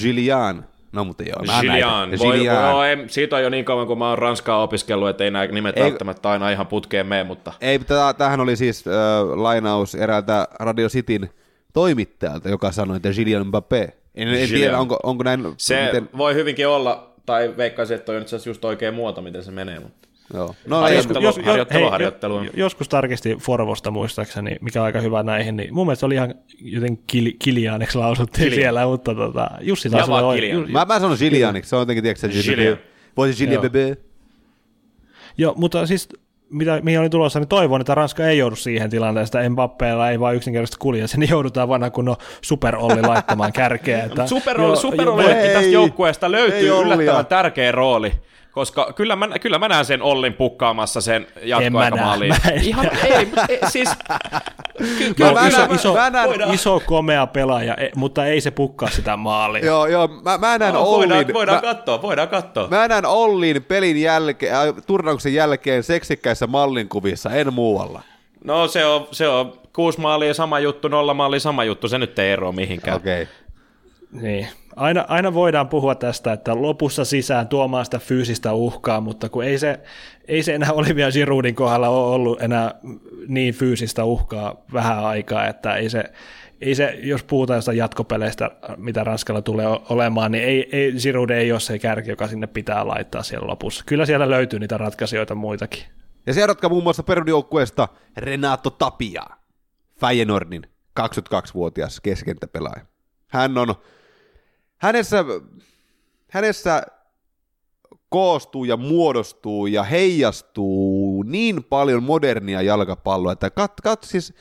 Gillian, 0.03 0.65
no 0.93 1.05
mutta 1.05 1.23
joo, 1.23 1.45
mä 1.47 1.61
Gillian, 1.61 2.11
näitä. 2.11 2.25
voi, 2.25 2.35
Gillian. 2.37 2.75
voi, 2.75 2.89
ei, 2.89 2.97
siitä 3.09 3.37
on 3.37 3.43
jo 3.43 3.49
niin 3.49 3.65
kauan, 3.65 3.87
kun 3.87 3.99
mä 3.99 4.09
oon 4.09 4.19
Ranskaa 4.19 4.63
opiskellut, 4.63 5.09
että 5.09 5.25
ei 5.25 5.31
nämä 5.31 5.47
nimet 5.47 5.77
Ei- 5.77 5.85
välttämättä 5.85 6.31
aina 6.31 6.51
ihan 6.51 6.67
putkeen 6.67 7.07
mene, 7.07 7.25
mutta 7.25 7.53
Ei, 7.61 7.81
tämähän 8.19 8.41
oli 8.41 8.57
siis 8.57 8.85
äh, 8.87 8.93
lainaus 9.39 9.95
eräältä 9.95 10.49
Radio 10.61 10.89
Cityn 10.89 11.31
toimittajalta, 11.73 12.49
joka 12.49 12.73
sanoi, 12.73 12.97
että 12.97 13.11
Gillian 13.13 13.47
Mbappé. 13.47 13.93
En, 14.15 14.29
en 14.29 14.49
tiedä, 14.49 14.79
onko, 14.79 14.99
onko 15.03 15.25
näin... 15.25 15.55
se 15.57 15.85
miten, 15.85 16.09
voi 16.19 16.35
hyvinkin 16.35 16.69
olla, 16.69 17.15
tai 17.27 17.55
veikkaisin, 17.57 17.95
että 17.95 18.13
on 18.13 18.23
itse 18.23 18.37
asiassa 18.37 18.51
just 18.51 18.65
oikea 18.65 18.93
muoto, 18.93 19.23
miten 19.23 19.45
se 19.45 19.51
menee, 19.51 19.81
mutta 19.81 20.09
joo. 20.35 20.55
No, 20.67 20.81
Ai, 20.83 20.91
ei, 20.91 20.97
jos- 20.97 21.07
harjoittelu- 21.07 21.45
harjoittelu- 21.47 21.91
harjoittelu. 21.91 22.43
jo- 22.43 22.51
joskus 22.55 22.89
tarkisti 22.89 23.37
Forvosta 23.41 23.91
muistaakseni, 23.91 24.57
mikä 24.61 24.81
on 24.81 24.87
aika 24.87 25.01
hyvä 25.01 25.23
näihin, 25.23 25.57
niin 25.57 25.75
mun 25.75 25.87
mielestä 25.87 26.01
se 26.01 26.07
oli 26.07 26.15
ihan 26.15 26.35
joten 26.61 26.99
kil, 27.07 27.33
Kilianeksi 27.39 27.99
lausuttiin 27.99 28.45
Kilian. 28.45 28.61
siellä, 28.63 28.87
mutta 28.87 29.15
tota, 29.15 29.51
Jussi 29.61 29.91
taas 29.91 30.09
oli 30.09 30.51
ju- 30.51 30.67
mä, 30.69 30.85
mä 30.85 31.01
sanon 31.01 31.17
Gillianiksi, 31.19 31.69
se 31.71 31.77
on 31.77 31.83
jotenkin, 31.83 32.03
tiedätkö 32.03 32.29
sä. 32.33 32.77
Voisi 33.17 33.53
Joo. 33.53 33.63
Bébé. 33.63 33.97
Joo, 35.39 35.55
mutta 35.57 35.87
siis 35.87 36.09
mitä, 36.51 36.81
mihin 36.83 37.01
oli 37.01 37.11
tulossa, 37.11 37.39
niin 37.41 37.49
toivon, 37.49 37.81
että 37.81 37.95
Ranska 37.95 38.27
ei 38.27 38.39
joudu 38.39 38.57
siihen 38.57 38.91
tilanteeseen, 38.91 39.41
että 39.45 39.51
Mbappeella 39.51 40.11
ei 40.11 40.21
vaan 40.21 40.35
yksinkertaisesti 40.37 40.77
kulje, 40.81 41.07
sen 41.07 41.29
joudutaan 41.31 41.69
vanha 41.69 41.91
kunnon 41.91 42.17
superolli 42.43 43.03
laittamaan 43.09 43.53
kärkeä. 43.53 44.05
Että, 44.05 44.27
Superolli, 44.27 44.69
Joo, 44.69 44.77
superollillekin 44.77 45.43
ei, 45.43 45.55
tästä 45.55 45.71
joukkueesta 45.71 46.27
ei 46.27 46.33
löytyy 46.33 46.71
Ollia. 46.71 46.95
yllättävän 46.95 47.27
tärkeä 47.27 47.73
rooli. 47.73 48.13
Koska 48.53 48.93
kyllä 48.97 49.17
mä, 49.17 49.29
kyllä 49.39 49.59
mä 49.59 49.69
näen 49.69 49.85
sen 49.85 50.03
Ollin 50.03 50.33
pukkaamassa 50.35 51.01
sen 51.01 51.27
jatkoaikamaaliin. 51.43 52.33
En 52.33 52.39
mä 52.39 52.51
näe, 52.51 52.55
mä 52.55 52.61
en 52.61 52.65
Ihan, 52.65 52.91
ei, 53.05 53.29
ei, 53.49 53.59
siis... 53.69 53.91
Ky, 54.99 55.15
Joo, 55.19 55.35
mä 55.35 55.49
iso, 55.49 55.59
näen- 55.59 55.75
iso, 55.75 55.95
mä 55.95 56.11
näen- 56.11 56.55
iso, 56.55 56.81
komea 56.87 57.27
pelaaja, 57.27 57.75
e- 57.75 57.91
mutta 57.97 58.27
ei 58.27 58.41
se 58.41 58.51
pukkaa 58.51 58.91
sitä 58.91 59.17
maalia. 59.17 59.67
Joo, 59.67 59.87
joo, 59.87 60.09
mä, 60.09 60.39
mä 60.39 60.59
näen 60.59 60.75
no, 60.75 60.83
Ollin, 60.83 61.09
voidaan, 61.09 61.35
voidaan 61.35 61.57
mä, 61.57 61.61
katsoa, 61.75 62.03
voidaan 62.03 62.29
katsoa. 62.29 62.69
mä 62.69 62.89
näen 62.89 63.07
Ollin 63.07 63.65
pelin 63.65 64.01
jälkeen, 64.03 64.55
äh, 64.55 64.75
turnauksen 64.87 65.35
jälkeen 65.35 65.83
seksikkäissä 65.83 66.47
mallinkuvissa, 66.47 67.31
en 67.31 67.55
muualla. 67.55 68.03
No 68.45 68.69
se 68.69 68.85
on, 68.85 69.09
se 69.11 69.29
on 69.29 69.53
kuusi 69.73 70.01
maalia 70.01 70.35
sama 70.35 70.61
juttu, 70.61 70.89
nolla 70.89 71.15
maalia 71.15 71.41
sama 71.41 71.65
juttu, 71.65 71.89
se 71.89 71.99
nyt 71.99 72.19
ei 72.19 72.31
eroa 72.31 72.53
mihinkään. 72.53 72.97
Okei. 72.97 73.23
Okay. 73.23 73.35
Niin. 74.23 74.49
Aina, 74.77 75.05
aina 75.09 75.35
voidaan 75.35 75.69
puhua 75.69 75.95
tästä, 75.95 76.33
että 76.33 76.63
lopussa 76.63 77.05
sisään 77.05 77.49
tuomaan 77.49 77.85
sitä 77.85 77.99
fyysistä 77.99 78.53
uhkaa, 78.53 79.01
mutta 79.01 79.29
kun 79.29 79.45
ei 79.45 79.59
se, 79.59 79.81
ei 80.29 80.43
se 80.43 80.55
enää 80.55 80.73
Olivia 80.83 81.11
Giroudin 81.11 81.55
kohdalla 81.55 81.89
ole 81.89 82.15
ollut 82.15 82.43
enää 82.43 82.75
niin 83.29 83.55
fyysistä 83.55 84.05
uhkaa 84.05 84.65
vähän 84.73 85.05
aikaa, 85.05 85.47
että 85.47 85.77
ei 85.77 85.91
se, 85.91 86.05
ei 86.61 86.75
se 86.75 86.99
jos 87.03 87.23
puhutaan 87.23 87.57
jostain 87.57 87.79
jatkopeleistä, 87.79 88.51
mitä 88.77 89.05
Ranskalla 89.05 89.43
tulee 89.43 89.67
olemaan, 89.89 90.33
niin 90.33 90.45
ei, 90.45 90.69
ei, 90.73 90.93
Giroud 91.03 91.31
ei 91.31 91.53
ole 91.53 91.61
se 91.61 91.79
kärki, 91.79 92.11
joka 92.11 92.29
sinne 92.29 92.47
pitää 92.47 92.87
laittaa 92.87 93.23
siellä 93.23 93.47
lopussa. 93.47 93.85
Kyllä 93.87 94.07
siellä 94.07 94.31
löytyy 94.31 94.59
niitä 94.59 94.79
ratkaisijoita 94.79 95.35
muitakin. 95.35 95.83
Ja 96.27 96.35
seuratkaa 96.35 96.71
muun 96.71 96.83
muassa 96.83 97.03
perusjoukkueesta 97.03 97.89
Renato 98.17 98.71
Tapia, 98.71 99.23
Feyenoordin 100.01 100.63
22-vuotias 101.01 102.01
keskentäpelaaja. 102.01 102.87
Hän 103.29 103.59
on, 103.59 103.75
hänessä, 104.83 105.25
hänessä 106.31 106.83
koostuu 108.09 108.65
ja 108.65 108.77
muodostuu 108.77 109.67
ja 109.67 109.83
heijastuu 109.83 111.23
niin 111.23 111.65
paljon 111.65 112.03
modernia 112.03 112.63
jalkapalloa, 112.63 113.33
että 113.33 113.51
kat, 113.51 113.73
kat 113.83 114.03
siis 114.03 114.35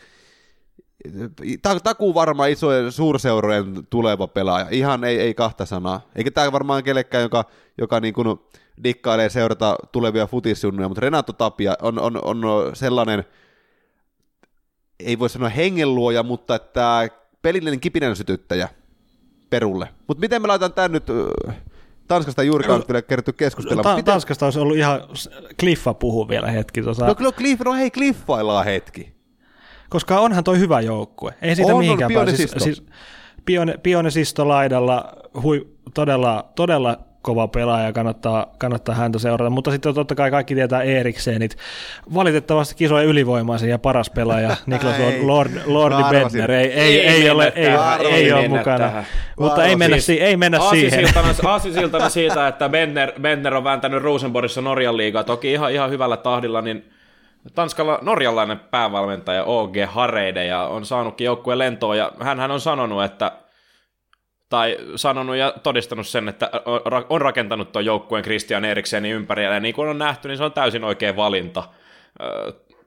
ta- 1.61 1.79
takuu 1.79 2.13
varmaan 2.13 2.49
isojen 2.49 2.91
suurseurojen 2.91 3.87
tuleva 3.89 4.27
pelaaja. 4.27 4.67
Ihan 4.71 5.03
ei, 5.03 5.19
ei 5.19 5.33
kahta 5.33 5.65
sanaa. 5.65 6.01
Eikä 6.15 6.31
tämä 6.31 6.51
varmaan 6.51 6.83
kellekään, 6.83 7.21
joka, 7.21 7.45
joka 7.77 7.99
niin 7.99 8.13
kuin 8.13 8.39
dikkailee 8.83 9.29
seurata 9.29 9.75
tulevia 9.91 10.27
futisjunnuja, 10.27 10.87
mutta 10.87 11.01
Renato 11.01 11.33
Tapia 11.33 11.73
on, 11.81 11.99
on, 11.99 12.23
on 12.23 12.41
sellainen, 12.73 13.23
ei 14.99 15.19
voi 15.19 15.29
sanoa 15.29 15.49
hengenluoja, 15.49 16.23
mutta 16.23 16.55
että 16.55 17.09
pelillinen 17.41 17.79
kipinän 17.79 18.15
sytyttäjä 18.15 18.69
Perulle. 19.51 19.87
Mutta 20.07 20.21
miten 20.21 20.41
me 20.41 20.47
laitan 20.47 20.73
tämän 20.73 20.91
nyt, 20.91 21.03
Tanskasta 22.07 22.43
juurikaan 22.43 22.79
no, 22.79 22.85
vielä 22.87 23.01
kerätty 23.01 23.33
keskustella. 23.33 23.83
Ta- 23.83 23.89
miten, 23.95 24.05
Tanskasta 24.05 24.45
olisi 24.45 24.59
ollut 24.59 24.77
ihan, 24.77 25.01
Cliffa 25.59 25.93
puhuu 25.93 26.27
vielä 26.29 26.51
hetki 26.51 26.81
tuossa. 26.81 27.05
no 27.05 27.15
kyllä 27.15 27.31
Cliff, 27.31 27.61
no 27.65 27.73
hei 27.73 27.91
Cliffaillaan 27.91 28.65
hetki. 28.65 29.13
Koska 29.89 30.19
onhan 30.19 30.43
toi 30.43 30.59
hyvä 30.59 30.81
joukkue. 30.81 31.33
Ei 31.41 31.55
siitä 31.55 31.71
On, 31.71 31.73
on, 31.73 31.79
mihinkään 31.79 32.13
pääse. 32.13 32.25
Pionesisto. 32.25 32.59
Siis, 32.59 32.77
siis 32.77 32.89
Pione, 33.45 33.77
Pionesisto 33.83 34.47
laidalla 34.47 35.13
hui, 35.43 35.67
todella, 35.93 36.51
todella 36.55 36.99
kova 37.21 37.47
pelaaja, 37.47 37.93
kannattaa, 37.93 38.47
kannattaa 38.57 38.95
häntä 38.95 39.19
seurata, 39.19 39.49
mutta 39.49 39.71
sitten 39.71 39.95
totta 39.95 40.15
kai 40.15 40.31
kaikki 40.31 40.55
tietää 40.55 40.81
Eriksenit. 40.81 41.57
Valitettavasti 42.13 42.75
kisojen 42.75 43.07
ylivoimaisen 43.07 43.69
ja 43.69 43.79
paras 43.79 44.09
pelaaja 44.09 44.49
Niklas 44.65 44.99
Ei. 44.99 45.23
Lord, 45.23 45.51
Lordi. 45.65 46.03
Bentner 46.09 46.51
ei, 46.51 46.71
ei, 46.73 46.99
Ei 47.07 47.07
ei, 47.07 47.29
ole, 47.29 47.53
ei, 47.55 47.65
ei, 48.11 48.31
ole 48.31 48.41
mennä 48.41 48.57
mukana, 48.57 48.77
tähän. 48.77 49.05
mutta 49.39 49.65
ei 49.65 49.75
mennä, 49.75 49.97
si- 49.99 50.21
ei 50.21 50.37
mennä 50.37 50.59
siihen. 50.69 51.05
Aasisiltana, 51.45 52.09
siitä, 52.09 52.47
että 52.47 52.69
Bentner, 52.69 53.11
Bentner 53.21 53.55
on 53.55 53.63
vääntänyt 53.63 54.03
Rosenborgissa 54.03 54.61
Norjan 54.61 54.97
liigaa, 54.97 55.23
toki 55.23 55.51
ihan, 55.51 55.71
ihan 55.71 55.89
hyvällä 55.89 56.17
tahdilla, 56.17 56.61
niin 56.61 56.91
Tanskalla 57.55 57.99
norjalainen 58.01 58.59
päävalmentaja 58.59 59.43
OG 59.43 59.75
Hareide 59.87 60.45
ja 60.45 60.61
on 60.63 60.85
saanutkin 60.85 61.25
joukkueen 61.25 61.59
lentoon 61.59 61.97
ja 61.97 62.11
hän 62.19 62.51
on 62.51 62.59
sanonut, 62.61 63.03
että 63.03 63.31
tai 64.51 64.77
sanonut 64.95 65.35
ja 65.35 65.53
todistanut 65.63 66.07
sen, 66.07 66.29
että 66.29 66.49
on 66.65 66.81
ra- 66.81 67.05
on 67.09 67.21
rakentanut 67.21 67.71
tuon 67.71 67.85
joukkueen 67.85 68.23
Christian 68.23 68.65
Eriksenin 68.65 69.11
ympärille, 69.11 69.53
ja 69.53 69.59
niin 69.59 69.75
kuin 69.75 69.89
on 69.89 69.97
nähty, 69.97 70.27
niin 70.27 70.37
se 70.37 70.43
on 70.43 70.53
täysin 70.53 70.83
oikea 70.83 71.15
valinta. 71.15 71.63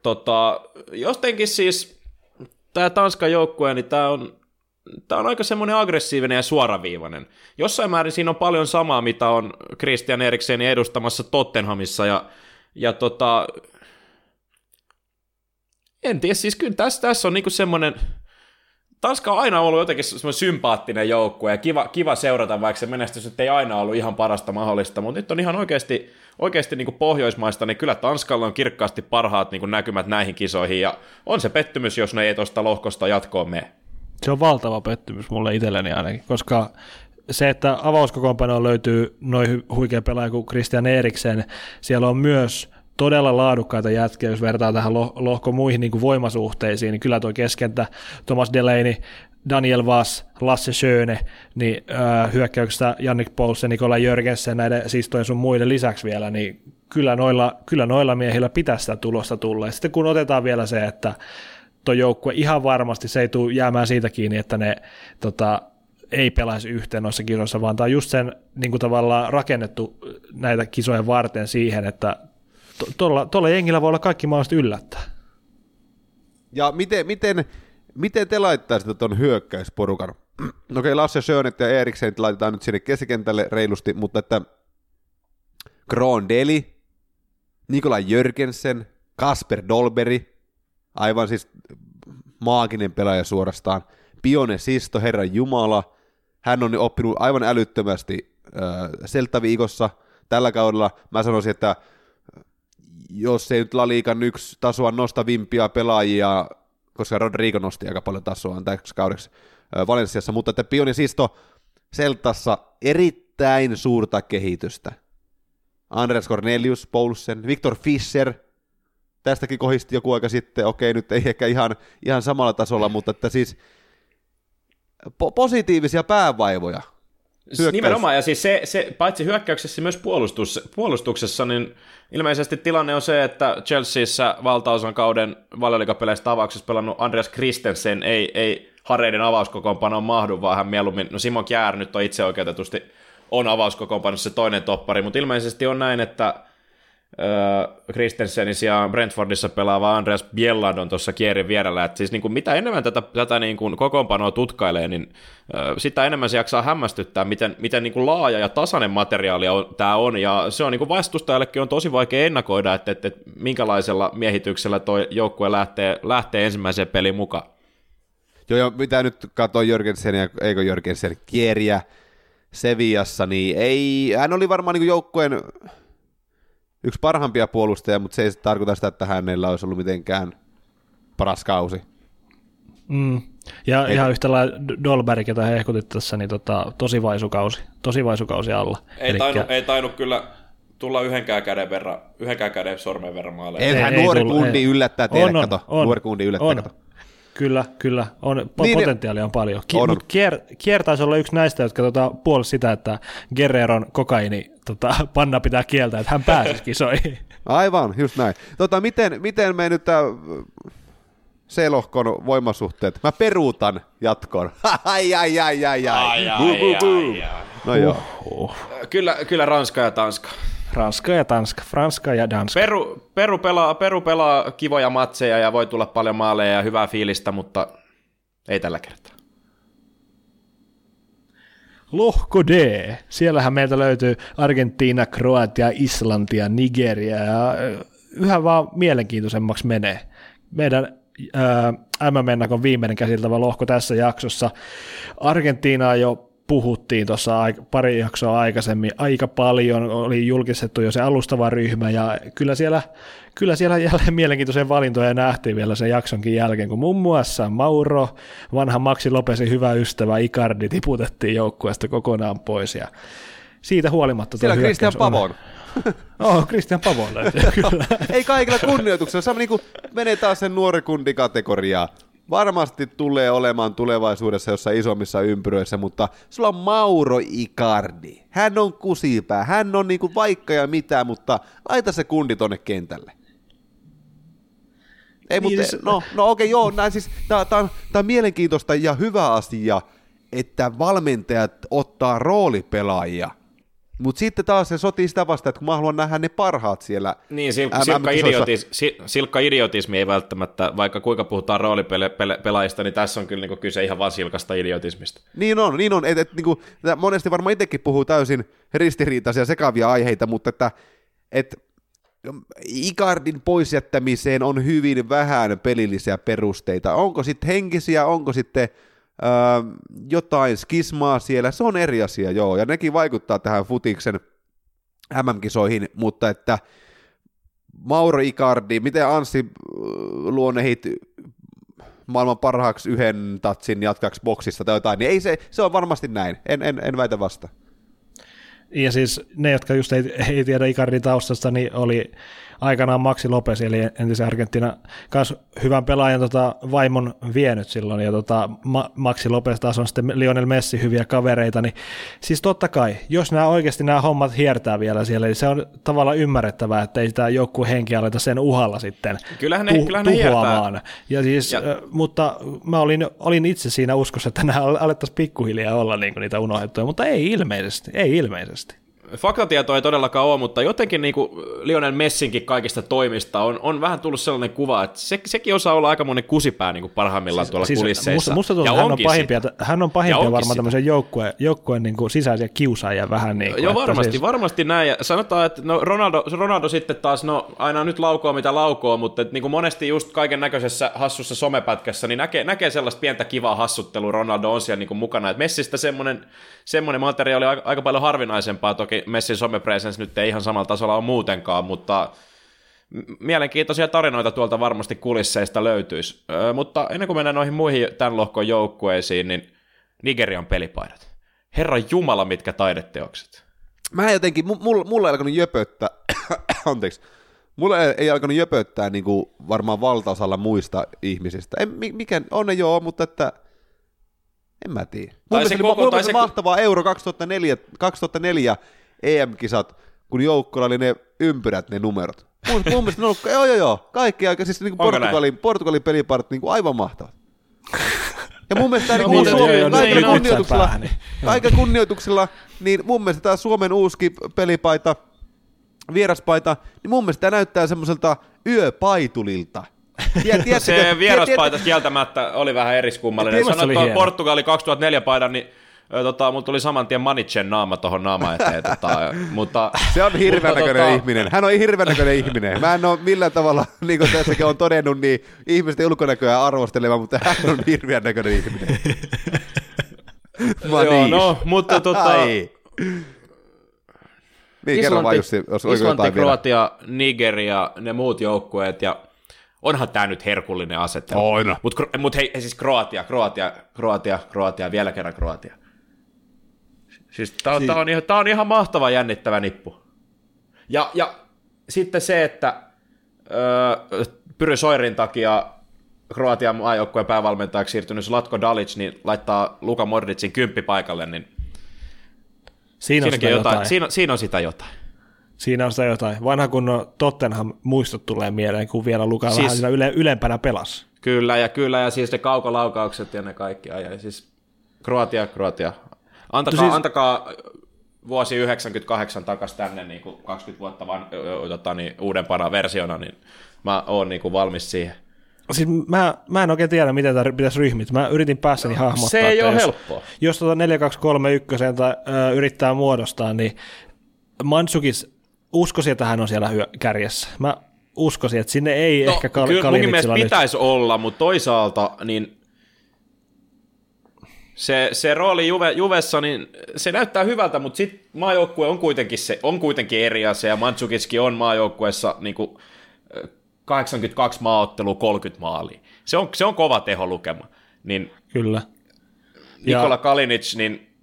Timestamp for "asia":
289.33-289.83, 322.03-322.31, 550.27-550.51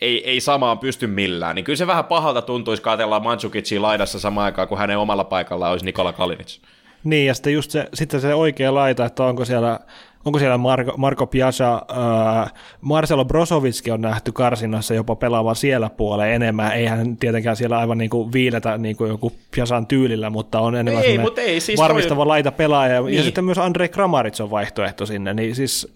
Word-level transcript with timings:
ei, 0.00 0.30
ei 0.30 0.40
samaan 0.40 0.78
pysty 0.78 1.06
millään. 1.06 1.54
Niin 1.54 1.64
kyllä 1.64 1.76
se 1.76 1.86
vähän 1.86 2.04
pahalta 2.04 2.42
tuntuisi 2.42 2.82
katella 2.82 3.20
Mantsukicin 3.20 3.82
laidassa 3.82 4.20
samaan 4.20 4.44
aikaan, 4.44 4.68
kun 4.68 4.78
hänen 4.78 4.98
omalla 4.98 5.24
paikallaan 5.24 5.72
olisi 5.72 5.84
Nikola 5.84 6.12
Kalinic. 6.12 6.58
Niin, 7.04 7.26
ja 7.26 7.34
sitten 7.34 7.52
just 7.52 7.70
se, 7.70 7.88
sitten 7.94 8.20
se 8.20 8.34
oikea 8.34 8.74
laita, 8.74 9.04
että 9.04 9.24
onko 9.24 9.44
siellä, 9.44 9.80
onko 10.24 10.38
siellä 10.38 10.58
Marko, 10.58 10.92
Marko 10.96 11.26
Piazza, 11.26 11.82
ää, 11.88 12.50
Marcelo 12.80 13.24
Brosovicki 13.24 13.90
on 13.90 14.00
nähty 14.00 14.32
karsinnassa 14.32 14.94
jopa 14.94 15.16
pelaavan 15.16 15.56
siellä 15.56 15.90
puoleen 15.90 16.32
enemmän, 16.34 16.72
ei 16.72 16.86
hän 16.86 17.16
tietenkään 17.16 17.56
siellä 17.56 17.78
aivan 17.78 17.98
niin 17.98 18.10
kuin 18.10 18.32
viiletä 18.32 18.78
niin 18.78 18.96
kuin 18.96 19.08
joku 19.10 19.32
Piazzan 19.54 19.86
tyylillä, 19.86 20.30
mutta 20.30 20.60
on 20.60 20.74
enemmän 20.76 21.02
Ei, 21.04 21.10
semmoinen 21.10 21.32
mut 21.32 21.38
ei, 21.38 21.60
siis 21.60 21.80
varmistava 21.80 22.20
toi- 22.20 22.26
laita 22.26 22.52
pelaaja, 22.52 23.02
Niin. 23.02 23.16
ja 23.16 23.22
sitten 23.22 23.44
myös 23.44 23.58
Andrei 23.58 23.88
Kramaric 23.88 24.40
on 24.40 24.50
vaihtoehto 24.50 25.06
sinne, 25.06 25.34
niin 25.34 25.54
siis 25.54 25.94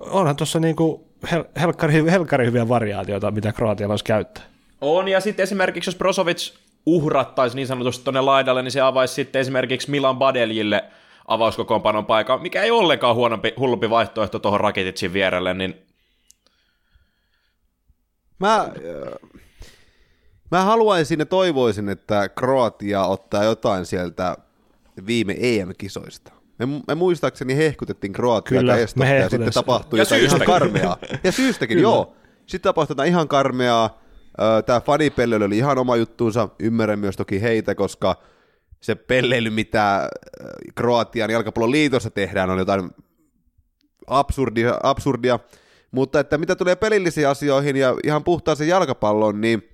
onhan 0.00 0.36
tuossa 0.36 0.60
niin 0.60 0.76
kuin 0.76 1.00
hel, 1.32 1.44
helkkari, 1.60 2.04
helkkari 2.10 2.46
hyviä 2.46 2.68
variaatioita, 2.68 3.30
mitä 3.30 3.52
Kroatialla 3.52 3.92
olisi 3.92 4.04
käyttää. 4.04 4.44
On, 4.80 5.08
ja 5.08 5.20
sitten 5.20 5.42
esimerkiksi 5.42 5.88
jos 5.88 5.96
Brozovic 5.96 6.52
uhrattaisi 6.86 7.56
niin 7.56 7.66
sanotusti 7.66 8.04
tuonne 8.04 8.20
laidalle, 8.20 8.62
niin 8.62 8.72
se 8.72 8.80
avaisi 8.80 9.14
sitten 9.14 9.40
esimerkiksi 9.40 9.90
Milan 9.90 10.18
Badeljille 10.18 10.84
avauskokoonpanon 11.28 12.06
paikan, 12.06 12.42
mikä 12.42 12.62
ei 12.62 12.70
ollenkaan 12.70 13.16
huonompi, 13.16 13.54
hullumpi 13.58 13.90
vaihtoehto 13.90 14.38
tuohon 14.38 14.60
Rakititsin 14.60 15.12
vierelle, 15.12 15.54
niin 15.54 15.86
Mä, 18.38 18.72
mä 20.50 20.64
haluaisin 20.64 21.18
ja 21.18 21.26
toivoisin, 21.26 21.88
että 21.88 22.28
Kroatia 22.28 23.04
ottaa 23.04 23.44
jotain 23.44 23.86
sieltä 23.86 24.36
viime 25.06 25.36
EM-kisoista. 25.40 26.32
Me, 26.58 26.66
me 26.88 26.94
muistaakseni 26.94 27.56
hehkutettiin 27.56 28.12
Kroatia 28.12 28.58
Kyllä, 28.58 28.74
me 28.74 28.82
estosta 28.82 29.06
ja 29.14 29.28
sitten 29.28 29.52
tapahtui 29.52 29.98
Ja 29.98 30.02
jotain 30.02 30.24
ihan 30.24 30.40
karmeaa. 30.40 30.96
Ja 31.24 31.32
syystäkin, 31.32 31.78
joo. 31.78 32.16
Sitten 32.46 32.68
tapahtui 32.68 32.92
jotain 32.92 33.08
ihan 33.10 33.28
karmeaa. 33.28 34.02
Tämä 34.66 34.80
fanipelleily 34.80 35.44
oli 35.44 35.58
ihan 35.58 35.78
oma 35.78 35.96
juttuunsa. 35.96 36.48
Ymmärrän 36.58 36.98
myös 36.98 37.16
toki 37.16 37.42
heitä, 37.42 37.74
koska 37.74 38.16
se 38.80 38.94
pelleily, 38.94 39.50
mitä 39.50 40.08
Kroatian 40.74 41.30
jalkapallon 41.30 41.70
liitossa 41.70 42.10
tehdään, 42.10 42.50
on 42.50 42.58
jotain 42.58 42.90
absurdia, 44.06 44.74
absurdia. 44.82 45.38
Mutta 45.90 46.20
että 46.20 46.38
mitä 46.38 46.56
tulee 46.56 46.76
pelillisiin 46.76 47.28
asioihin 47.28 47.76
ja 47.76 47.96
ihan 48.04 48.24
puhtaaseen 48.24 48.68
jalkapalloon, 48.68 49.40
niin 49.40 49.68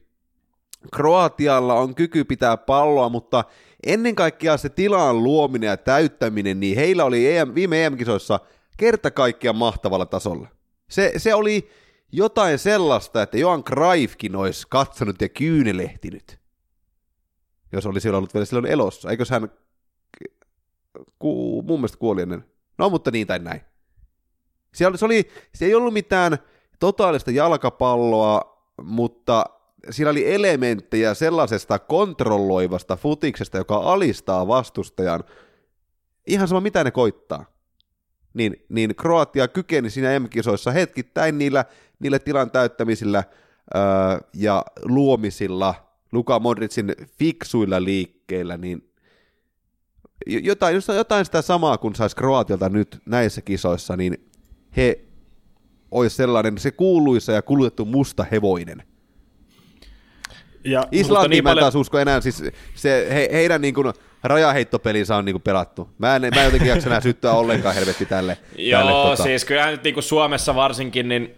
Kroatialla 0.95 1.75
on 1.75 1.95
kyky 1.95 2.25
pitää 2.25 2.57
palloa, 2.57 3.09
mutta 3.09 3.45
ennen 3.87 4.15
kaikkea 4.15 4.57
se 4.57 4.69
tilan 4.69 5.23
luominen 5.23 5.69
ja 5.69 5.77
täyttäminen, 5.77 6.61
niin 6.61 6.77
heillä 6.77 7.05
oli 7.05 7.37
EM, 7.37 7.55
viime 7.55 7.87
EM-kisoissa 7.87 8.41
kerta 8.77 9.11
kaikkiaan 9.11 9.57
mahtavalla 9.57 10.07
tasolla. 10.07 10.49
Se, 10.91 11.13
se 11.17 11.35
oli 11.35 11.71
jotain 12.13 12.59
sellaista, 12.59 13.23
että 13.23 13.39
Johan 13.39 13.65
Cruyffkin 13.65 14.37
olisi 14.37 14.67
katsonut 14.71 15.21
ja 15.21 15.29
kyynelehtinyt, 15.29 16.39
jos 17.73 17.87
olisi 17.87 18.09
ollut 18.09 18.35
vielä 18.35 18.45
silloin 18.45 18.67
elossa. 18.67 19.11
Eikös 19.11 19.31
hän 19.31 19.51
ku, 21.19 21.63
mun 21.63 21.81
mielestä 21.81 21.99
kuoli 21.99 22.23
ennen. 22.23 22.45
No, 22.79 22.91
mutta 22.91 23.11
niin 23.11 23.27
tai 23.27 23.39
näin. 23.39 23.61
Se, 24.75 24.87
oli, 24.87 24.99
se, 24.99 25.05
oli, 25.05 25.31
se 25.55 25.65
ei 25.65 25.75
ollut 25.75 25.93
mitään 25.93 26.39
totaalista 26.79 27.31
jalkapalloa, 27.31 28.65
mutta 28.83 29.45
siinä 29.91 30.11
oli 30.11 30.35
elementtejä 30.35 31.15
sellaisesta 31.15 31.79
kontrolloivasta 31.79 32.97
futiksesta, 32.97 33.59
joka 33.59 33.77
alistaa 33.77 34.49
vastustajan. 34.49 35.25
Ihan 36.27 36.49
sama, 36.49 36.61
mitä 36.61 36.85
ne 36.85 36.91
koittaa. 36.91 37.45
Niin, 38.35 38.67
niin 38.69 38.95
Kroatia 38.97 39.49
kykeni 39.49 39.91
siinä 39.91 40.21
M-kisoissa 40.21 40.71
hetkittäin 40.71 41.39
niillä, 41.39 41.65
niillä 41.99 42.19
tilan 42.19 42.51
täyttämisillä 42.51 43.25
öö, 43.75 43.83
ja 44.35 44.65
luomisilla, 44.83 45.75
Luka 46.13 46.39
Modricin 46.39 46.95
fiksuilla 47.19 47.85
liikkeillä, 47.85 48.57
niin 48.57 48.93
jotain, 50.27 50.77
jotain 50.97 51.25
sitä 51.25 51.43
samaa 51.43 51.79
kuin 51.79 51.95
saisi 51.95 52.17
Kroatialta 52.17 52.69
nyt 52.69 52.99
näissä 53.07 53.43
kisoissa, 53.43 53.97
niin 53.97 54.31
he 54.77 55.05
olisi 55.91 56.17
sellainen 56.17 56.59
se 56.59 56.71
kuuluisa 56.71 57.33
ja 57.33 57.43
kulutettu 57.43 57.85
musta 57.85 58.27
hevoinen. 58.31 58.83
Ja 60.65 60.85
Islantiin 60.93 61.31
niin 61.31 61.45
mä 61.45 61.51
en 61.51 61.55
paljon- 61.55 61.65
taas 61.65 61.75
usko 61.75 61.99
enää, 61.99 62.21
siis 62.21 62.45
se, 62.75 63.07
he, 63.11 63.29
heidän 63.33 63.61
niin 63.61 63.75
kuin 63.75 63.93
rajaheittopelinsä 64.23 65.17
on 65.17 65.25
niinku 65.25 65.39
pelattu. 65.39 65.89
Mä 65.99 66.17
en, 66.17 66.23
mä 66.23 66.41
en 66.41 66.45
jotenkin 66.45 66.69
jaksa 66.69 66.89
enää 66.89 67.01
syttyä 67.01 67.33
ollenkaan 67.33 67.75
helvetti 67.75 68.07
tälle. 68.07 68.39
Joo, 68.57 68.81
tälle, 68.81 68.93
tota. 68.93 69.23
siis 69.23 69.45
kyllähän 69.45 69.73
nyt 69.73 69.85
niin 69.85 69.95
kuin 69.95 70.05
Suomessa 70.05 70.55
varsinkin, 70.55 71.09
niin 71.09 71.35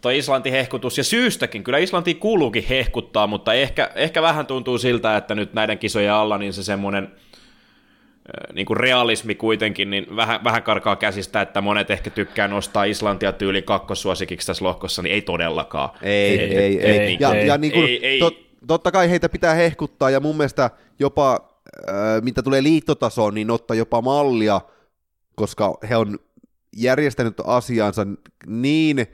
toi 0.00 0.18
Islanti 0.18 0.52
hehkutus, 0.52 0.98
ja 0.98 1.04
syystäkin, 1.04 1.64
kyllä 1.64 1.78
Islanti 1.78 2.14
kuuluukin 2.14 2.66
hehkuttaa, 2.68 3.26
mutta 3.26 3.54
ehkä, 3.54 3.90
ehkä 3.94 4.22
vähän 4.22 4.46
tuntuu 4.46 4.78
siltä, 4.78 5.16
että 5.16 5.34
nyt 5.34 5.54
näiden 5.54 5.78
kisojen 5.78 6.12
alla 6.12 6.38
niin 6.38 6.52
se 6.52 6.62
semmoinen 6.62 7.08
niin 8.52 8.66
kuin 8.66 8.76
realismi 8.76 9.34
kuitenkin, 9.34 9.90
niin 9.90 10.16
vähän, 10.16 10.44
vähän 10.44 10.62
karkaa 10.62 10.96
käsistä, 10.96 11.40
että 11.40 11.60
monet 11.60 11.90
ehkä 11.90 12.10
tykkää 12.10 12.48
nostaa 12.48 12.84
Islantia 12.84 13.32
tyyliin 13.32 13.64
kakkossuosikiksi 13.64 14.46
tässä 14.46 14.64
lohkossa, 14.64 15.02
niin 15.02 15.14
ei 15.14 15.22
todellakaan. 15.22 15.90
Ei, 16.02 16.40
ei, 16.40 16.56
ei. 16.56 16.80
ei, 16.80 16.98
ei, 16.98 17.16
ja, 17.20 17.34
ei, 17.34 17.46
ja 17.46 17.58
niin 17.58 17.72
kuin, 17.72 17.84
ei, 17.84 18.06
ei. 18.06 18.18
tot, 18.18 18.49
totta 18.66 18.92
kai 18.92 19.10
heitä 19.10 19.28
pitää 19.28 19.54
hehkuttaa, 19.54 20.10
ja 20.10 20.20
mun 20.20 20.36
mielestä 20.36 20.70
jopa, 20.98 21.58
äh, 21.88 21.94
mitä 22.22 22.42
tulee 22.42 22.62
liittotasoon, 22.62 23.34
niin 23.34 23.50
ottaa 23.50 23.74
jopa 23.74 24.02
mallia, 24.02 24.60
koska 25.36 25.78
he 25.88 25.96
on 25.96 26.18
järjestänyt 26.76 27.34
asiansa 27.44 28.06
niin 28.46 29.06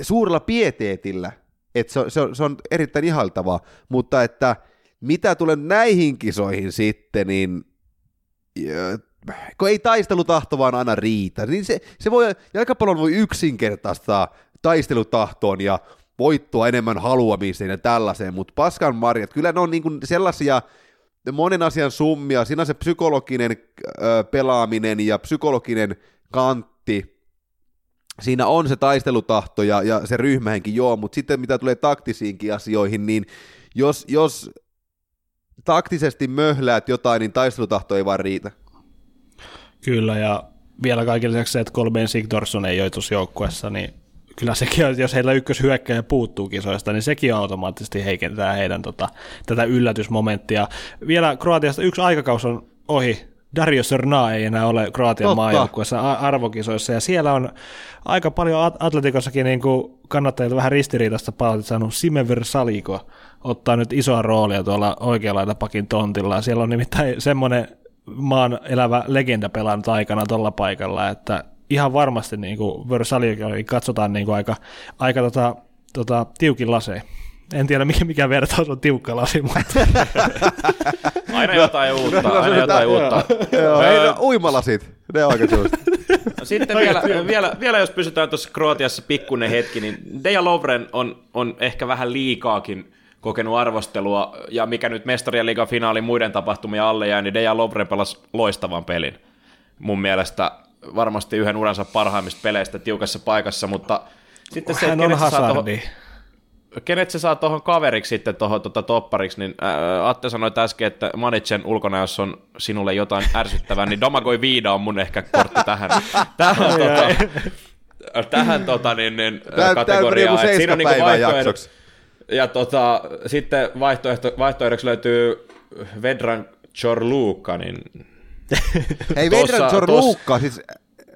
suurella 0.00 0.40
pieteetillä, 0.40 1.32
että 1.74 1.92
se, 1.92 2.00
on- 2.00 2.10
se, 2.10 2.20
on, 2.20 2.36
se 2.36 2.44
on 2.44 2.56
erittäin 2.70 3.04
ihaltavaa, 3.04 3.60
mutta 3.88 4.22
että 4.22 4.56
mitä 5.00 5.34
tulee 5.34 5.56
näihin 5.56 6.18
kisoihin 6.18 6.72
sitten, 6.72 7.26
niin 7.26 7.64
ja- 8.56 8.98
kun 9.58 9.68
ei 9.68 9.78
taistelutahto 9.78 10.58
vaan 10.58 10.74
aina 10.74 10.94
riitä, 10.94 11.46
niin 11.46 11.64
se, 11.64 11.80
se 12.00 12.10
voi, 12.10 12.34
jalkapallon 12.54 12.98
voi 12.98 13.12
yksinkertaistaa 13.14 14.34
taistelutahtoon 14.62 15.60
ja 15.60 15.78
voittoa 16.18 16.68
enemmän 16.68 16.98
haluamiseen 16.98 17.70
ja 17.70 17.78
tällaiseen, 17.78 18.34
mutta 18.34 18.52
paskan 18.56 18.96
marjat, 18.96 19.32
kyllä 19.32 19.52
ne 19.52 19.60
on 19.60 19.70
niinku 19.70 19.90
sellaisia 20.04 20.62
monen 21.32 21.62
asian 21.62 21.90
summia, 21.90 22.44
siinä 22.44 22.62
on 22.62 22.66
se 22.66 22.74
psykologinen 22.74 23.56
ö, 24.02 24.24
pelaaminen 24.24 25.00
ja 25.00 25.18
psykologinen 25.18 25.96
kantti, 26.32 27.14
siinä 28.22 28.46
on 28.46 28.68
se 28.68 28.76
taistelutahto 28.76 29.62
ja, 29.62 29.82
ja 29.82 30.06
se 30.06 30.16
ryhmähenki, 30.16 30.76
joo, 30.76 30.96
mutta 30.96 31.14
sitten 31.14 31.40
mitä 31.40 31.58
tulee 31.58 31.74
taktisiinkin 31.74 32.54
asioihin, 32.54 33.06
niin 33.06 33.26
jos, 33.74 34.04
jos 34.08 34.50
taktisesti 35.64 36.28
möhläät 36.28 36.88
jotain, 36.88 37.20
niin 37.20 37.32
taistelutahto 37.32 37.96
ei 37.96 38.04
vaan 38.04 38.20
riitä. 38.20 38.50
Kyllä, 39.84 40.18
ja 40.18 40.44
vielä 40.82 41.04
kaiken 41.04 41.32
lisäksi 41.32 41.52
se, 41.52 41.60
että 41.60 41.72
Kolben 41.72 42.08
Sigdorsson 42.08 42.64
ei 42.64 42.80
joukkueessa, 43.10 43.70
niin 43.70 44.03
kyllä 44.36 44.54
sekin 44.54 44.86
on, 44.86 44.98
jos 44.98 45.14
heillä 45.14 45.32
ykköshyökkäjä 45.32 46.02
puuttuu 46.02 46.48
kisoista, 46.48 46.92
niin 46.92 47.02
sekin 47.02 47.34
automaattisesti 47.34 48.04
heikentää 48.04 48.52
heidän 48.52 48.82
tota, 48.82 49.08
tätä 49.46 49.64
yllätysmomenttia. 49.64 50.68
Vielä 51.06 51.36
Kroatiasta 51.36 51.82
yksi 51.82 52.00
aikakaus 52.00 52.44
on 52.44 52.66
ohi. 52.88 53.34
Dario 53.56 53.82
Sörna 53.82 54.32
ei 54.32 54.44
enää 54.44 54.66
ole 54.66 54.90
Kroatian 54.92 55.36
maajoukkueessa 55.36 56.12
arvokisoissa, 56.12 56.92
ja 56.92 57.00
siellä 57.00 57.32
on 57.32 57.48
aika 58.04 58.30
paljon 58.30 58.64
at- 58.64 58.76
Atletikossakin 58.80 59.44
niin 59.44 59.60
kuin 59.60 59.98
kannattajilta 60.08 60.56
vähän 60.56 60.72
ristiriitaista 60.72 61.32
palautetta 61.32 61.68
saanut 61.68 61.94
Simever 61.94 62.44
Saliko 62.44 63.06
ottaa 63.44 63.76
nyt 63.76 63.92
isoa 63.92 64.22
roolia 64.22 64.64
tuolla 64.64 64.96
oikeanlaita 65.00 65.54
pakin 65.54 65.86
tontilla. 65.86 66.42
Siellä 66.42 66.62
on 66.62 66.70
nimittäin 66.70 67.20
semmoinen 67.20 67.68
maan 68.06 68.58
elävä 68.64 69.04
legenda 69.06 69.48
pelannut 69.48 69.88
aikana 69.88 70.26
tuolla 70.26 70.50
paikalla, 70.50 71.08
että 71.08 71.44
ihan 71.70 71.92
varmasti 71.92 72.36
niin 72.36 72.58
kuin 72.58 72.88
Versalio 72.88 73.36
katsotaan 73.66 74.12
niin 74.12 74.26
kuin 74.26 74.36
aika, 74.36 74.56
aika 74.98 75.20
tota, 75.20 75.56
tota, 75.92 76.26
tiukin 76.38 76.70
laseen. 76.70 77.02
En 77.54 77.66
tiedä, 77.66 77.84
mikä, 77.84 78.04
mikä 78.04 78.28
vertaus 78.28 78.68
on 78.68 78.80
tiukka 78.80 79.16
lasi, 79.16 79.42
mutta 79.42 79.64
Aina 81.34 81.54
jotain 81.54 81.94
uutta, 81.94 82.28
aina 82.28 82.56
jotain 82.56 82.88
uutta. 82.88 83.24
Joo, 83.52 83.82
Öö, 83.82 83.90
ei, 83.90 84.06
no, 84.06 84.16
uimalasit, 84.20 84.90
ne 85.14 85.24
on 85.24 85.32
aika 85.32 85.46
suosta. 85.46 85.76
Sitten 86.42 86.76
vielä, 86.76 87.02
vielä, 87.26 87.52
vielä, 87.60 87.78
jos 87.78 87.90
pysytään 87.90 88.28
tuossa 88.28 88.50
Kroatiassa 88.52 89.02
pikkuinen 89.02 89.50
hetki, 89.50 89.80
niin 89.80 89.98
Deja 90.24 90.44
Lovren 90.44 90.88
on, 90.92 91.22
on 91.34 91.56
ehkä 91.60 91.88
vähän 91.88 92.12
liikaakin 92.12 92.92
kokenut 93.20 93.56
arvostelua, 93.56 94.36
ja 94.50 94.66
mikä 94.66 94.88
nyt 94.88 95.04
mestarien 95.04 95.46
liigan 95.46 95.68
finaalin 95.68 96.04
muiden 96.04 96.32
tapahtumien 96.32 96.82
alle 96.82 97.08
jää, 97.08 97.22
niin 97.22 97.34
Deja 97.34 97.56
Lovren 97.56 97.88
pelasi 97.88 98.18
loistavan 98.32 98.84
pelin. 98.84 99.18
Mun 99.78 100.00
mielestä 100.00 100.52
varmasti 100.94 101.36
yhden 101.36 101.56
uransa 101.56 101.84
parhaimmista 101.84 102.40
peleistä 102.42 102.78
tiukassa 102.78 103.18
paikassa, 103.18 103.66
mutta 103.66 104.00
sitten 104.50 104.76
se, 104.76 104.86
hän 104.88 105.00
on 105.00 105.04
kenet 105.06 105.18
se 105.18 105.30
saa 105.30 105.40
tohon- 105.40 105.46
hazardi. 105.54 105.82
kenet 106.84 107.10
se 107.10 107.18
saa 107.18 107.36
tuohon 107.36 107.62
kaveriksi 107.62 108.08
sitten 108.08 108.36
tuohon 108.36 108.62
tota, 108.62 108.82
toppariksi, 108.82 109.40
niin 109.40 109.54
ää, 109.60 110.08
Atte 110.08 110.30
sanoi 110.30 110.50
äsken, 110.58 110.86
että 110.86 111.10
Manitsen 111.16 111.66
ulkona, 111.66 111.98
jos 111.98 112.20
on 112.20 112.42
sinulle 112.58 112.94
jotain 112.94 113.24
ärsyttävää, 113.34 113.86
niin 113.86 114.00
Domagoj 114.00 114.40
Viida 114.40 114.72
on 114.72 114.80
mun 114.80 114.98
ehkä 114.98 115.22
kortti 115.22 115.60
tähän, 115.64 115.90
tähän, 116.36 116.72
tota, 116.78 117.24
tähän 118.30 118.64
tota, 118.64 118.94
niin, 118.94 119.16
niin, 119.16 119.42
Tää- 119.56 119.74
kategoriaan. 119.74 120.34
joku 120.38 120.46
Et 120.48 120.56
siinä 120.56 120.72
on 120.72 120.78
niinku 120.78 120.94
seiskapäivän 120.94 121.30
vaihtoehdot- 121.30 121.36
jaksoksi. 121.36 121.70
Ja 122.28 122.48
tota, 122.48 123.00
sitten 123.26 123.70
vaihtoehto, 123.80 124.32
vaihtoehdoksi 124.38 124.86
löytyy 124.86 125.48
Vedran 126.02 126.48
Chorluka, 126.74 127.58
niin 127.58 127.76
Hei, 129.16 129.28
Tossa- 129.30 129.52
Vedran 129.52 129.70
Zorluukka, 129.70 130.38
siis 130.38 130.60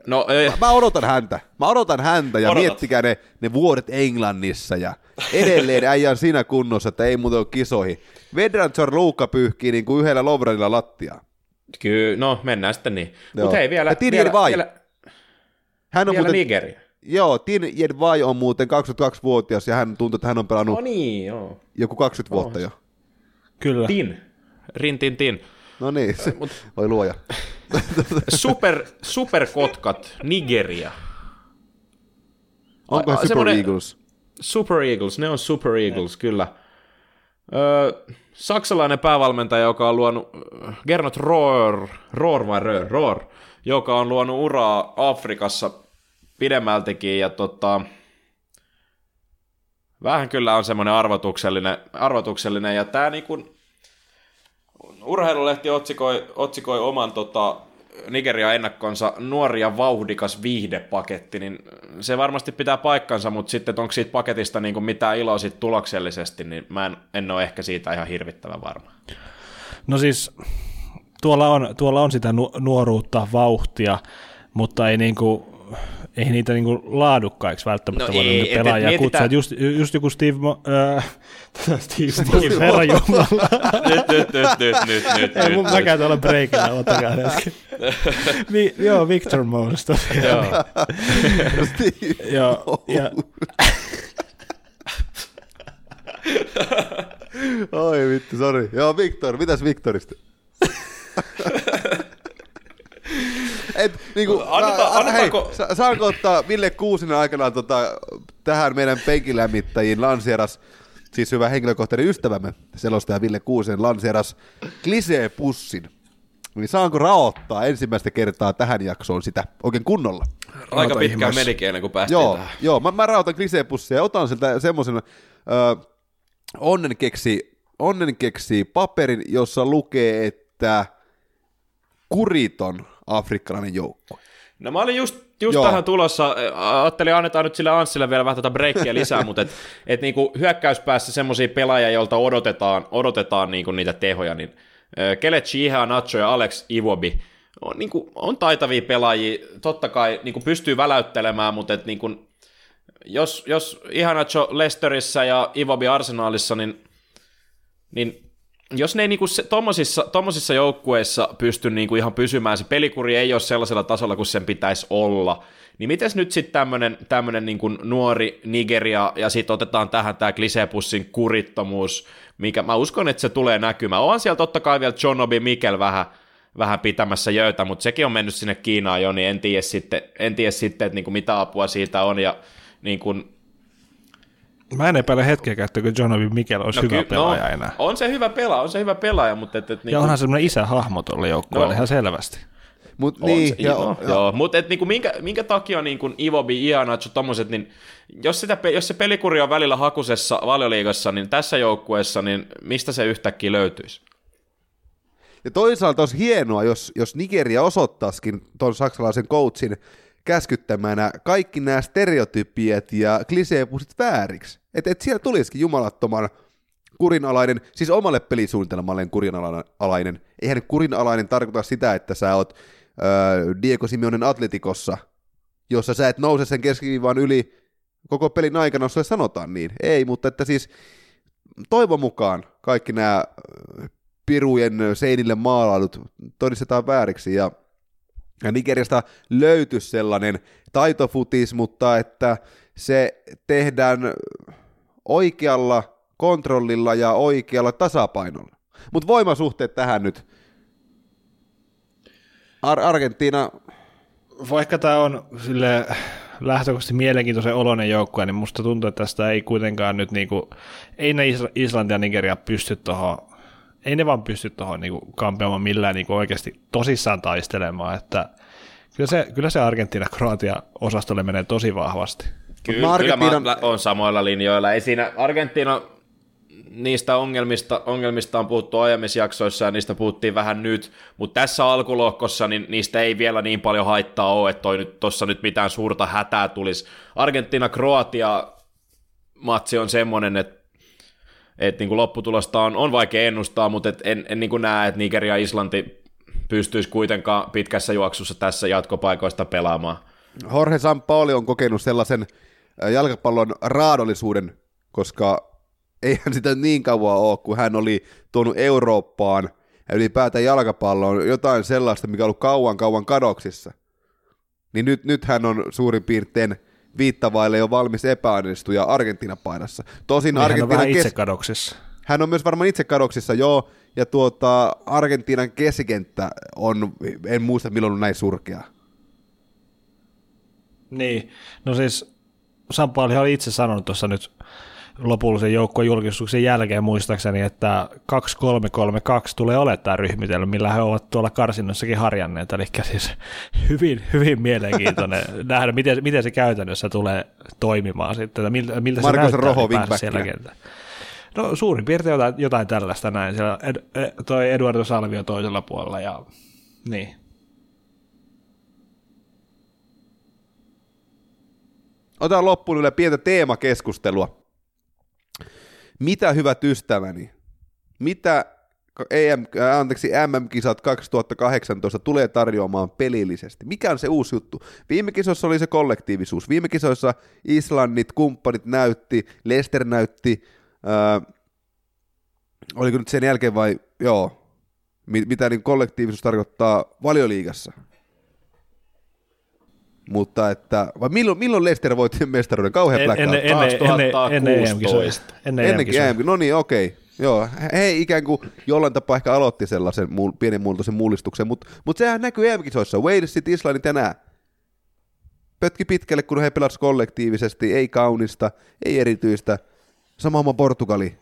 no 0.07 0.27
eh, 0.29 0.53
mä 0.61 0.71
odotan 0.71 1.05
häntä. 1.05 1.41
Mä 1.59 1.67
odotan 1.69 2.01
häntä 2.01 2.39
ja 2.41 2.51
Odotat. 2.51 2.63
miettikää 2.63 3.03
ne, 3.03 3.17
ne 3.41 3.53
vuodet 3.53 3.85
Englannissa 3.89 4.77
ja 4.77 4.95
edelleen 5.33 5.85
äijän 5.85 6.17
siinä 6.17 6.45
kunnossa, 6.45 6.89
että 6.89 7.05
ei 7.05 7.17
muuten 7.17 7.39
ole 7.39 7.47
kisoihin. 7.51 8.01
Vedran 8.35 8.73
Zorluukka 8.73 9.27
pyyhkii 9.29 9.73
niin 9.73 9.85
kuin 9.85 10.03
yhdellä 10.03 10.25
Lovrenilla 10.25 10.71
lattiaa. 10.71 11.25
kyllä, 11.83 12.17
no 12.17 12.41
mennään 12.43 12.75
sitten 12.75 12.95
niin. 12.95 13.15
Mutta 13.35 13.57
hei, 13.57 13.71
vielä, 13.71 13.91
Ja 13.91 13.95
Tini 13.97 14.17
vielä, 14.17 14.33
Vai. 14.33 14.51
vielä, 14.51 14.73
Hän 15.93 16.09
on 16.09 16.13
vielä 16.15 16.27
muuten, 16.27 16.39
Nigeria. 16.39 16.81
joo, 17.03 17.39
Tin 17.39 17.79
Jedvai 17.79 18.23
on 18.23 18.37
muuten 18.37 18.69
22-vuotias 18.69 19.69
ja 19.69 19.75
hän 19.75 19.97
tuntuu, 19.97 20.17
että 20.17 20.29
hän 20.29 20.39
on 20.39 20.49
pelannut 20.49 20.75
No 20.75 20.81
niin, 20.81 21.27
joo. 21.27 21.61
joku 21.75 21.97
20 21.97 22.35
vuotta 22.35 22.61
jo. 22.61 22.71
Kyllä. 23.61 23.87
Tin. 23.87 24.17
Rin, 24.77 24.99
tin, 24.99 25.17
tin. 25.17 25.41
No 25.81 25.91
niin, 25.91 26.17
se, 26.17 26.37
voi 26.77 26.89
luoja. 26.89 27.15
Super, 28.29 28.87
superkotkat, 29.03 30.17
Nigeria. 30.23 30.93
Onko 32.89 33.17
Super 33.27 33.49
Eagles? 33.49 33.97
Super 34.41 34.83
Eagles, 34.83 35.19
ne 35.19 35.29
on 35.29 35.39
Super 35.39 35.77
Eagles, 35.77 36.17
kyllä. 36.17 36.47
Öö, 37.55 37.93
saksalainen 38.33 38.99
päävalmentaja, 38.99 39.63
joka 39.63 39.89
on 39.89 39.97
luonut, 39.97 40.29
Gernot 40.87 41.17
Rohr, 41.17 41.89
Rohr 42.13 42.47
vai 42.47 42.61
Röhr, 42.61 42.91
Rohr, 42.91 43.25
joka 43.65 43.95
on 44.01 44.09
luonut 44.09 44.37
uraa 44.37 44.93
Afrikassa 44.97 45.71
pidemmältikin, 46.39 47.19
ja 47.19 47.31
tota, 47.31 47.81
vähän 50.03 50.29
kyllä 50.29 50.57
on 50.57 50.65
semmoinen 50.65 50.95
arvotuksellinen, 50.95 51.79
arvotuksellinen 51.93 52.77
ja 52.77 52.85
tämä 52.85 53.11
niinku, 53.11 53.58
urheilulehti 55.09 55.71
otsikoi, 55.71 56.25
otsikoi 56.37 56.79
oman 56.79 57.13
tota, 57.13 57.57
Nigeria 58.11 58.53
ennakkonsa 58.53 59.13
nuori 59.19 59.61
ja 59.61 59.77
vauhdikas 59.77 60.43
viihdepaketti, 60.43 61.39
niin 61.39 61.59
se 62.01 62.19
varmasti 62.19 62.53
pitää 62.53 62.77
paikkansa, 62.77 63.31
mutta 63.31 63.51
sitten 63.51 63.81
onko 63.81 63.93
siitä 63.93 64.11
paketista 64.11 64.61
niin 64.61 64.83
mitään 64.83 65.19
iloa 65.19 65.39
sit 65.39 65.61
tuloksellisesti, 65.61 66.45
niin 66.45 66.67
mä 66.69 66.87
en, 66.87 66.97
en 67.15 67.31
ole 67.31 67.43
ehkä 67.43 67.63
siitä 67.63 67.93
ihan 67.93 68.07
hirvittävän 68.07 68.61
varma. 68.61 68.91
No 69.87 69.99
siis 69.99 70.31
tuolla 71.23 71.49
on, 71.49 71.75
tuolla 71.77 72.03
on 72.03 72.11
sitä 72.11 72.33
nu- 72.33 72.53
nuoruutta, 72.61 73.29
vauhtia, 73.33 73.99
mutta 74.55 74.91
ei 74.91 74.97
niinku, 74.97 75.58
ei 76.17 76.25
niitä 76.25 76.53
niinku 76.53 76.83
laadukkaiksi 76.85 77.67
välttämättä 77.67 78.05
No 78.07 78.15
voida 78.15 78.29
ei, 78.29 78.41
et- 78.41 78.47
et 78.59 78.63
pelaajia 78.65 78.89
mietitään- 78.89 79.05
kutsua. 79.11 79.25
Et 79.27 79.33
Just, 79.33 79.53
just 79.79 79.95
joku 79.95 80.11
Steve, 80.11 80.39
Mo, 80.39 80.63
äh, 80.97 81.09
Steve, 81.81 82.11
Steve 82.11 82.67
herra 82.67 82.85
Jumala. 82.85 83.27
nyt, 83.89 84.09
nyt, 84.09 84.33
nyt, 84.33 84.59
nyt, 84.59 84.77
nyt, 84.87 85.05
nyt, 85.17 85.37
Ei, 85.37 85.55
mun, 85.55 85.65
nyt, 85.65 85.73
mä 85.73 85.79
nyt. 85.79 85.85
käyn 85.85 85.99
tuolla 85.99 86.17
breikillä, 86.17 86.73
ottakaa 86.73 87.11
hetki. 87.17 87.53
Vi, 88.53 88.75
joo, 88.79 89.09
Victor 89.09 89.45
Mons 89.45 89.85
tosiaan. 89.85 90.25
Joo. 90.25 90.65
Joo, 92.33 92.85
ja, 92.89 93.11
Oi 97.73 98.09
vittu, 98.09 98.37
sori. 98.37 98.69
Joo, 98.73 98.97
Viktor, 98.97 99.37
mitäs 99.37 99.65
Viktorista? 99.65 100.15
Et, 103.79 103.93
niinku, 104.15 104.41
Anneta- 104.47 104.83
mä- 104.83 104.91
annetaanko- 104.99 105.47
hei, 105.47 105.55
sa- 105.57 105.75
saanko 105.75 106.07
ottaa 106.07 106.49
Ville 106.49 106.71
Kuusinen 106.71 107.17
aikanaan 107.17 107.53
tota, 107.53 107.99
tähän 108.45 108.75
meidän 108.77 108.99
penkilämmittäjiin 109.07 110.01
lanseeras, 110.01 110.61
siis 111.13 111.33
hyvä 111.33 111.49
henkilökohtainen 111.49 112.07
ystävämme, 112.07 112.55
selostaja 112.77 113.21
Ville 113.21 113.41
Kuusinen 113.41 113.83
lanseeras 113.83 114.37
klisee-pussin. 114.85 115.91
Niin 116.55 116.69
saanko 116.69 116.99
raottaa 116.99 117.67
ensimmäistä 117.67 118.11
kertaa 118.11 118.53
tähän 118.53 118.83
jaksoon 118.83 119.23
sitä 119.23 119.45
oikein 119.63 119.85
kunnolla? 119.85 120.25
Aika 120.71 120.95
pitkään 120.95 121.35
menikin 121.35 121.69
ennen 121.69 121.81
kuin 121.81 121.91
päästiin 121.93 122.15
Joo, 122.21 122.35
tähän. 122.35 122.49
joo 122.61 122.81
mä, 122.81 122.91
mä 122.91 123.07
rautan 123.07 123.35
klisee-pussia 123.35 123.97
ja 123.97 124.03
otan 124.03 124.29
sieltä 124.29 124.61
semmoisen 124.61 124.97
ö, 124.97 125.03
onnenkeksi 126.59 127.59
Onnen 127.79 128.17
keksii 128.17 128.65
paperin, 128.65 129.23
jossa 129.29 129.65
lukee, 129.67 130.27
että 130.27 130.87
kuriton 132.09 132.87
afrikkalainen 133.09 133.75
joukko. 133.75 134.19
No 134.59 134.71
mä 134.71 134.81
olin 134.81 134.97
just, 134.97 135.17
just 135.43 135.55
Joo. 135.55 135.65
tähän 135.65 135.85
tulossa, 135.85 136.37
ajattelin 136.55 137.15
annetaan 137.15 137.45
nyt 137.45 137.55
sille 137.55 137.71
Anssille 137.71 138.11
vielä 138.11 138.25
vähän 138.25 138.37
tätä 138.37 138.51
breikkiä 138.51 138.95
lisää, 138.95 139.25
mutta 139.25 139.43
et, 139.43 139.51
et 139.87 140.01
niinku 140.01 140.33
hyökkäyspäässä 140.39 141.13
semmoisia 141.13 141.49
pelaajia, 141.49 141.91
joilta 141.91 142.17
odotetaan, 142.17 142.87
odotetaan 142.91 143.51
niinku 143.51 143.71
niitä 143.71 143.93
tehoja, 143.93 144.35
niin 144.35 144.57
ö, 144.99 145.17
Kelechi 145.17 145.65
Ihan, 145.65 145.89
Nacho 145.89 146.19
ja 146.19 146.35
Alex 146.35 146.65
Iwobi 146.69 147.21
on, 147.61 147.79
niinku, 147.79 148.13
on 148.15 148.37
taitavia 148.37 148.83
pelaajia, 148.83 149.39
totta 149.61 149.89
kai 149.89 150.21
niinku 150.23 150.41
pystyy 150.41 150.77
väläyttelemään, 150.77 151.55
mutta 151.55 151.75
et 151.75 151.87
niinku, 151.87 152.29
jos, 153.05 153.45
jos 153.47 153.81
Ihanacho 153.91 154.49
Leicesterissä 154.51 155.25
ja 155.25 155.51
Iwobi 155.55 155.89
Arsenalissa, 155.89 156.57
niin, 156.57 156.85
niin 157.91 158.28
jos 158.77 158.95
ne 158.95 159.03
ei 159.03 159.09
niinku 159.09 159.27
se, 159.27 159.43
tommosissa, 159.43 160.05
tommosissa 160.13 160.55
joukkueissa 160.55 161.35
pysty 161.39 161.71
niinku 161.71 161.97
ihan 161.97 162.13
pysymään, 162.13 162.59
se 162.59 162.65
pelikuri 162.65 163.17
ei 163.17 163.33
ole 163.33 163.41
sellaisella 163.41 163.83
tasolla 163.83 164.17
kuin 164.17 164.27
sen 164.27 164.45
pitäisi 164.45 164.87
olla, 164.91 165.45
niin 165.79 165.89
mites 165.89 166.17
nyt 166.17 166.33
sitten 166.33 166.69
tämmöinen 167.09 167.47
niinku 167.47 167.69
nuori 167.69 168.41
Nigeria, 168.45 169.13
ja 169.17 169.29
sitten 169.29 169.55
otetaan 169.55 169.89
tähän 169.89 170.17
tämä 170.17 170.33
klisepussin 170.33 171.09
kurittomuus, 171.13 172.07
mikä 172.39 172.63
mä 172.63 172.75
uskon, 172.75 173.09
että 173.09 173.21
se 173.21 173.29
tulee 173.29 173.59
näkymään. 173.59 174.03
On 174.03 174.21
siellä 174.21 174.37
totta 174.37 174.61
kai 174.61 174.81
vielä 174.81 174.95
John 175.03 175.21
Obi 175.21 175.41
Mikel 175.41 175.79
vähän, 175.79 176.07
vähän 176.59 176.81
pitämässä 176.81 177.31
jöitä, 177.31 177.65
mutta 177.65 177.83
sekin 177.83 178.07
on 178.07 178.13
mennyt 178.13 178.35
sinne 178.35 178.55
Kiinaan 178.55 179.03
jo, 179.03 179.13
niin 179.13 179.29
en 179.29 179.41
tiedä 179.41 179.63
sitten, 179.63 180.03
en 180.19 180.35
tiedä 180.35 180.51
sitten 180.51 180.87
että 180.87 180.95
niinku 180.95 181.11
mitä 181.11 181.41
apua 181.41 181.67
siitä 181.67 182.03
on, 182.03 182.19
ja 182.19 182.37
niin 182.83 182.99
kuin, 182.99 183.38
Mä 184.77 184.89
en 184.89 184.97
epäile 184.97 185.27
hetkeäkään, 185.27 185.65
että 185.65 186.03
John 186.03 186.13
Obi 186.13 186.29
Mikel 186.29 186.61
olisi 186.61 186.79
no, 186.79 186.83
hyvä 186.83 187.03
ky- 187.03 187.09
pelaaja 187.09 187.43
no, 187.43 187.49
enää. 187.49 187.73
On 187.79 187.97
se 187.97 188.09
hyvä 188.09 188.29
pelaaja, 188.29 188.63
on 188.63 188.69
se 188.69 188.79
hyvä 188.79 188.95
pelaaja, 188.95 189.35
mutta 189.35 189.59
et, 189.59 189.71
et, 189.71 189.79
Ja 189.79 189.85
niinku, 189.85 190.03
onhan 190.03 190.19
semmoinen 190.19 190.47
isähahmo 190.47 191.03
tuolla 191.03 191.27
joukkueella 191.27 191.67
No. 191.67 191.73
ihan 191.73 191.87
selvästi. 191.87 192.39
Mut 192.97 193.19
on 193.21 193.27
niin, 193.27 193.49
se, 193.49 193.55
ja, 193.59 193.71
joo, 193.71 193.97
ja, 194.03 194.09
joo. 194.09 194.33
mutta 194.33 194.59
et, 194.59 194.69
niinku, 194.69 194.85
minkä, 194.85 195.13
minkä 195.21 195.45
takia 195.45 195.83
niinku, 195.83 196.11
Iwobi, 196.19 196.67
Ianacho, 196.67 197.09
tommoset, 197.09 197.49
niin 197.49 197.71
jos, 198.23 198.41
sitä, 198.41 198.59
jos 198.75 198.89
se 198.89 198.95
pelikuri 198.95 199.41
on 199.41 199.51
välillä 199.51 199.77
hakusessa 199.77 200.41
valioliigassa, 200.47 201.13
niin 201.13 201.29
tässä 201.29 201.59
joukkueessa, 201.59 202.23
niin 202.23 202.47
mistä 202.63 202.93
se 202.93 203.05
yhtäkkiä 203.05 203.53
löytyisi? 203.53 204.01
ja 205.45 205.51
toisaalta 205.51 206.03
olisi 206.03 206.19
hienoa, 206.19 206.65
jos, 206.65 206.93
jos 206.97 207.17
Nigeria 207.17 207.63
osoittaisikin 207.63 208.47
tuon 208.59 208.75
saksalaisen 208.75 209.29
coachin 209.29 209.77
käskyttämänä 210.29 211.11
kaikki 211.25 211.61
nämä 211.61 211.83
stereotypiat 211.83 212.93
ja 212.93 213.21
kliseepusit 213.29 213.95
vääriksi. 213.99 214.59
Että 214.75 214.91
et 214.91 215.01
siellä 215.01 215.19
tulisikin 215.19 215.61
jumalattoman 215.61 216.29
kurinalainen, 216.99 217.61
siis 217.75 217.91
omalle 217.91 218.21
pelisuunnitelmalleen 218.21 219.11
kurinalainen. 219.11 220.21
Eihän 220.43 220.63
kurinalainen 220.63 221.29
tarkoita 221.29 221.63
sitä, 221.63 221.95
että 221.95 222.15
sä 222.15 222.35
oot 222.35 222.55
öö, 223.03 223.55
Diego 223.63 223.87
Simeonen 223.87 224.23
Atletikossa, 224.23 224.99
jossa 225.71 225.95
sä 225.95 226.09
et 226.09 226.19
nouse 226.19 226.45
sen 226.45 226.61
keskiviivan 226.61 227.19
yli 227.19 227.55
koko 228.09 228.31
pelin 228.31 228.57
aikana, 228.57 228.85
jos 228.85 228.93
sulle 228.95 229.05
sanotaan 229.05 229.55
niin. 229.55 229.71
Ei, 229.83 230.05
mutta 230.05 230.29
että 230.29 230.45
siis 230.45 230.69
toivon 231.71 232.01
mukaan 232.01 232.45
kaikki 232.61 232.93
nämä 232.93 233.25
pirujen 234.27 234.79
seinille 234.95 235.35
maalailut 235.35 236.01
todistetaan 236.39 236.87
vääriksi 236.87 237.35
ja, 237.35 237.53
Nigeriasta 238.53 239.03
löytyisi 239.31 239.91
sellainen 239.91 240.39
taitofutis, 240.73 241.55
mutta 241.55 241.99
että 241.99 242.37
se 242.77 243.23
tehdään 243.47 244.01
oikealla 245.05 245.83
kontrollilla 246.17 246.95
ja 246.95 247.13
oikealla 247.13 247.73
tasapainolla. 247.73 248.57
Mutta 248.93 249.07
voimasuhteet 249.07 249.75
tähän 249.75 250.03
nyt. 250.03 250.27
Ar- 252.63 252.81
Argentiina, 252.81 253.51
Vaikka 254.51 254.79
tämä 254.79 254.99
on 254.99 255.27
sille 255.45 255.87
lähtökohtaisesti 256.41 256.95
mielenkiintoisen 256.95 257.55
oloinen 257.55 257.91
joukkue, 257.91 258.27
niin 258.27 258.35
musta 258.35 258.63
tuntuu, 258.63 258.89
että 258.89 259.03
tästä 259.03 259.31
ei 259.31 259.43
kuitenkaan 259.43 259.97
nyt 259.97 260.13
niinku, 260.13 260.51
ei 260.99 261.15
ne 261.15 261.29
Is- 261.29 261.45
Islanti 261.55 261.95
ja 261.95 261.99
Nigeria 261.99 262.37
pysty 262.37 262.77
tuohon, 262.77 263.19
ei 263.85 263.97
ne 263.97 264.07
vaan 264.07 264.23
pysty 264.23 264.51
tuohon 264.51 264.81
niinku 264.81 265.13
kampeamaan 265.17 265.63
millään 265.63 265.95
niinku 265.95 266.15
oikeasti 266.15 266.61
tosissaan 266.73 267.23
taistelemaan, 267.23 267.95
että 267.95 268.29
kyllä 268.97 269.09
se, 269.11 269.27
kyllä 269.35 269.51
se 269.51 269.61
Argentiina-Kroatia-osastolle 269.61 271.23
menee 271.23 271.45
tosi 271.45 271.75
vahvasti. 271.75 272.29
Kyllä, 272.67 272.89
Mä 272.89 272.99
kyllä 272.99 273.17
mä 273.17 273.25
Argentiinan- 273.31 273.47
lä- 273.47 273.59
on 273.63 273.79
samoilla 273.79 274.25
linjoilla. 274.25 274.73
Ei 274.73 274.81
siinä 274.81 275.13
Argentiina 275.17 275.83
niistä 276.71 277.17
ongelmista, 277.17 277.83
ongelmista 277.87 278.39
on 278.39 278.47
puhuttu 278.47 278.79
aiemmissa 278.79 279.19
jaksoissa 279.19 279.65
ja 279.65 279.71
niistä 279.71 279.95
puhuttiin 279.95 280.35
vähän 280.35 280.63
nyt, 280.63 280.93
mutta 281.17 281.41
tässä 281.41 281.65
alkulohkossa 281.67 282.49
niin 282.49 282.67
niistä 282.69 283.01
ei 283.01 283.19
vielä 283.19 283.43
niin 283.43 283.61
paljon 283.61 283.87
haittaa 283.87 284.33
ole, 284.35 284.51
että 284.51 284.63
toi 284.63 284.79
nyt, 284.79 285.01
tossa 285.01 285.27
nyt 285.27 285.43
mitään 285.43 285.71
suurta 285.71 286.07
hätää 286.07 286.49
tulisi. 286.49 286.85
Argentiina-Kroatia 287.17 288.53
matsi 289.35 289.79
on 289.79 289.89
semmoinen, 289.89 290.37
että 290.37 290.58
et 291.59 291.79
niin 291.79 291.97
lopputulosta 291.97 292.61
on, 292.61 292.77
on 292.77 292.93
vaikea 292.93 293.29
ennustaa, 293.29 293.69
mutta 293.69 293.89
et 293.89 294.01
en, 294.05 294.27
en 294.29 294.41
niin 294.41 294.51
näe, 294.61 294.89
että 294.89 294.99
Nigeria 294.99 295.37
ja 295.37 295.43
Islanti 295.43 296.03
pystyisi 296.49 296.89
kuitenkaan 296.89 297.51
pitkässä 297.51 297.93
juoksussa 297.93 298.35
tässä 298.35 298.69
jatkopaikoista 298.69 299.45
pelaamaan. 299.45 299.97
Jorge 300.53 300.79
Sampaoli 300.79 301.33
on 301.33 301.47
kokenut 301.47 301.83
sellaisen 301.83 302.27
äh, 302.85 302.93
jalkapallon 302.93 303.55
raadollisuuden, 303.61 304.59
koska 304.93 305.51
eihän 306.03 306.35
sitä 306.35 306.55
niin 306.55 306.83
kauan 306.83 307.17
ole, 307.17 307.39
kun 307.39 307.57
hän 307.57 307.77
oli 307.77 308.05
tuonut 308.33 308.59
Eurooppaan 308.59 309.51
ja 309.89 309.95
ylipäätään 309.95 310.45
jalkapalloon 310.45 311.29
jotain 311.29 311.65
sellaista, 311.65 312.07
mikä 312.07 312.23
on 312.23 312.25
ollut 312.25 312.39
kauan 312.39 312.77
kauan 312.77 313.07
kadoksissa. 313.07 313.73
Niin 314.73 314.85
nyt, 314.85 315.05
nyt 315.05 315.25
hän 315.25 315.45
on 315.45 315.65
suurin 315.71 316.05
piirtein 316.05 316.57
viittavaille 316.99 317.59
jo 317.59 317.71
valmis 317.71 318.05
epäonnistuja 318.05 318.83
Argentiina-paidassa. 318.85 319.85
Tosin 320.07 320.35
Niin 320.35 320.51
hän 320.51 320.63
on 320.63 320.69
kes- 320.87 320.97
itse 320.97 321.11
kadoksissa. 321.11 321.77
hän 322.07 322.23
on 322.23 322.29
myös 322.29 322.45
varmaan 322.45 322.69
itse 322.69 322.85
kadoksissa, 322.85 323.35
joo, 323.35 323.71
ja 323.97 324.07
tuota, 324.07 324.77
Argentiinan 324.87 325.51
keskikenttä 325.51 326.31
on, 326.57 326.93
en 327.27 327.43
muista 327.43 327.71
milloin 327.71 327.93
on 327.93 328.01
näin 328.01 328.15
surkea. 328.15 328.63
Niin, 330.91 331.31
no 331.65 331.75
siis 331.75 332.15
Sampaali 332.71 333.17
oli 333.17 333.33
itse 333.33 333.51
sanonut 333.51 333.85
tuossa 333.85 334.09
nyt 334.09 334.31
lopullisen 334.99 335.53
joukkueen 335.53 335.87
julkistuksen 335.87 336.43
jälkeen 336.43 336.85
muistaakseni, 336.85 337.41
että 337.41 337.89
2-3-3-2 338.13 338.17
tulee 339.37 339.59
olettaa 339.59 339.97
ryhmitelmä, 339.97 340.47
millä 340.47 340.73
he 340.73 340.81
ovat 340.81 341.11
tuolla 341.11 341.31
karsinnossakin 341.31 341.99
harjanneet, 341.99 342.53
eli 342.53 342.65
siis 342.83 343.13
hyvin, 343.69 344.03
hyvin 344.13 344.43
mielenkiintoinen 344.43 345.23
nähdä, 345.49 345.73
miten, 345.73 345.99
miten 346.03 346.23
se 346.23 346.31
käytännössä 346.31 346.89
tulee 346.89 347.27
toimimaan 347.61 348.15
sitten, 348.15 348.43
että 348.43 348.51
miltä, 348.51 348.81
miltä 348.81 349.03
se 349.03 349.13
näyttää 349.13 349.41
Roho 349.41 349.61
ylipäänsä 349.61 349.81
wingbackia. 349.81 350.11
siellä 350.11 350.23
kentällä. 350.23 350.57
No 351.37 351.57
suurin 351.57 351.85
piirtein 351.85 352.13
jotain, 352.13 352.35
jotain 352.37 352.67
tällaista 352.67 353.11
näin, 353.11 353.35
siellä 353.35 353.59
ed, 353.63 353.77
ed, 353.95 354.13
toi 354.27 354.51
Eduardo 354.51 354.85
Salvio 354.85 355.23
toisella 355.23 355.63
puolella 355.63 356.01
ja 356.01 356.23
niin. 356.89 357.15
Otetaan 362.21 362.45
loppuun 362.45 362.79
vielä 362.79 362.91
pientä 362.91 363.19
teemakeskustelua. 363.19 364.38
Mitä 365.99 366.33
hyvät 366.33 366.65
ystäväni, 366.65 367.31
mitä 367.99 368.45
EM, 369.11 369.47
äh, 369.57 369.79
anteeksi, 369.81 370.09
MM-kisat 370.27 370.81
2018 370.81 371.99
tulee 371.99 372.29
tarjoamaan 372.29 372.91
pelillisesti? 372.91 373.67
Mikä 373.67 373.91
on 373.91 373.99
se 373.99 374.09
uusi 374.09 374.35
juttu? 374.37 374.61
Viime 374.89 375.13
kisoissa 375.13 375.47
oli 375.47 375.59
se 375.59 375.67
kollektiivisuus. 375.67 376.49
Viime 376.49 376.69
kisoissa 376.69 377.15
Islannit, 377.45 378.13
kumppanit 378.13 378.65
näytti, 378.65 379.27
Leicester 379.45 379.85
näytti, 379.85 380.43
äh, 380.89 381.35
oliko 382.75 382.99
nyt 382.99 383.09
sen 383.09 383.25
jälkeen 383.25 383.55
vai, 383.55 383.81
joo, 384.01 384.45
mi- 385.07 385.25
mitä 385.27 385.51
niin 385.51 385.63
kollektiivisuus 385.63 386.21
tarkoittaa 386.23 386.85
valioliigassa? 387.03 387.73
Mutta 390.09 390.51
että, 390.51 390.93
vai 391.01 391.09
milloin, 391.09 391.39
milloin 391.39 391.65
Leicester 391.65 391.97
voitti 391.97 392.27
mestaruuden? 392.27 392.73
Kauhean 392.73 393.01
En, 393.01 393.07
blackout. 393.07 393.35
ennen, 393.35 393.51
ennen, 393.51 393.71
ennen, 393.71 394.37
ennen 394.37 394.55
EM-kisoja. 394.55 395.09
2016. 395.09 395.35
Ennen 395.47 395.65
Ennenkin 395.65 395.95
EM-kisoja. 395.95 396.09
EM, 396.09 396.27
no 396.27 396.37
niin, 396.37 396.55
okei. 396.55 396.97
Joo, 397.19 397.49
he 397.73 397.91
ikään 397.93 398.25
kuin 398.25 398.41
jollain 398.67 398.93
tapaa 398.93 399.17
ehkä 399.17 399.33
aloitti 399.33 399.67
sellaisen 399.67 400.13
muu, 400.13 400.33
pienen 400.33 400.61
muotoisen 400.61 400.95
mullistuksen, 400.95 401.47
mutta 401.47 401.67
mut 401.85 401.97
sehän 401.97 402.21
näkyy 402.21 402.51
EM-kisoissa, 402.51 402.99
Walesit, 402.99 403.45
ja 403.85 403.93
nää. 403.93 404.15
Pötki 405.61 405.85
pitkälle, 405.85 406.23
kun 406.23 406.41
he 406.41 406.51
pelasivat 406.51 406.81
kollektiivisesti, 406.81 407.75
ei 407.75 407.89
kaunista, 407.89 408.51
ei 408.85 409.01
erityistä. 409.01 409.59
Sama 410.17 410.39
homma 410.39 410.55
Portugali, 410.55 411.19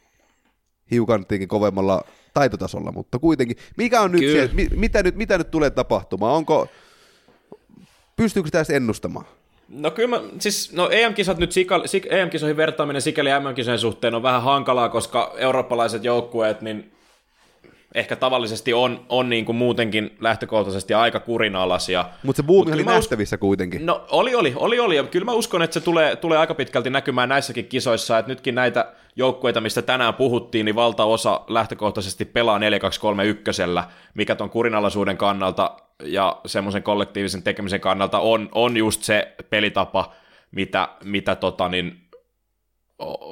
hiukan 0.91 1.21
tietenkin 1.21 1.49
kovemmalla 1.49 2.05
taitotasolla, 2.35 2.93
mutta 2.93 3.19
kuitenkin. 3.19 3.57
Mikä 3.77 4.01
on 4.01 4.13
nyt 4.13 4.21
Kyllä. 4.21 4.47
se, 4.47 4.55
mi, 4.55 4.69
mitä, 4.75 5.03
nyt, 5.03 5.17
mitä 5.17 5.39
nyt 5.39 5.51
tulee 5.51 5.71
tapahtumaan? 5.71 6.35
Onko, 6.35 6.69
pystyykö 8.17 8.49
sitä 8.49 8.59
edes 8.59 8.71
ennustamaan? 8.71 9.27
No 9.69 9.91
kyllä 9.91 10.09
mä, 10.09 10.21
siis, 10.39 10.73
no 10.73 10.89
EM-kisat 10.91 11.39
nyt 11.39 11.53
sik, 11.53 12.07
EM-kisoihin 12.11 12.57
vertaaminen 12.57 13.03
sikäli 13.03 13.31
MM-kisojen 13.41 13.79
suhteen 13.79 14.15
on 14.15 14.23
vähän 14.23 14.43
hankalaa, 14.43 14.89
koska 14.89 15.35
eurooppalaiset 15.37 16.05
joukkueet, 16.05 16.63
niin 16.63 16.93
ehkä 17.95 18.17
tavallisesti 18.17 18.75
on, 18.75 19.07
on 19.09 19.29
niin 19.29 19.45
kuin 19.45 19.57
muutenkin 19.57 20.17
lähtökohtaisesti 20.21 20.95
aika 20.95 21.21
kurinalaisia. 21.21 22.05
Mutta 22.23 22.43
se 22.43 22.47
buumi 22.47 22.71
Mut 22.71 22.75
oli 22.75 22.85
mä 22.85 22.91
us- 22.91 22.97
nähtävissä 22.97 23.39
kuitenkin. 23.39 23.87
No 23.87 24.07
oli, 24.11 24.35
oli, 24.35 24.53
oli, 24.57 24.81
oli. 24.81 24.97
Ja 24.97 25.05
kyllä 25.05 25.25
mä 25.25 25.33
uskon, 25.33 25.63
että 25.63 25.75
se 25.75 25.81
tulee, 25.81 26.17
tulee 26.17 26.39
aika 26.39 26.55
pitkälti 26.55 26.91
näkymään 26.91 27.29
näissäkin 27.29 27.67
kisoissa, 27.67 28.19
että 28.19 28.33
nytkin 28.33 28.55
näitä 28.55 28.93
joukkueita, 29.17 29.61
mistä 29.61 29.83
tänään 29.83 30.15
puhuttiin, 30.15 30.65
niin 30.65 30.77
valtaosa 30.77 31.41
lähtökohtaisesti 31.49 32.25
pelaa 32.25 32.59
4-2-3-1, 32.59 32.63
mikä 34.15 34.35
ton 34.35 34.51
kurinalaisuuden 34.51 35.17
kannalta 35.17 35.77
ja 36.03 36.41
semmoisen 36.47 36.83
kollektiivisen 36.83 37.43
tekemisen 37.43 37.81
kannalta 37.81 38.19
on, 38.19 38.49
on 38.53 38.77
just 38.77 39.03
se 39.03 39.35
pelitapa, 39.51 40.13
mitä, 40.51 40.89
mitä 41.05 41.37
tota, 41.37 41.69
niin, 41.69 42.07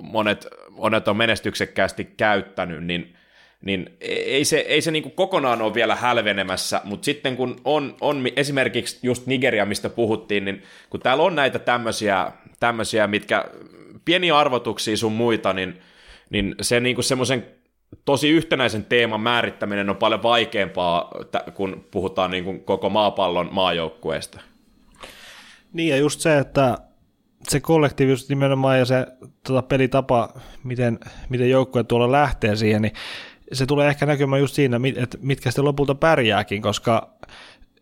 monet, 0.03 0.47
monet 0.71 1.09
on 1.09 1.17
menestyksekkäästi 1.17 2.05
käyttänyt, 2.05 2.85
niin 2.85 3.17
niin 3.65 3.97
ei 4.01 4.45
se, 4.45 4.59
ei 4.59 4.81
se 4.81 4.91
niin 4.91 5.03
kuin 5.03 5.15
kokonaan 5.15 5.62
ole 5.62 5.75
vielä 5.75 5.97
hälvenemässä, 5.97 6.81
mutta 6.85 7.05
sitten 7.05 7.37
kun 7.37 7.57
on, 7.65 7.97
on 8.01 8.25
esimerkiksi 8.37 8.99
just 9.03 9.27
Nigeria, 9.27 9.67
mistä 9.67 9.91
puhuttiin, 9.91 10.45
niin 10.45 10.62
kun 10.91 11.01
täällä 11.01 11.23
on 11.23 11.35
näitä 11.35 11.59
tämmöisiä, 11.59 12.33
tämmöisiä 12.61 13.07
mitkä 13.07 13.45
pieniä 14.05 14.39
arvotuksia 14.39 14.97
sun 14.97 15.12
muita, 15.12 15.53
niin, 15.53 15.81
niin 16.31 16.55
se 16.61 16.81
niin 16.81 16.97
kuin 16.97 17.05
semmoisen 17.05 17.47
tosi 18.05 18.29
yhtenäisen 18.29 18.85
teeman 18.85 19.21
määrittäminen 19.21 19.91
on 19.91 19.97
paljon 19.97 20.23
vaikeampaa, 20.23 21.11
kun 21.55 21.87
puhutaan 21.91 22.31
niin 22.31 22.45
kuin 22.45 22.61
koko 22.61 22.91
maapallon 22.91 23.49
maajoukkueesta. 23.53 24.41
Niin 25.73 25.89
ja 25.89 25.97
just 25.97 26.21
se, 26.21 26.39
että 26.39 26.79
se 27.49 27.61
kollektiivisuus 27.61 28.29
nimenomaan 28.29 28.79
ja 28.79 28.85
se 28.85 29.07
tota, 29.47 29.62
pelitapa, 29.62 30.29
miten, 30.65 30.99
miten 31.29 31.51
joukkue 31.51 31.85
tuolla 31.85 32.12
lähtee 32.12 32.57
siihen, 32.57 32.83
niin 32.83 32.93
se 33.53 33.67
tulee 33.67 33.89
ehkä 33.89 34.07
näkymään 34.07 34.41
just 34.41 34.55
siinä, 34.55 34.81
että 34.97 35.19
mitkä 35.21 35.51
sitten 35.51 35.65
lopulta 35.65 35.95
pärjääkin, 35.95 36.63
koska 36.63 37.11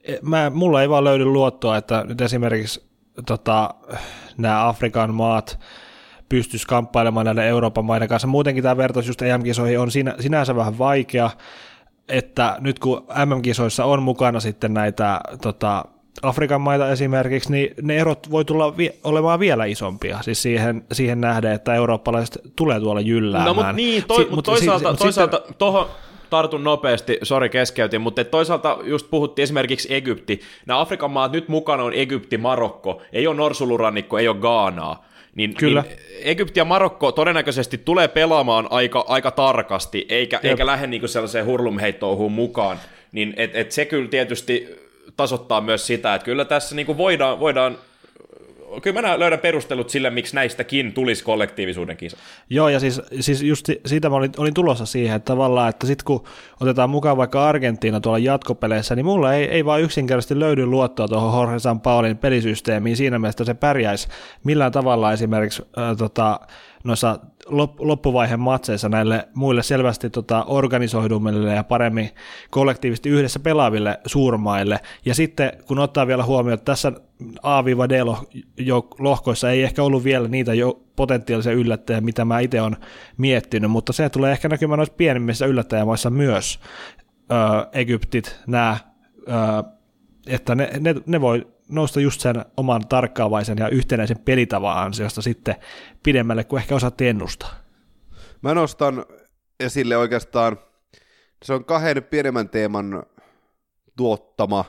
e, 0.04 0.16
mä, 0.22 0.50
mulla 0.50 0.82
ei 0.82 0.88
vaan 0.88 1.04
löydy 1.04 1.24
luottoa, 1.24 1.76
että 1.76 2.04
nyt 2.08 2.20
esimerkiksi 2.20 2.84
tota, 3.26 3.74
nämä 4.38 4.68
Afrikan 4.68 5.14
maat 5.14 5.58
pystyisi 6.28 6.66
kamppailemaan 6.66 7.26
näiden 7.26 7.44
Euroopan 7.44 7.84
maiden 7.84 8.08
kanssa. 8.08 8.28
Muutenkin 8.28 8.62
tämä 8.62 8.76
vertaus 8.76 9.06
just 9.06 9.22
EM-kisoihin 9.22 9.78
on 9.80 9.90
siinä, 9.90 10.14
sinänsä 10.20 10.56
vähän 10.56 10.78
vaikea, 10.78 11.30
että 12.08 12.56
nyt 12.60 12.78
kun 12.78 13.06
MM-kisoissa 13.26 13.84
on 13.84 14.02
mukana 14.02 14.40
sitten 14.40 14.74
näitä 14.74 15.20
tota, 15.42 15.84
Afrikan 16.22 16.60
maita 16.60 16.90
esimerkiksi, 16.92 17.52
niin 17.52 17.74
ne 17.82 17.96
erot 17.96 18.30
voi 18.30 18.44
tulla 18.44 18.76
vi- 18.76 18.92
olemaan 19.04 19.40
vielä 19.40 19.64
isompia, 19.64 20.18
siis 20.22 20.42
siihen, 20.42 20.84
siihen 20.92 21.20
nähden, 21.20 21.52
että 21.52 21.74
eurooppalaiset 21.74 22.38
tulee 22.56 22.80
tuolla 22.80 23.00
jylläämään. 23.00 23.46
No 23.48 23.54
mutta 23.54 23.72
niin, 23.72 24.04
toi, 24.08 24.16
Si- 24.16 24.22
mut 24.24 24.30
mutta 24.36 24.50
toisaalta, 24.50 24.92
si- 24.92 24.98
toisaalta 24.98 25.36
sitten- 25.36 25.54
tohon 25.58 25.86
tartun 26.30 26.64
nopeasti, 26.64 27.18
sori 27.22 27.48
keskeytin, 27.48 28.00
mutta 28.00 28.24
toisaalta 28.24 28.78
just 28.84 29.10
puhuttiin 29.10 29.42
esimerkiksi 29.42 29.94
Egypti. 29.94 30.40
Nämä 30.66 30.80
Afrikan 30.80 31.10
maat 31.10 31.32
nyt 31.32 31.48
mukana 31.48 31.82
on 31.82 31.92
Egypti, 31.94 32.38
Marokko, 32.38 33.02
ei 33.12 33.26
ole 33.26 33.36
Norsulurannikko, 33.36 34.18
ei 34.18 34.28
ole 34.28 34.36
Gaanaa. 34.36 35.04
Niin, 35.34 35.54
Kyllä. 35.54 35.82
Niin 35.88 35.96
Egypti 36.24 36.60
ja 36.60 36.64
Marokko 36.64 37.12
todennäköisesti 37.12 37.78
tulee 37.78 38.08
pelaamaan 38.08 38.66
aika, 38.70 39.04
aika 39.08 39.30
tarkasti, 39.30 40.06
eikä, 40.08 40.40
eikä 40.42 40.66
lähde 40.66 40.86
niinku 40.86 41.08
sellaiseen 41.08 41.46
hurlumheittouhuun 41.46 42.32
mukaan. 42.32 42.76
Niin 43.12 43.34
et, 43.36 43.50
et 43.54 43.72
se 43.72 43.84
kyllä 43.84 44.08
tietysti 44.08 44.81
tasoittaa 45.16 45.60
myös 45.60 45.86
sitä, 45.86 46.14
että 46.14 46.24
kyllä 46.24 46.44
tässä 46.44 46.74
niinku 46.76 46.96
voidaan, 46.96 47.40
voidaan 47.40 47.78
kyllä 48.82 49.00
mä 49.00 49.18
löydän 49.18 49.38
perustelut 49.38 49.90
sille, 49.90 50.10
miksi 50.10 50.34
näistäkin 50.34 50.92
tulisi 50.92 51.24
kollektiivisuuden 51.24 51.96
kisa. 51.96 52.16
Joo, 52.50 52.68
ja 52.68 52.80
siis, 52.80 53.00
siis 53.20 53.42
just 53.42 53.66
si- 53.66 53.80
siitä 53.86 54.10
mä 54.10 54.16
olin, 54.16 54.32
olin 54.38 54.54
tulossa 54.54 54.86
siihen, 54.86 55.16
että 55.16 55.26
tavallaan, 55.26 55.68
että 55.68 55.86
sitten 55.86 56.04
kun 56.04 56.24
otetaan 56.60 56.90
mukaan 56.90 57.16
vaikka 57.16 57.48
Argentiina 57.48 58.00
tuolla 58.00 58.18
jatkopeleissä, 58.18 58.96
niin 58.96 59.06
mulla 59.06 59.34
ei, 59.34 59.44
ei 59.44 59.64
vaan 59.64 59.82
yksinkertaisesti 59.82 60.40
löydy 60.40 60.66
luottoa 60.66 61.08
tuohon 61.08 61.40
Jorge 61.40 61.58
Sampaolin 61.58 62.18
pelisysteemiin 62.18 62.96
siinä 62.96 63.18
mielessä, 63.18 63.42
että 63.42 63.44
se 63.44 63.54
pärjäisi 63.54 64.08
millään 64.44 64.72
tavalla 64.72 65.12
esimerkiksi 65.12 65.62
äh, 65.78 65.96
tota, 65.96 66.40
noissa 66.84 67.18
loppuvaiheen 67.78 68.40
matseissa 68.40 68.88
näille 68.88 69.28
muille 69.34 69.62
selvästi 69.62 70.10
tota, 70.10 70.44
organisoidummille 70.44 71.54
ja 71.54 71.64
paremmin 71.64 72.10
kollektiivisesti 72.50 73.08
yhdessä 73.08 73.40
pelaaville 73.40 74.00
suurmaille. 74.06 74.80
Ja 75.04 75.14
sitten 75.14 75.52
kun 75.66 75.78
ottaa 75.78 76.06
vielä 76.06 76.24
huomioon, 76.24 76.54
että 76.54 76.64
tässä 76.64 76.92
A-D-lohkoissa 77.42 79.50
ei 79.50 79.62
ehkä 79.62 79.82
ollut 79.82 80.04
vielä 80.04 80.28
niitä 80.28 80.54
jo 80.54 80.82
potentiaalisia 80.96 81.52
yllättäjiä, 81.52 82.00
mitä 82.00 82.24
mä 82.24 82.40
itse 82.40 82.62
olen 82.62 82.76
miettinyt, 83.16 83.70
mutta 83.70 83.92
se 83.92 84.08
tulee 84.08 84.32
ehkä 84.32 84.48
näkymään 84.48 84.78
noissa 84.78 84.94
pienimmissä 84.94 85.46
yllättäjämaissa 85.46 86.10
myös, 86.10 86.60
öö, 87.32 87.38
Egyptit, 87.72 88.40
nämä, 88.46 88.76
että 90.26 90.54
ne, 90.54 90.70
ne, 90.80 90.94
ne 91.06 91.20
voi 91.20 91.46
nousta 91.72 92.00
just 92.00 92.20
sen 92.20 92.44
oman 92.56 92.88
tarkkaavaisen 92.88 93.58
ja 93.58 93.68
yhtenäisen 93.68 94.18
pelitavan 94.18 94.78
ansiosta 94.78 95.22
sitten 95.22 95.54
pidemmälle 96.02 96.44
kuin 96.44 96.60
ehkä 96.60 96.74
osaatte 96.74 97.10
ennustaa. 97.10 97.54
Mä 98.42 98.54
nostan 98.54 99.04
esille 99.60 99.96
oikeastaan, 99.96 100.56
se 101.44 101.52
on 101.52 101.64
kahden 101.64 102.04
pienemmän 102.04 102.48
teeman 102.48 103.02
tuottama 103.96 104.64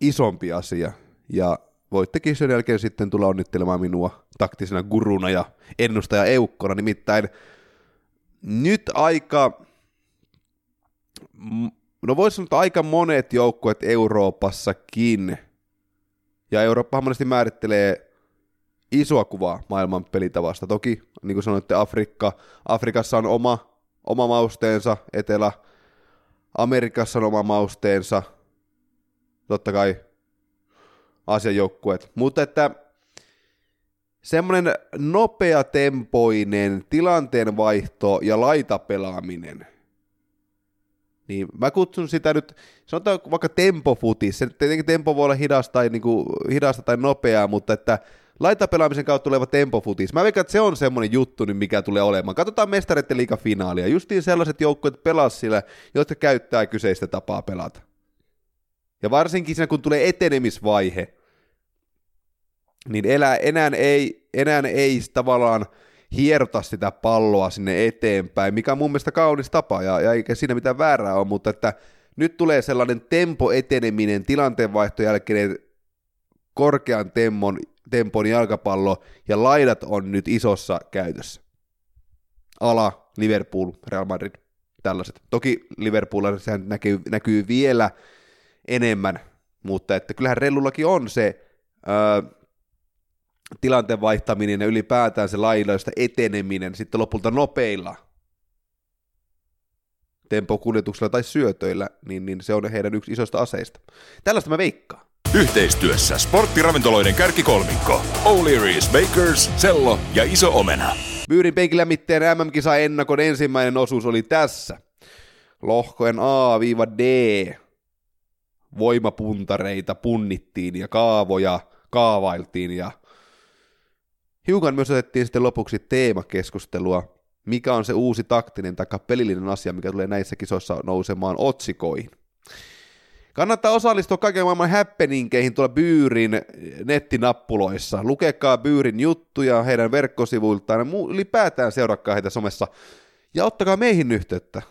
isompi 0.00 0.52
asia, 0.52 0.92
ja 1.28 1.58
voittekin 1.92 2.36
sen 2.36 2.50
jälkeen 2.50 2.78
sitten 2.78 3.10
tulla 3.10 3.26
onnittelemaan 3.26 3.80
minua 3.80 4.26
taktisena 4.38 4.82
guruna 4.82 5.30
ja 5.30 5.44
ennustaja 5.78 6.24
eukkona, 6.24 6.74
nimittäin 6.74 7.28
nyt 8.42 8.82
aika, 8.94 9.66
no 12.02 12.16
voisi 12.16 12.34
sanoa, 12.34 12.44
että 12.44 12.58
aika 12.58 12.82
monet 12.82 13.32
joukkueet 13.32 13.82
Euroopassakin, 13.82 15.38
ja 16.50 16.62
Eurooppahan 16.62 17.04
monesti 17.04 17.24
määrittelee 17.24 18.10
isoa 18.92 19.24
kuvaa 19.24 19.62
maailman 19.68 20.04
pelitavasta. 20.04 20.66
Toki, 20.66 21.02
niin 21.22 21.34
kuin 21.34 21.42
sanoitte, 21.42 21.74
Afrikka, 21.74 22.32
Afrikassa 22.68 23.18
on 23.18 23.26
oma, 23.26 23.76
oma 24.04 24.26
mausteensa, 24.26 24.96
Etelä, 25.12 25.52
Amerikassa 26.58 27.18
on 27.18 27.24
oma 27.24 27.42
mausteensa, 27.42 28.22
totta 29.48 29.72
kai 29.72 29.96
Aasian 31.26 31.56
joukkueet. 31.56 32.10
Mutta 32.14 32.42
että 32.42 32.70
semmoinen 34.22 34.74
nopeatempoinen 34.98 36.84
tilanteenvaihto 36.90 38.20
ja 38.22 38.40
laitapelaaminen, 38.40 39.66
niin 41.28 41.46
mä 41.58 41.70
kutsun 41.70 42.08
sitä 42.08 42.34
nyt, 42.34 42.56
sanotaan 42.86 43.18
vaikka 43.30 43.48
tempofutis, 43.48 44.38
se 44.38 44.46
tietenkin 44.46 44.86
tempo 44.86 45.16
voi 45.16 45.24
olla 45.24 45.34
hidasta 45.34 45.72
tai, 45.72 45.88
niin 45.88 46.02
kuin, 46.02 46.26
hidasta 46.52 46.82
tai 46.82 46.96
nopeaa, 46.96 47.46
mutta 47.48 47.72
että 47.72 47.98
laitapelaamisen 48.40 49.04
kautta 49.04 49.24
tuleva 49.24 49.46
tempofutis. 49.46 50.12
Mä 50.12 50.22
veikkaan, 50.22 50.40
että 50.42 50.52
se 50.52 50.60
on 50.60 50.76
semmoinen 50.76 51.12
juttu, 51.12 51.44
niin 51.44 51.56
mikä 51.56 51.82
tulee 51.82 52.02
olemaan. 52.02 52.34
Katsotaan 52.34 52.70
mestareiden 52.70 53.16
liigafinaalia. 53.16 53.86
Justiin 53.86 54.22
sellaiset 54.22 54.60
joukkueet 54.60 55.02
pelas 55.02 55.40
sillä, 55.40 55.62
jotka 55.94 56.14
käyttää 56.14 56.66
kyseistä 56.66 57.06
tapaa 57.06 57.42
pelata. 57.42 57.80
Ja 59.02 59.10
varsinkin 59.10 59.54
siinä, 59.54 59.66
kun 59.66 59.82
tulee 59.82 60.08
etenemisvaihe, 60.08 61.14
niin 62.88 63.06
elää, 63.06 63.36
enää, 63.36 63.70
ei, 63.76 64.28
enää 64.34 64.60
ei 64.60 65.00
tavallaan 65.12 65.66
hierota 66.16 66.62
sitä 66.62 66.90
palloa 66.90 67.50
sinne 67.50 67.86
eteenpäin, 67.86 68.54
mikä 68.54 68.72
on 68.72 68.78
mun 68.78 68.90
mielestä 68.90 69.12
kaunis 69.12 69.50
tapa, 69.50 69.82
ja, 69.82 70.00
ja 70.00 70.12
eikä 70.12 70.34
siinä 70.34 70.54
mitään 70.54 70.78
väärää 70.78 71.14
ole, 71.14 71.26
mutta 71.26 71.50
että 71.50 71.72
nyt 72.16 72.36
tulee 72.36 72.62
sellainen 72.62 73.00
tempo-eteneminen, 73.00 74.22
tilanteenvaihto 74.22 75.02
jälkeen 75.02 75.58
korkean 76.54 77.10
tempon, 77.10 77.58
tempon 77.90 78.26
jalkapallo, 78.26 79.02
ja 79.28 79.42
laidat 79.42 79.84
on 79.84 80.12
nyt 80.12 80.28
isossa 80.28 80.80
käytössä. 80.90 81.40
Ala, 82.60 83.10
Liverpool, 83.18 83.72
Real 83.86 84.04
Madrid, 84.04 84.32
tällaiset. 84.82 85.22
Toki 85.30 85.66
Liverpoolilla 85.78 86.38
sehän 86.38 86.68
näkyy, 86.68 87.00
näkyy 87.10 87.44
vielä 87.48 87.90
enemmän, 88.68 89.20
mutta 89.62 89.96
että 89.96 90.14
kyllähän 90.14 90.36
Rellullakin 90.36 90.86
on 90.86 91.08
se 91.08 91.46
öö, 91.88 92.36
tilanteen 93.60 94.00
vaihtaminen 94.00 94.60
ja 94.60 94.66
ylipäätään 94.66 95.28
se 95.28 95.36
laidoista 95.36 95.90
eteneminen 95.96 96.74
sitten 96.74 97.00
lopulta 97.00 97.30
nopeilla 97.30 97.96
tempokuljetuksella 100.28 101.10
tai 101.10 101.22
syötöillä, 101.22 101.88
niin, 102.08 102.26
niin 102.26 102.40
se 102.40 102.54
on 102.54 102.70
heidän 102.70 102.94
yksi 102.94 103.12
isoista 103.12 103.38
aseista. 103.38 103.80
Tällaista 104.24 104.50
mä 104.50 104.58
veikkaan. 104.58 105.06
Yhteistyössä 105.34 106.18
sporttiravintoloiden 106.18 107.14
kärkikolmikko. 107.14 108.02
O'Leary's 108.24 108.92
Bakers, 108.92 109.50
Sello 109.56 109.98
ja 110.14 110.24
Iso 110.24 110.58
Omena. 110.58 110.96
Myyrin 111.28 111.54
penkillä 111.54 111.84
mitteen 111.84 112.22
MM-kisa 112.38 112.76
ennakon 112.76 113.20
ensimmäinen 113.20 113.76
osuus 113.76 114.06
oli 114.06 114.22
tässä. 114.22 114.80
Lohkojen 115.62 116.16
A-D 116.18 117.54
voimapuntareita 118.78 119.94
punnittiin 119.94 120.76
ja 120.76 120.88
kaavoja 120.88 121.60
kaavailtiin 121.90 122.70
ja 122.70 122.90
hiukan 124.46 124.74
myös 124.74 124.90
otettiin 124.90 125.26
sitten 125.26 125.42
lopuksi 125.42 125.78
teemakeskustelua, 125.78 127.16
mikä 127.44 127.74
on 127.74 127.84
se 127.84 127.92
uusi 127.92 128.24
taktinen 128.24 128.76
tai 128.76 128.86
pelillinen 129.06 129.48
asia, 129.48 129.72
mikä 129.72 129.92
tulee 129.92 130.06
näissä 130.06 130.36
kisoissa 130.36 130.80
nousemaan 130.84 131.36
otsikoihin. 131.38 132.10
Kannattaa 133.32 133.72
osallistua 133.72 134.18
kaiken 134.18 134.44
maailman 134.44 134.70
happeningkeihin 134.70 135.54
tuolla 135.54 135.68
Byyrin 135.68 136.40
nettinappuloissa. 136.84 138.00
Lukekaa 138.02 138.58
Byyrin 138.58 139.00
juttuja 139.00 139.62
heidän 139.62 139.90
verkkosivuiltaan 139.90 140.80
ja 140.80 140.86
ylipäätään 141.10 141.72
seurakkaa 141.72 142.14
heitä 142.14 142.30
somessa. 142.30 142.66
Ja 143.34 143.44
ottakaa 143.44 143.76
meihin 143.76 144.12
yhteyttä. 144.12 144.62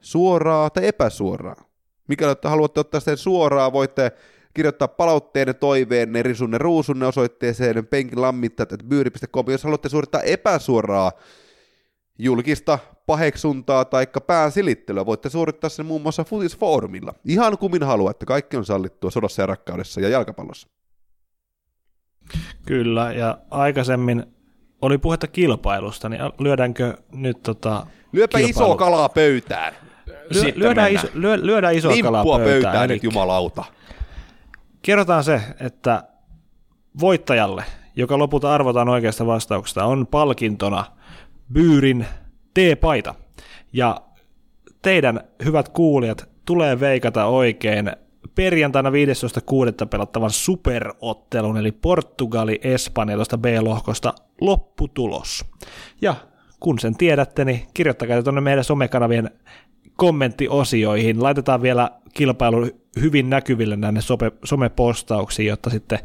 Suoraa 0.00 0.70
tai 0.70 0.86
epäsuoraa. 0.86 1.64
Mikäli 2.08 2.34
haluatte 2.44 2.80
ottaa 2.80 3.00
sen 3.00 3.16
suoraan, 3.16 3.72
voitte 3.72 4.12
kirjoittaa 4.54 4.88
palautteenne, 4.88 5.54
toiveenne, 5.54 6.22
risunne, 6.22 6.58
ruusunne 6.58 7.06
osoitteeseen 7.06 7.86
penkilammittajat.byyri.com. 7.86 9.46
Jos 9.50 9.64
haluatte 9.64 9.88
suorittaa 9.88 10.20
epäsuoraa 10.20 11.12
julkista 12.18 12.78
paheksuntaa 13.06 13.84
tai 13.84 14.06
pään 14.26 14.52
silittelyä, 14.52 15.06
voitte 15.06 15.28
suorittaa 15.28 15.70
sen 15.70 15.86
muun 15.86 16.02
muassa 16.02 16.24
Futisfoorumilla. 16.24 17.14
Ihan 17.24 17.58
kumin 17.58 17.82
haluatte, 17.82 18.26
kaikki 18.26 18.56
on 18.56 18.64
sallittua 18.64 19.10
sodassa 19.10 19.42
ja 19.42 19.46
rakkaudessa 19.46 20.00
ja 20.00 20.08
jalkapallossa. 20.08 20.68
Kyllä, 22.66 23.12
ja 23.12 23.38
aikaisemmin 23.50 24.24
oli 24.82 24.98
puhetta 24.98 25.26
kilpailusta, 25.26 26.08
niin 26.08 26.20
lyödäänkö 26.38 26.96
nyt 27.12 27.42
tota 27.42 27.86
Lyöpä 28.12 28.38
iso 28.38 28.46
kilpailu- 28.46 28.76
kalaa 28.76 29.08
pöytään. 29.08 29.74
Lyö, 30.06 30.52
lyödään, 30.54 30.92
iso, 30.92 31.06
lyö, 31.14 31.38
lyödään 31.42 31.74
iso 31.74 31.88
kalaa 32.02 32.24
pöytään. 32.24 32.44
pöytään 32.44 32.84
Eli 32.84 32.92
nyt 32.92 33.02
jumalauta. 33.02 33.64
Kerrotaan 34.84 35.24
se, 35.24 35.40
että 35.60 36.02
voittajalle, 37.00 37.64
joka 37.96 38.18
lopulta 38.18 38.54
arvotaan 38.54 38.88
oikeasta 38.88 39.26
vastauksesta, 39.26 39.84
on 39.84 40.06
palkintona 40.06 40.84
Byyrin 41.52 42.06
T-paita. 42.54 43.14
Ja 43.72 44.00
teidän, 44.82 45.20
hyvät 45.44 45.68
kuulijat, 45.68 46.28
tulee 46.46 46.80
veikata 46.80 47.26
oikein 47.26 47.92
perjantaina 48.34 48.90
15.6. 48.90 49.86
pelattavan 49.90 50.30
superottelun, 50.30 51.56
eli 51.56 51.72
Portugali-Espanja 51.72 53.16
tuosta 53.16 53.38
B-lohkosta 53.38 54.14
lopputulos. 54.40 55.44
Ja 56.00 56.14
kun 56.60 56.78
sen 56.78 56.96
tiedätte, 56.96 57.44
niin 57.44 57.66
kirjoittakaa 57.74 58.22
tuonne 58.22 58.40
meidän 58.40 58.64
somekanavien 58.64 59.30
kommenttiosioihin. 59.96 61.22
Laitetaan 61.22 61.62
vielä 61.62 61.90
kilpailu 62.14 62.70
hyvin 63.00 63.30
näkyville 63.30 63.76
näille 63.76 64.00
sope, 64.00 64.32
somepostauksiin, 64.44 65.48
jotta 65.48 65.70
sitten 65.70 65.98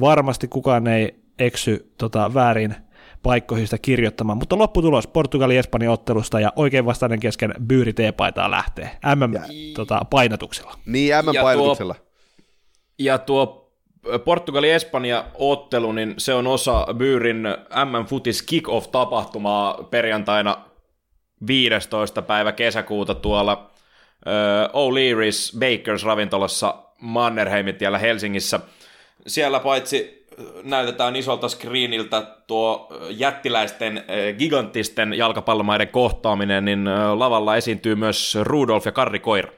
varmasti 0.00 0.48
kukaan 0.48 0.86
ei 0.86 1.14
eksy 1.38 1.92
tota, 1.98 2.34
väärin 2.34 2.74
paikkoihin 3.22 3.66
sitä 3.66 3.78
kirjoittamaan. 3.78 4.38
Mutta 4.38 4.58
lopputulos 4.58 5.06
Portugali-Espanja 5.06 5.90
ottelusta 5.90 6.40
ja 6.40 6.52
oikein 6.56 6.84
vastainen 6.84 7.20
kesken 7.20 7.54
Byyri 7.66 7.92
T-paitaa 7.92 8.50
lähtee 8.50 8.90
MM-painatuksella. 9.16 10.78
Niin, 10.86 11.14
M-painotuksella. 11.24 11.94
Ja 12.98 13.18
tuo 13.18 13.72
Portugali-Espanja-ottelu, 14.24 15.92
niin 15.92 16.14
se 16.18 16.34
on 16.34 16.46
osa 16.46 16.86
Byyrin 16.96 17.42
MM-futis 17.84 18.42
kick-off-tapahtumaa 18.42 19.82
perjantaina 19.90 20.56
15. 21.46 22.22
päivä 22.22 22.52
kesäkuuta 22.52 23.14
tuolla 23.14 23.73
O'Leary's 24.72 25.58
Bakers 25.58 26.04
ravintolassa 26.04 26.74
Mannerheimin 27.00 27.74
tiellä 27.74 27.98
Helsingissä. 27.98 28.60
Siellä 29.26 29.60
paitsi 29.60 30.26
näytetään 30.62 31.16
isolta 31.16 31.48
screeniltä 31.48 32.22
tuo 32.46 32.88
jättiläisten, 33.10 34.04
giganttisten 34.38 35.12
jalkapallomaiden 35.14 35.88
kohtaaminen, 35.88 36.64
niin 36.64 36.84
lavalla 37.14 37.56
esiintyy 37.56 37.94
myös 37.94 38.38
Rudolf 38.42 38.86
ja 38.86 38.92
Karri 38.92 39.18
Koira. 39.20 39.52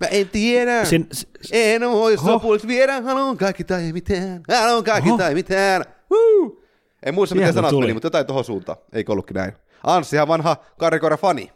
Mä 0.00 0.06
en 0.06 0.28
tiedä. 0.28 0.84
Sin, 0.84 1.08
En 1.52 1.90
voi 1.90 2.16
sopuiksi 2.18 2.68
viedä, 2.68 3.00
haluan 3.00 3.36
kaikki 3.36 3.64
tai 3.64 3.92
mitään. 3.92 4.42
Haluan 4.60 4.84
kaikki 4.84 5.08
Oho. 5.10 5.18
tai 5.18 5.34
mitään. 5.34 5.84
Woo! 6.10 6.56
En 7.02 7.14
muista, 7.14 7.34
miten 7.34 7.46
Sieltä 7.46 7.58
sanat 7.58 7.70
tuli. 7.70 7.84
meni, 7.86 7.92
mutta 7.92 8.06
jotain 8.06 8.26
tuohon 8.26 8.44
suuntaan. 8.44 8.78
Eikö 8.92 9.12
ollutkin 9.12 9.34
näin? 9.34 9.52
Anssihan 9.84 10.28
vanha 10.28 10.56
karikoira 10.78 11.16
fani. 11.16 11.50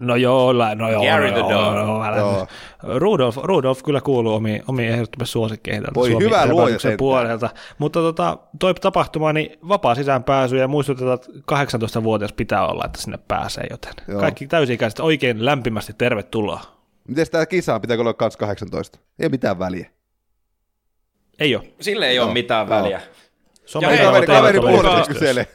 No 0.00 0.16
joo, 0.16 0.52
no 0.52 0.90
joo, 0.90 1.04
Gary 1.04 1.30
no 1.30 1.42
the 1.42 1.52
joo, 1.52 1.74
Dog. 1.74 1.86
no, 1.86 2.04
älä- 2.04 2.16
Joo. 2.16 2.46
Rudolf, 2.82 3.36
Rudolf 3.36 3.82
kyllä 3.82 4.00
kuuluu 4.00 4.34
omiin, 4.34 4.62
omiin 4.68 4.88
ehdottomasti 4.88 5.32
suosikkeihin 5.32 5.82
tältä 5.82 5.94
Voi 5.94 6.10
Suomi 6.10 6.24
hyvä 6.24 6.46
luoja 6.46 6.78
puolelta. 6.98 7.50
Mutta 7.78 8.00
tota, 8.00 8.38
toi 8.58 8.74
tapahtuma, 8.74 9.32
niin 9.32 9.58
vapaa 9.68 9.94
sisäänpääsy 9.94 10.56
ja 10.56 10.68
muistutetaan, 10.68 11.14
että 11.14 11.76
18-vuotias 11.98 12.32
pitää 12.32 12.66
olla, 12.66 12.84
että 12.84 13.00
sinne 13.00 13.18
pääsee, 13.28 13.64
joten 13.70 13.92
Joo. 14.08 14.20
kaikki 14.20 14.46
täysi-ikäiset 14.46 15.00
oikein 15.00 15.44
lämpimästi 15.44 15.92
tervetuloa. 15.98 16.60
Miten 17.08 17.26
tämä 17.30 17.46
kisa 17.46 17.80
pitääkö 17.80 18.00
olla 18.00 18.14
kans 18.14 18.36
18? 18.36 18.98
Ei 19.18 19.28
mitään 19.28 19.58
väliä. 19.58 19.90
Ei 21.38 21.56
ole. 21.56 21.64
Sille 21.80 22.06
ei 22.08 22.18
ole 22.18 22.32
mitään 22.32 22.68
joo. 22.68 22.76
väliä. 22.78 23.00
Some- 23.70 23.86
hei, 23.86 23.98
Kaveri, 23.98 24.26
kaveri 24.26 24.58
yhteistyössä. 24.58 25.12
kyselee. 25.12 25.46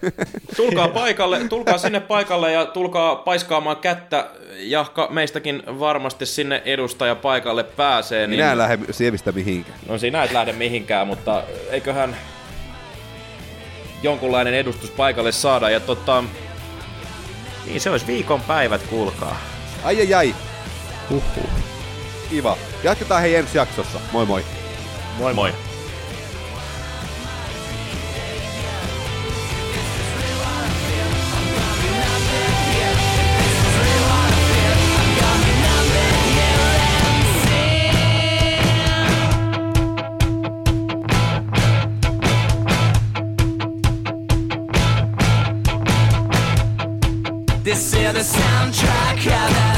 Tulkaa 0.56 0.88
paikalle, 0.88 1.40
tulkaa 1.50 1.78
sinne 1.78 2.00
paikalle 2.00 2.52
ja 2.52 2.66
tulkaa 2.66 3.16
paiskaamaan 3.16 3.78
kättä. 3.78 4.28
Jahka 4.58 5.08
meistäkin 5.12 5.64
varmasti 5.80 6.26
sinne 6.26 6.62
edustaja 6.66 7.16
paikalle 7.16 7.64
pääsee. 7.64 8.28
Niin... 8.28 8.40
Minä 8.40 8.52
en 8.52 8.58
lähde 8.58 8.80
sievistä 8.92 9.32
mihinkään. 9.32 9.78
No 9.88 9.98
sinä 9.98 10.24
et 10.24 10.32
lähde 10.32 10.54
mihinkään, 10.54 11.08
mutta 11.08 11.44
eiköhän 11.70 12.18
jonkunlainen 14.04 14.54
edustus 14.54 14.90
paikalle 14.90 15.32
saada. 15.32 15.70
Ja 15.70 15.80
tota, 15.80 16.24
niin 17.66 17.82
se 17.82 17.90
olisi 17.90 18.08
viikon 18.08 18.42
päivät, 18.42 18.82
kuulkaa. 18.90 19.42
Ai 19.84 20.00
ai 20.00 20.14
ai. 20.14 20.36
Uhuh. 21.12 21.50
Kiva. 22.30 22.58
Jatketaan 22.84 23.22
hei 23.22 23.36
ensi 23.36 23.58
jaksossa. 23.58 24.00
Moi 24.12 24.26
moi. 24.26 24.44
Moi 25.18 25.34
moi. 25.34 25.52
This 47.76 47.94
is 47.94 48.14
the 48.14 48.40
soundtrack 48.40 49.18
of 49.18 49.50
the 49.54 49.75